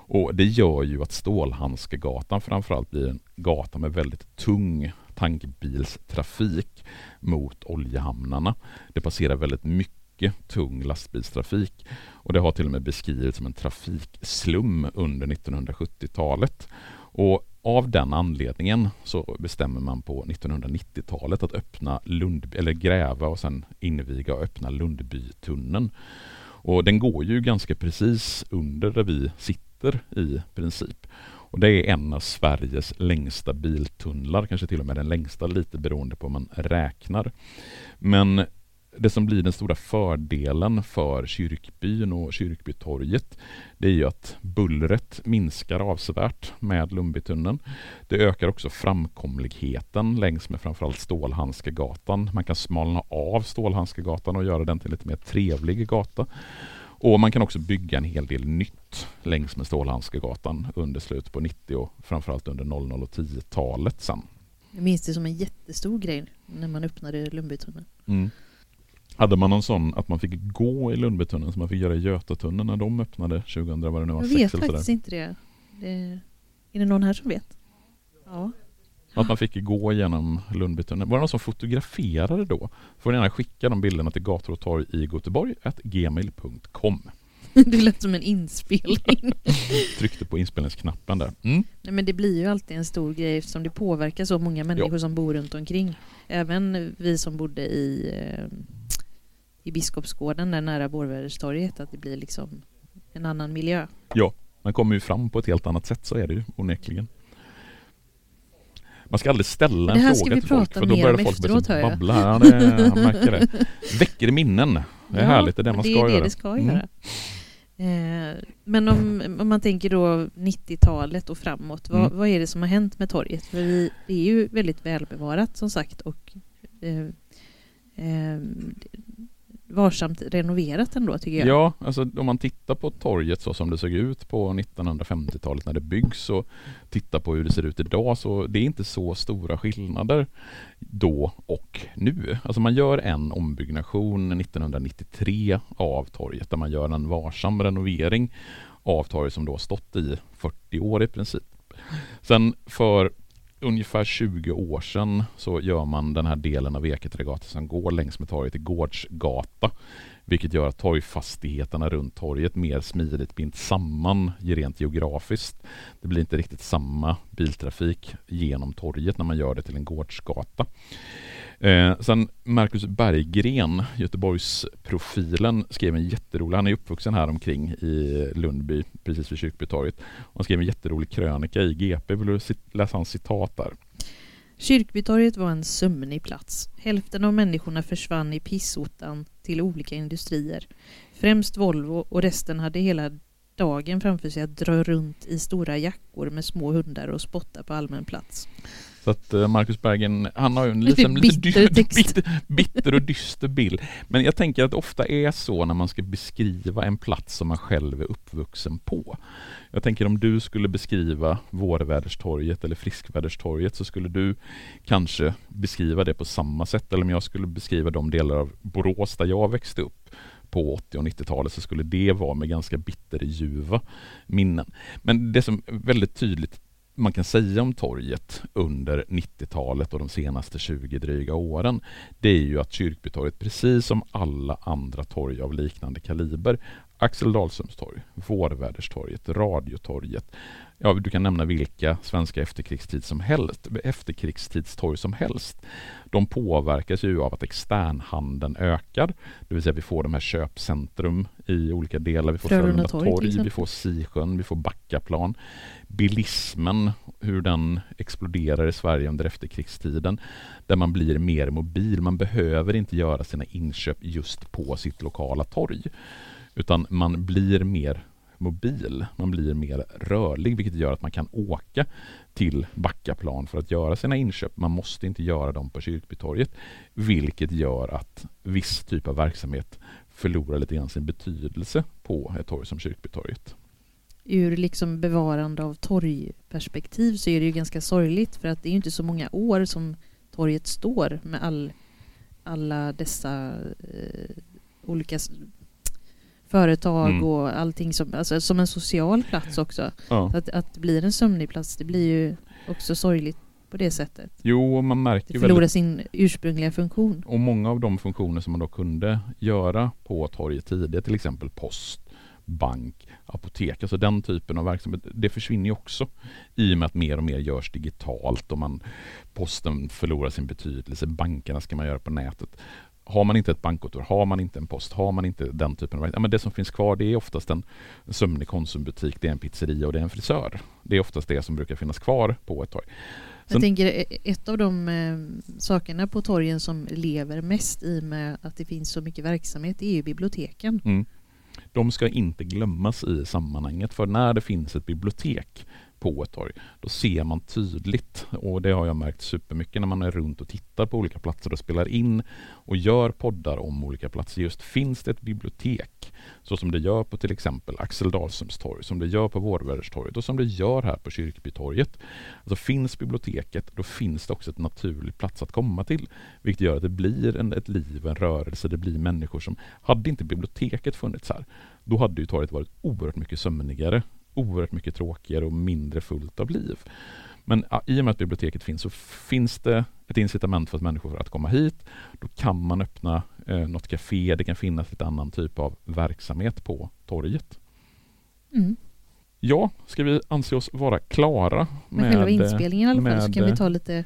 Och 0.08 0.36
Det 0.36 0.44
gör 0.44 0.84
ju 0.84 1.02
att 1.02 1.12
Stålhandskegatan 1.12 2.42
framförallt 2.42 2.90
blir 2.90 3.08
en 3.08 3.20
gata 3.36 3.80
med 3.80 3.94
väldigt 3.94 4.36
tung 4.36 4.92
tankbilstrafik 5.16 6.86
mot 7.20 7.64
oljehamnarna. 7.64 8.56
Det 8.94 9.02
passerar 9.02 9.36
väldigt 9.36 9.64
mycket 9.64 10.48
tung 10.48 10.84
lastbilstrafik 10.84 11.86
och 12.08 12.34
det 12.34 12.40
har 12.40 12.52
till 12.52 12.66
och 12.66 12.72
med 12.72 12.82
beskrivits 12.82 13.38
som 13.38 13.46
en 13.46 13.54
trafikslum 13.54 14.88
under 14.94 15.28
1970-talet. 15.28 16.68
Och 17.12 17.50
av 17.62 17.90
den 17.90 18.14
anledningen 18.14 18.90
så 19.04 19.36
bestämmer 19.40 19.80
man 19.80 20.02
på 20.02 20.26
1990-talet 20.26 21.44
att 21.44 21.54
öppna 21.54 22.00
Lund, 22.04 22.56
eller 22.56 22.72
gräva 22.72 23.28
och 23.28 23.40
sen 23.40 23.66
inviga 23.80 24.34
och 24.34 24.42
öppna 24.44 24.70
Lundbytunneln. 24.70 25.92
Och 26.68 26.84
den 26.84 27.00
går 27.00 27.26
ju 27.26 27.42
ganska 27.42 27.76
precis 27.76 28.46
under 28.50 28.92
där 28.92 29.04
vi 29.04 29.32
sitter 29.38 29.67
i 30.16 30.42
princip. 30.56 31.08
Och 31.50 31.60
det 31.60 31.70
är 31.70 31.94
en 31.94 32.14
av 32.14 32.20
Sveriges 32.20 33.00
längsta 33.00 33.54
biltunnlar, 33.54 34.46
kanske 34.46 34.68
till 34.68 34.80
och 34.80 34.86
med 34.86 34.96
den 34.96 35.10
längsta, 35.10 35.48
lite 35.48 35.78
beroende 35.78 36.16
på 36.16 36.28
hur 36.28 36.34
man 36.34 36.50
räknar. 36.54 37.32
Men 38.00 38.46
det 39.00 39.10
som 39.10 39.26
blir 39.26 39.44
den 39.44 39.54
stora 39.54 39.76
fördelen 39.76 40.84
för 40.84 41.26
kyrkbyn 41.26 42.14
och 42.14 42.34
Kyrkbytorget 42.34 43.38
det 43.78 43.88
är 43.88 43.92
ju 43.92 44.06
att 44.06 44.38
bullret 44.42 45.22
minskar 45.26 45.80
avsevärt 45.80 46.54
med 46.60 46.92
Lundbytunneln. 46.92 47.60
Det 48.08 48.16
ökar 48.16 48.48
också 48.48 48.70
framkomligheten 48.70 50.16
längs 50.16 50.50
med 50.50 50.62
framförallt 50.62 51.00
Stålhandskegatan. 51.00 52.30
Man 52.34 52.44
kan 52.44 52.56
smalna 52.56 53.02
av 53.10 53.42
Stålhandskegatan 53.42 54.36
och 54.36 54.46
göra 54.46 54.64
den 54.64 54.80
till 54.80 54.92
lite 54.92 55.08
mer 55.08 55.16
trevlig 55.16 55.88
gata. 55.88 56.26
Och 57.00 57.20
man 57.20 57.32
kan 57.32 57.42
också 57.42 57.60
bygga 57.60 57.98
en 57.98 58.04
hel 58.04 58.28
del 58.28 58.46
nytt 58.46 59.08
längs 59.24 59.58
med 59.58 59.68
Stålhandskegatan 59.68 60.68
under 60.76 61.00
slutet 61.00 61.32
på 61.32 61.40
90 61.40 61.76
och 61.76 61.94
framförallt 62.04 62.48
under 62.48 62.64
00 62.66 63.04
och 63.04 63.10
10-talet 63.10 64.02
sen. 64.02 64.22
Jag 64.72 64.84
minns 64.84 65.02
det 65.02 65.14
som 65.14 65.26
en 65.26 65.34
jättestor 65.34 66.00
grej 66.00 66.26
när 66.46 66.68
man 66.68 66.84
öppnade 66.84 67.30
Lundbytunneln. 67.30 67.86
Mm. 68.06 68.30
Hade 69.16 69.36
man 69.36 69.50
någon 69.50 69.64
sån 69.64 69.94
att 69.94 70.08
man 70.08 70.20
fick 70.20 70.34
gå 70.42 70.94
i 70.94 70.96
Lundbytunneln 70.96 71.54
som 71.54 71.60
man 71.60 71.70
fick 71.70 71.82
göra 71.82 71.96
i 71.96 72.00
Götatunneln 72.00 72.68
när 72.68 72.78
de 72.78 73.00
öppnade 73.00 73.42
2000 73.42 73.82
vad 73.82 74.02
det 74.02 74.06
nu 74.06 74.14
var? 74.14 74.22
Jag 74.22 74.30
vet 74.30 74.52
faktiskt 74.52 74.90
inte 74.90 75.12
det. 75.12 75.36
det. 75.82 76.20
Är 76.72 76.80
det 76.80 76.86
någon 76.86 77.04
här 77.04 77.14
som 77.14 77.30
vet? 77.30 77.58
Ja. 78.26 78.52
Att 79.18 79.28
man 79.28 79.38
fick 79.38 79.64
gå 79.64 79.94
igenom 79.94 80.42
Lundbytunneln. 80.54 81.10
Var 81.10 81.18
det 81.18 81.22
någon 81.22 81.30
som 81.30 81.40
fotograferade 81.40 82.46
då? 82.46 82.70
Får 83.00 83.12
ni 83.12 83.18
gärna 83.18 83.30
skicka 83.30 83.70
de 83.70 83.82
bilderna 83.82 84.12
till 84.12 84.22
gator 84.22 84.54
och 84.54 84.60
torg 84.60 84.86
i 84.94 85.06
Göteborg 85.14 85.56
gmail.com 85.84 87.02
Det 87.54 87.82
lät 87.82 88.02
som 88.02 88.16
en 88.16 88.22
inspelning. 88.22 89.34
Tryckte 89.98 90.26
på 90.26 90.38
inspelningsknappen 90.38 91.18
där. 91.18 91.32
Mm. 91.42 91.64
Nej, 91.82 91.94
men 91.94 92.06
det 92.06 92.14
blir 92.14 92.40
ju 92.40 92.46
alltid 92.46 92.78
en 92.78 92.86
stor 92.86 93.14
grej 93.14 93.38
eftersom 93.38 93.64
det 93.64 93.70
påverkar 93.70 94.26
så 94.26 94.40
många 94.40 94.64
människor 94.64 94.94
ja. 94.94 95.00
som 95.00 95.16
bor 95.16 95.34
runt 95.34 95.56
omkring. 95.56 95.98
Även 96.28 96.96
vi 96.98 97.18
som 97.18 97.38
bodde 97.38 97.62
i 97.62 98.12
eh, 98.14 98.46
i 99.68 99.72
Biskopsgården 99.72 100.52
där 100.52 100.62
nära 100.62 100.90
Borväderstorget 100.90 101.80
att 101.80 101.92
det 101.92 101.98
blir 101.98 102.18
liksom 102.18 102.62
en 103.14 103.26
annan 103.26 103.54
miljö. 103.54 103.88
Ja, 104.14 104.34
man 104.62 104.74
kommer 104.74 104.94
ju 104.94 105.00
fram 105.00 105.30
på 105.30 105.40
ett 105.40 105.48
helt 105.48 105.68
annat 105.68 105.86
sätt 105.86 106.06
så 106.06 106.16
är 106.16 106.28
det 106.28 106.34
ju 106.34 106.44
onekligen. 106.56 107.08
Man 109.10 109.20
ska 109.20 109.30
aldrig 109.30 109.46
ställa 109.46 109.96
en 109.96 110.16
fråga 110.16 110.36
till 110.36 110.48
folk 110.48 110.74
för 110.74 110.86
då 110.86 110.96
börjar 110.96 111.18
folk 111.18 111.30
efteråt, 111.30 111.68
babbla. 111.68 112.22
Ja, 112.22 112.40
det, 112.40 112.96
märker 112.96 113.32
det. 113.32 113.48
Väcker 114.00 114.32
minnen. 114.32 114.74
Det 115.08 115.20
är 115.20 115.24
ja, 115.24 115.28
härligt, 115.28 115.56
det 115.56 115.62
är 115.62 115.64
det 115.64 115.74
man 115.74 115.84
ska 115.84 115.94
det 115.94 116.00
är 116.00 116.10
göra. 116.10 116.24
Det 116.24 116.30
ska 116.30 116.50
mm. 116.50 116.66
göra. 116.68 116.88
Eh, 117.80 118.36
men 118.64 118.88
om, 118.88 119.38
om, 119.40 119.48
man 119.50 119.62
tänker 119.62 119.90
då 119.90 120.06
90-talet 120.36 121.30
och 121.30 121.38
framåt, 121.38 121.90
vad, 121.90 122.02
mm. 122.02 122.18
vad, 122.18 122.28
är 122.28 122.40
det 122.40 122.48
som 122.48 122.62
har 122.62 122.70
hänt 122.70 123.00
med 123.00 123.10
torget? 123.10 123.46
För 123.46 123.58
vi, 123.58 123.90
det 124.08 124.14
är 124.14 124.24
ju 124.24 124.48
väldigt 124.48 124.86
välbevarat 124.86 125.58
som 125.58 125.70
sagt 125.70 126.02
och 126.02 126.34
eh, 126.82 127.06
eh, 128.06 128.40
varsamt 129.78 130.22
renoverat 130.22 130.96
ändå 130.96 131.18
tycker 131.18 131.38
jag. 131.38 131.48
Ja, 131.48 131.74
alltså 131.80 132.06
om 132.18 132.26
man 132.26 132.38
tittar 132.38 132.76
på 132.76 132.90
torget 132.90 133.42
så 133.42 133.54
som 133.54 133.70
det 133.70 133.78
såg 133.78 133.92
ut 133.92 134.28
på 134.28 134.54
1950-talet 134.54 135.66
när 135.66 135.74
det 135.74 135.80
byggs 135.80 136.30
och 136.30 136.48
tittar 136.90 137.20
på 137.20 137.36
hur 137.36 137.44
det 137.44 137.52
ser 137.52 137.66
ut 137.66 137.80
idag 137.80 138.18
så 138.18 138.48
det 138.48 138.60
är 138.60 138.64
inte 138.64 138.84
så 138.84 139.16
stora 139.16 139.58
skillnader 139.58 140.28
då 140.80 141.32
och 141.46 141.80
nu. 141.96 142.38
Alltså 142.44 142.62
man 142.62 142.74
gör 142.74 142.98
en 142.98 143.32
ombyggnation 143.32 144.42
1993 144.42 145.60
av 145.70 146.06
torget 146.06 146.50
där 146.50 146.58
man 146.58 146.72
gör 146.72 146.90
en 146.90 147.10
varsam 147.10 147.64
renovering 147.64 148.34
av 148.84 149.04
torget 149.04 149.34
som 149.34 149.46
då 149.46 149.58
stått 149.58 149.96
i 149.96 150.18
40 150.38 150.80
år 150.80 151.04
i 151.04 151.08
princip. 151.08 151.44
Sen 152.22 152.54
för 152.66 153.12
ungefär 153.60 154.04
20 154.04 154.52
år 154.52 154.82
sedan 154.82 155.24
så 155.38 155.62
gör 155.62 155.86
man 155.86 156.14
den 156.14 156.26
här 156.26 156.36
delen 156.36 156.76
av 156.76 156.88
Eketrägatan 156.88 157.48
som 157.48 157.68
går 157.68 157.92
längs 157.92 158.20
med 158.20 158.30
torget 158.30 158.52
till 158.52 158.64
Gårdsgata. 158.64 159.72
Vilket 160.26 160.54
gör 160.54 160.68
att 160.68 160.78
torgfastigheterna 160.78 161.90
runt 161.90 162.16
torget 162.16 162.56
mer 162.56 162.82
smidigt 162.82 163.36
binds 163.36 163.68
samman 163.68 164.32
rent 164.40 164.82
geografiskt. 164.82 165.64
Det 166.02 166.08
blir 166.08 166.22
inte 166.22 166.38
riktigt 166.38 166.62
samma 166.62 167.18
biltrafik 167.30 168.16
genom 168.28 168.74
torget 168.74 169.18
när 169.18 169.26
man 169.26 169.38
gör 169.38 169.56
det 169.56 169.62
till 169.62 169.76
en 169.76 169.86
gårdsgata. 169.86 170.66
Eh, 171.60 172.00
sen 172.00 172.28
Marcus 172.44 172.86
Berggren, 172.86 173.84
Göteborgsprofilen, 173.98 175.66
skrev 175.70 175.96
en 175.96 176.08
jätterolig, 176.10 176.56
han 176.56 176.68
är 176.68 176.74
uppvuxen 176.74 177.14
här 177.14 177.28
omkring 177.28 177.70
i 177.72 178.32
Lundby, 178.36 178.84
precis 179.04 179.32
vid 179.32 179.40
Kyrkbytorget. 179.40 179.96
Han 180.34 180.44
skrev 180.44 180.60
en 180.60 180.66
jätterolig 180.66 181.10
krönika 181.10 181.62
i 181.62 181.74
GP, 181.74 182.16
vill 182.16 182.28
du 182.28 182.40
läsa 182.72 182.98
hans 182.98 183.10
citat 183.10 183.58
där? 183.58 183.74
Kyrkbytorget 184.58 185.38
var 185.38 185.52
en 185.52 185.64
sömnig 185.64 186.24
plats. 186.24 186.70
Hälften 186.78 187.24
av 187.24 187.34
människorna 187.34 187.84
försvann 187.84 188.34
i 188.34 188.40
pissottan 188.40 189.26
till 189.42 189.62
olika 189.62 189.96
industrier. 189.96 190.68
Främst 191.14 191.58
Volvo 191.58 192.06
och 192.10 192.22
resten 192.22 192.60
hade 192.60 192.80
hela 192.80 193.12
dagen 193.58 194.02
framför 194.02 194.30
sig 194.30 194.44
att 194.44 194.58
dra 194.58 194.84
runt 194.84 195.26
i 195.26 195.40
stora 195.40 195.78
jackor 195.78 196.30
med 196.30 196.46
små 196.46 196.72
hundar 196.72 197.08
och 197.08 197.22
spotta 197.22 197.64
på 197.64 197.74
allmän 197.74 198.06
plats. 198.06 198.48
Så 199.08 199.12
att 199.12 199.34
eh, 199.34 199.48
Marcus 199.48 199.82
Bergen, 199.82 200.28
han 200.36 200.58
har 200.58 200.66
ju 200.66 200.72
en 200.72 200.82
liksom, 200.86 201.18
lite 201.18 201.42
bitter, 201.42 201.70
bitter, 201.96 202.42
bitter 202.48 202.94
och 202.94 203.02
dyster 203.02 203.48
bild. 203.48 203.82
Men 204.08 204.24
jag 204.24 204.36
tänker 204.36 204.64
att 204.64 204.72
det 204.72 204.78
ofta 204.78 205.06
är 205.06 205.32
så 205.32 205.66
när 205.66 205.74
man 205.74 205.88
ska 205.88 206.02
beskriva 206.02 206.86
en 206.86 206.98
plats 206.98 207.36
som 207.36 207.48
man 207.48 207.58
själv 207.58 208.02
är 208.02 208.12
uppvuxen 208.12 208.80
på. 208.80 209.18
Jag 209.72 209.84
tänker 209.84 210.06
om 210.06 210.20
du 210.20 210.40
skulle 210.40 210.68
beskriva 210.68 211.38
Vårväderstorget 211.50 212.64
eller 212.64 212.76
Friskväderstorget 212.76 213.76
så 213.76 213.86
skulle 213.86 214.10
du 214.10 214.36
kanske 214.86 215.34
beskriva 215.48 216.04
det 216.04 216.14
på 216.14 216.26
samma 216.26 216.66
sätt. 216.66 216.94
Eller 216.94 217.04
om 217.04 217.10
jag 217.10 217.24
skulle 217.24 217.48
beskriva 217.48 217.90
de 217.90 218.10
delar 218.10 218.36
av 218.36 218.52
Borås 218.62 219.18
där 219.18 219.26
jag 219.26 219.52
växte 219.52 219.82
upp 219.82 219.97
på 220.52 220.74
80 220.74 220.98
och 220.98 221.04
90-talet 221.04 221.54
så 221.54 221.62
skulle 221.62 221.84
det 221.84 222.12
vara 222.12 222.34
med 222.34 222.50
ganska 222.50 222.78
bitterljuva 222.78 223.82
minnen. 224.28 224.72
Men 225.02 225.32
det 225.32 225.42
som 225.42 225.62
är 225.68 225.74
väldigt 225.74 226.16
tydligt 226.16 226.62
man 226.98 227.14
kan 227.14 227.24
säga 227.24 227.62
om 227.62 227.74
torget 227.74 228.42
under 228.54 229.06
90-talet 229.08 229.94
och 229.94 230.00
de 230.00 230.10
senaste 230.10 230.60
20 230.60 231.00
dryga 231.00 231.34
åren 231.34 231.82
det 232.20 232.30
är 232.30 232.42
ju 232.42 232.60
att 232.60 232.72
Kyrkbytorget 232.72 233.40
precis 233.40 233.86
som 233.86 234.04
alla 234.12 234.58
andra 234.62 235.04
torg 235.04 235.42
av 235.42 235.54
liknande 235.54 236.00
kaliber 236.00 236.60
Axel 237.00 237.32
Dahlströms 237.32 237.76
torg, 237.76 238.02
Vårväderstorget, 238.14 239.30
Radiotorget. 239.30 240.36
Ja, 240.78 240.94
du 240.94 241.10
kan 241.10 241.24
nämna 241.24 241.46
vilka 241.46 241.98
svenska 242.02 242.42
efterkrigstid 242.42 243.04
som 243.04 243.20
helst, 243.20 243.68
efterkrigstidstorg 243.84 244.98
som 244.98 245.14
helst. 245.14 245.62
De 246.06 246.26
påverkas 246.26 247.04
ju 247.04 247.22
av 247.22 247.34
att 247.34 247.44
externhandeln 247.44 248.56
ökar, 248.60 249.08
det 249.48 249.56
vill 249.56 249.64
säga 249.64 249.74
vi 249.74 249.82
får 249.82 250.04
de 250.04 250.14
här 250.14 250.22
köpcentrum 250.22 251.28
i 251.46 251.72
olika 251.72 252.00
delar. 252.00 252.32
Vi 252.32 252.38
får 252.38 252.50
Frölunda 252.50 252.88
torg, 252.88 253.12
torg 253.12 253.44
vi 253.44 253.50
får 253.50 253.66
Sisjön, 253.66 254.38
vi 254.38 254.44
får 254.44 254.56
Backaplan. 254.56 255.34
Bilismen, 255.88 256.92
hur 257.20 257.42
den 257.42 257.80
exploderar 257.98 258.68
i 258.68 258.72
Sverige 258.72 259.10
under 259.10 259.26
efterkrigstiden, 259.26 260.20
där 260.66 260.76
man 260.76 260.94
blir 260.94 261.18
mer 261.18 261.50
mobil. 261.50 262.02
Man 262.02 262.18
behöver 262.18 262.76
inte 262.76 262.96
göra 262.96 263.24
sina 263.24 263.44
inköp 263.44 263.98
just 264.02 264.52
på 264.52 264.76
sitt 264.76 265.02
lokala 265.02 265.44
torg. 265.44 265.82
Utan 266.58 266.88
man 266.90 267.26
blir 267.26 267.64
mer 267.64 268.06
mobil, 268.38 269.06
man 269.16 269.32
blir 269.32 269.54
mer 269.54 269.86
rörlig 270.00 270.58
vilket 270.58 270.76
gör 270.76 270.94
att 270.94 271.02
man 271.02 271.12
kan 271.12 271.28
åka 271.32 271.86
till 272.34 272.68
Backaplan 272.74 273.48
för 273.48 273.58
att 273.58 273.72
göra 273.72 273.96
sina 273.96 274.16
inköp. 274.16 274.58
Man 274.58 274.72
måste 274.72 275.08
inte 275.08 275.24
göra 275.24 275.52
dem 275.52 275.70
på 275.70 275.82
Kyrkbytorget 275.82 276.52
vilket 276.94 277.52
gör 277.52 277.94
att 277.94 278.26
viss 278.44 278.84
typ 278.84 279.08
av 279.08 279.16
verksamhet 279.16 279.80
förlorar 280.10 280.60
lite 280.60 280.76
grann 280.76 280.90
sin 280.90 281.06
betydelse 281.06 281.84
på 282.04 282.36
ett 282.40 282.48
torg 282.48 282.66
som 282.66 282.80
Kyrkbytorget. 282.80 283.56
Ur 284.24 284.58
liksom 284.58 285.02
bevarande 285.02 285.64
av 285.64 285.74
torgperspektiv 285.74 287.16
så 287.16 287.30
är 287.30 287.40
det 287.40 287.46
ju 287.46 287.52
ganska 287.52 287.82
sorgligt 287.82 288.36
för 288.36 288.48
att 288.48 288.64
det 288.64 288.70
är 288.70 288.74
inte 288.74 288.92
så 288.92 289.04
många 289.04 289.30
år 289.32 289.66
som 289.66 289.96
torget 290.32 290.68
står 290.68 291.20
med 291.24 291.44
all, 291.44 291.74
alla 292.44 292.94
dessa 292.94 293.54
eh, 293.80 294.36
olika 294.86 295.20
företag 296.50 297.10
mm. 297.10 297.24
och 297.24 297.60
allting 297.60 297.94
som, 297.94 298.14
alltså, 298.14 298.42
som 298.42 298.60
en 298.60 298.68
social 298.68 299.24
plats 299.24 299.58
också. 299.58 299.92
Ja. 300.10 300.32
Att, 300.36 300.50
att 300.50 300.74
det 300.74 300.80
blir 300.80 301.04
en 301.04 301.12
sömnig 301.12 301.50
plats, 301.50 301.78
det 301.78 301.86
blir 301.86 302.08
ju 302.08 302.36
också 302.68 302.96
sorgligt 302.96 303.38
på 303.70 303.78
det 303.78 303.92
sättet. 303.92 304.32
Jo, 304.42 304.82
man 304.82 305.04
märker 305.04 305.34
Det 305.34 305.40
förlorar 305.40 305.56
väldigt... 305.56 305.72
sin 305.72 306.02
ursprungliga 306.12 306.72
funktion. 306.72 307.24
Och 307.26 307.40
många 307.40 307.72
av 307.72 307.80
de 307.80 307.98
funktioner 307.98 308.42
som 308.42 308.52
man 308.52 308.60
då 308.60 308.68
kunde 308.68 309.20
göra 309.40 309.92
på 310.04 310.28
torget 310.28 310.66
tidigare, 310.66 311.02
till 311.02 311.16
exempel 311.16 311.50
post, 311.50 312.02
bank, 312.46 313.08
apotek, 313.26 313.84
alltså 313.84 313.98
den 313.98 314.22
typen 314.22 314.58
av 314.58 314.66
verksamhet, 314.66 315.02
det 315.14 315.30
försvinner 315.30 315.66
ju 315.66 315.72
också 315.72 316.08
i 316.56 316.74
och 316.74 316.78
med 316.78 316.86
att 316.86 316.94
mer 316.94 317.18
och 317.18 317.24
mer 317.24 317.40
görs 317.40 317.72
digitalt 317.72 318.52
och 318.52 318.58
man, 318.58 318.84
posten 319.34 319.90
förlorar 319.90 320.30
sin 320.30 320.48
betydelse, 320.48 321.08
bankerna 321.08 321.62
ska 321.62 321.76
man 321.76 321.86
göra 321.86 322.00
på 322.00 322.12
nätet 322.12 322.50
har 323.10 323.24
man 323.24 323.38
inte 323.38 323.52
ett 323.52 323.62
bankkontor, 323.62 324.06
har 324.10 324.26
man 324.26 324.40
inte 324.40 324.60
en 324.60 324.68
post, 324.68 324.94
har 324.94 325.12
man 325.12 325.26
inte 325.26 325.50
den 325.52 325.76
typen 325.76 326.00
av 326.00 326.10
ja, 326.14 326.20
men 326.20 326.32
Det 326.32 326.40
som 326.40 326.52
finns 326.52 326.72
kvar 326.72 326.96
det 326.96 327.06
är 327.06 327.16
oftast 327.16 327.50
en 327.50 327.64
sömnig 328.10 328.48
konsumbutik, 328.48 329.22
det 329.22 329.28
är 329.28 329.32
en 329.32 329.40
pizzeria 329.40 329.88
och 329.88 329.94
det 329.94 330.00
är 330.00 330.04
en 330.04 330.10
frisör. 330.10 330.60
Det 330.84 330.96
är 330.96 331.00
oftast 331.00 331.28
det 331.28 331.42
som 331.42 331.56
brukar 331.56 331.76
finnas 331.76 332.00
kvar 332.00 332.36
på 332.46 332.64
ett 332.64 332.70
torg. 332.70 332.86
Sen, 332.88 333.56
jag 333.56 333.62
tänker 333.62 333.86
e-, 333.86 334.18
ett 334.24 334.50
av 334.50 334.58
de 334.58 334.90
eh, 334.90 335.42
sakerna 335.58 336.08
på 336.08 336.22
torgen 336.22 336.60
som 336.60 336.88
lever 336.92 337.42
mest 337.42 337.84
i 337.84 338.02
med 338.02 338.38
att 338.42 338.56
det 338.58 338.66
finns 338.66 338.92
så 338.92 339.02
mycket 339.02 339.26
verksamhet 339.26 339.82
är 339.82 339.92
ju 339.92 340.04
biblioteken. 340.04 340.82
Mm. 340.86 341.06
De 341.74 341.92
ska 341.92 342.08
inte 342.08 342.44
glömmas 342.44 343.04
i 343.04 343.26
sammanhanget 343.26 343.94
för 343.94 344.06
när 344.06 344.34
det 344.34 344.42
finns 344.42 344.76
ett 344.76 344.86
bibliotek 344.86 345.66
på 346.00 346.24
ett 346.24 346.32
torg, 346.32 346.52
då 346.80 346.90
ser 346.90 347.24
man 347.24 347.40
tydligt 347.40 348.28
och 348.32 348.62
det 348.62 348.72
har 348.72 348.86
jag 348.86 348.96
märkt 348.96 349.22
supermycket 349.22 349.82
när 349.82 349.88
man 349.88 350.02
är 350.02 350.12
runt 350.12 350.42
och 350.42 350.48
tittar 350.48 350.86
på 350.86 350.98
olika 350.98 351.20
platser 351.20 351.54
och 351.54 351.60
spelar 351.60 351.88
in 351.88 352.24
och 352.40 352.78
gör 352.78 353.10
poddar 353.10 353.58
om 353.58 353.84
olika 353.84 354.10
platser. 354.10 354.42
Just 354.42 354.62
finns 354.62 355.04
det 355.04 355.12
ett 355.12 355.22
bibliotek 355.22 356.14
så 356.44 356.58
som 356.58 356.72
det 356.72 356.80
gör 356.80 357.04
på 357.04 357.18
till 357.18 357.32
exempel 357.32 357.76
Axel 357.80 358.12
Dahlströms 358.12 358.58
torg, 358.58 358.84
som 358.84 359.00
det 359.00 359.08
gör 359.08 359.30
på 359.30 359.40
Vårväderstorget 359.40 360.18
och 360.18 360.24
som 360.24 360.38
det 360.38 360.44
gör 360.44 360.82
här 360.82 360.98
på 360.98 361.10
Kyrkbytorget. 361.10 362.00
Alltså 362.40 362.56
finns 362.56 363.00
biblioteket, 363.00 363.72
då 363.76 363.84
finns 363.84 364.28
det 364.28 364.34
också 364.34 364.52
ett 364.52 364.58
naturligt 364.58 365.18
plats 365.18 365.44
att 365.44 365.52
komma 365.52 365.84
till, 365.84 366.10
vilket 366.42 366.62
gör 366.62 366.76
att 366.76 366.82
det 366.82 366.90
blir 366.90 367.38
en, 367.38 367.54
ett 367.54 367.68
liv, 367.68 368.08
en 368.08 368.16
rörelse, 368.16 368.68
det 368.68 368.78
blir 368.78 368.98
människor 368.98 369.40
som, 369.40 369.56
hade 369.82 370.10
inte 370.10 370.24
biblioteket 370.24 370.96
funnits 370.96 371.30
här, 371.30 371.46
då 371.84 371.98
hade 371.98 372.22
ju 372.22 372.26
torget 372.26 372.52
varit 372.52 372.72
oerhört 372.82 373.16
mycket 373.16 373.40
sömnigare 373.40 374.04
oerhört 374.38 374.72
mycket 374.72 374.96
tråkigare 374.96 375.46
och 375.46 375.54
mindre 375.54 376.02
fullt 376.02 376.40
av 376.40 376.50
liv. 376.50 376.80
Men 377.46 377.66
ja, 377.70 377.82
i 377.86 378.02
och 378.02 378.06
med 378.06 378.12
att 378.12 378.18
biblioteket 378.18 378.64
finns 378.64 378.82
så 378.82 378.90
finns 378.90 379.60
det 379.60 379.86
ett 380.08 380.18
incitament 380.18 380.70
för 380.70 380.78
att 380.78 380.82
människor 380.82 381.22
att 381.22 381.30
komma 381.30 381.48
hit. 381.48 381.86
Då 382.20 382.28
kan 382.28 382.62
man 382.62 382.82
öppna 382.82 383.24
eh, 383.48 383.68
något 383.68 383.88
café, 383.88 384.36
det 384.36 384.44
kan 384.44 384.56
finnas 384.56 384.92
lite 384.92 385.06
annan 385.06 385.32
typ 385.32 385.60
av 385.60 385.76
verksamhet 385.86 386.64
på 386.64 386.90
torget. 387.06 387.60
Mm. 388.54 388.76
Ja, 389.40 389.70
ska 389.86 390.04
vi 390.04 390.22
anse 390.28 390.56
oss 390.56 390.70
vara 390.74 391.00
klara 391.00 391.68
med, 391.90 392.02
med 392.02 392.12
själva 392.12 392.30
inspelningen 392.30 392.90
i 392.90 392.92
alla 392.92 393.10
fall, 393.10 393.22
så 393.22 393.34
kan 393.34 393.46
vi 393.46 393.56
ta 393.56 393.70
lite 393.70 394.06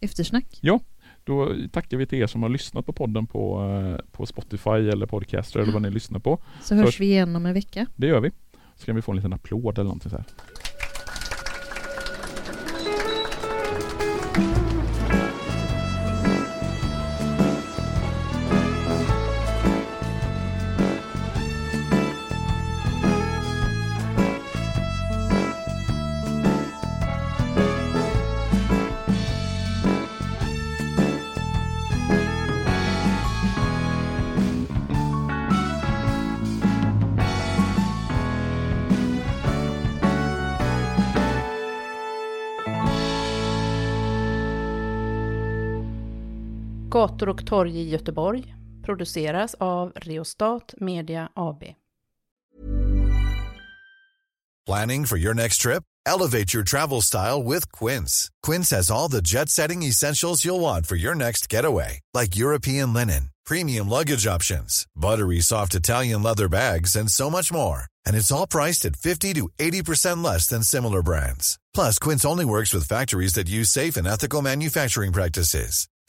eftersnack. 0.00 0.58
Ja, 0.60 0.80
då 1.24 1.54
tackar 1.72 1.96
vi 1.96 2.06
till 2.06 2.18
er 2.18 2.26
som 2.26 2.42
har 2.42 2.48
lyssnat 2.48 2.86
på 2.86 2.92
podden 2.92 3.26
på, 3.26 3.62
eh, 3.62 4.10
på 4.12 4.26
Spotify 4.26 4.70
eller 4.70 5.06
Podcaster 5.06 5.60
eller 5.60 5.72
vad 5.72 5.82
ni 5.82 5.90
lyssnar 5.90 6.18
på. 6.18 6.38
Så 6.62 6.74
hörs 6.74 7.00
vi 7.00 7.06
igen 7.06 7.36
om 7.36 7.46
en 7.46 7.54
vecka. 7.54 7.86
Det 7.96 8.06
gör 8.06 8.20
vi. 8.20 8.30
Så 8.80 8.86
kan 8.86 8.96
vi 8.96 9.02
få 9.02 9.12
en 9.12 9.16
liten 9.16 9.32
applåd 9.32 9.78
eller 9.78 9.84
någonting 9.84 10.10
så 10.10 10.16
här. 10.16 10.26
Gator 47.00 47.28
och 47.28 47.46
torg 47.46 47.80
i 47.80 47.88
Göteborg 47.88 48.54
produceras 48.84 49.54
av 49.60 49.92
Reostat 49.96 50.74
Media 50.76 51.28
AB. 51.34 51.64
Planning 54.66 55.06
for 55.06 55.18
your 55.18 55.34
next 55.34 55.62
trip? 55.62 55.82
Elevate 56.06 56.54
your 56.54 56.64
travel 56.64 57.02
style 57.02 57.42
with 57.42 57.72
Quince. 57.72 58.28
Quince 58.46 58.76
has 58.76 58.90
all 58.90 59.10
the 59.10 59.22
jet-setting 59.22 59.82
essentials 59.82 60.44
you'll 60.44 60.60
want 60.60 60.86
for 60.86 60.96
your 60.96 61.14
next 61.14 61.52
getaway, 61.52 62.00
like 62.18 62.40
European 62.40 62.92
linen, 62.92 63.30
premium 63.46 63.88
luggage 63.88 64.26
options, 64.26 64.86
buttery 64.94 65.40
soft 65.40 65.74
Italian 65.74 66.22
leather 66.22 66.48
bags, 66.48 66.96
and 66.96 67.10
so 67.10 67.30
much 67.30 67.52
more. 67.52 67.82
And 68.06 68.16
it's 68.16 68.32
all 68.32 68.46
priced 68.46 68.84
at 68.88 68.96
50 68.96 69.34
to 69.34 69.48
80% 69.58 70.24
less 70.24 70.46
than 70.48 70.62
similar 70.62 71.02
brands. 71.02 71.58
Plus, 71.74 71.98
Quince 71.98 72.26
only 72.26 72.44
works 72.44 72.74
with 72.74 72.88
factories 72.88 73.34
that 73.34 73.48
use 73.48 73.70
safe 73.70 73.96
and 73.96 74.06
ethical 74.06 74.42
manufacturing 74.42 75.12
practices. 75.12 75.88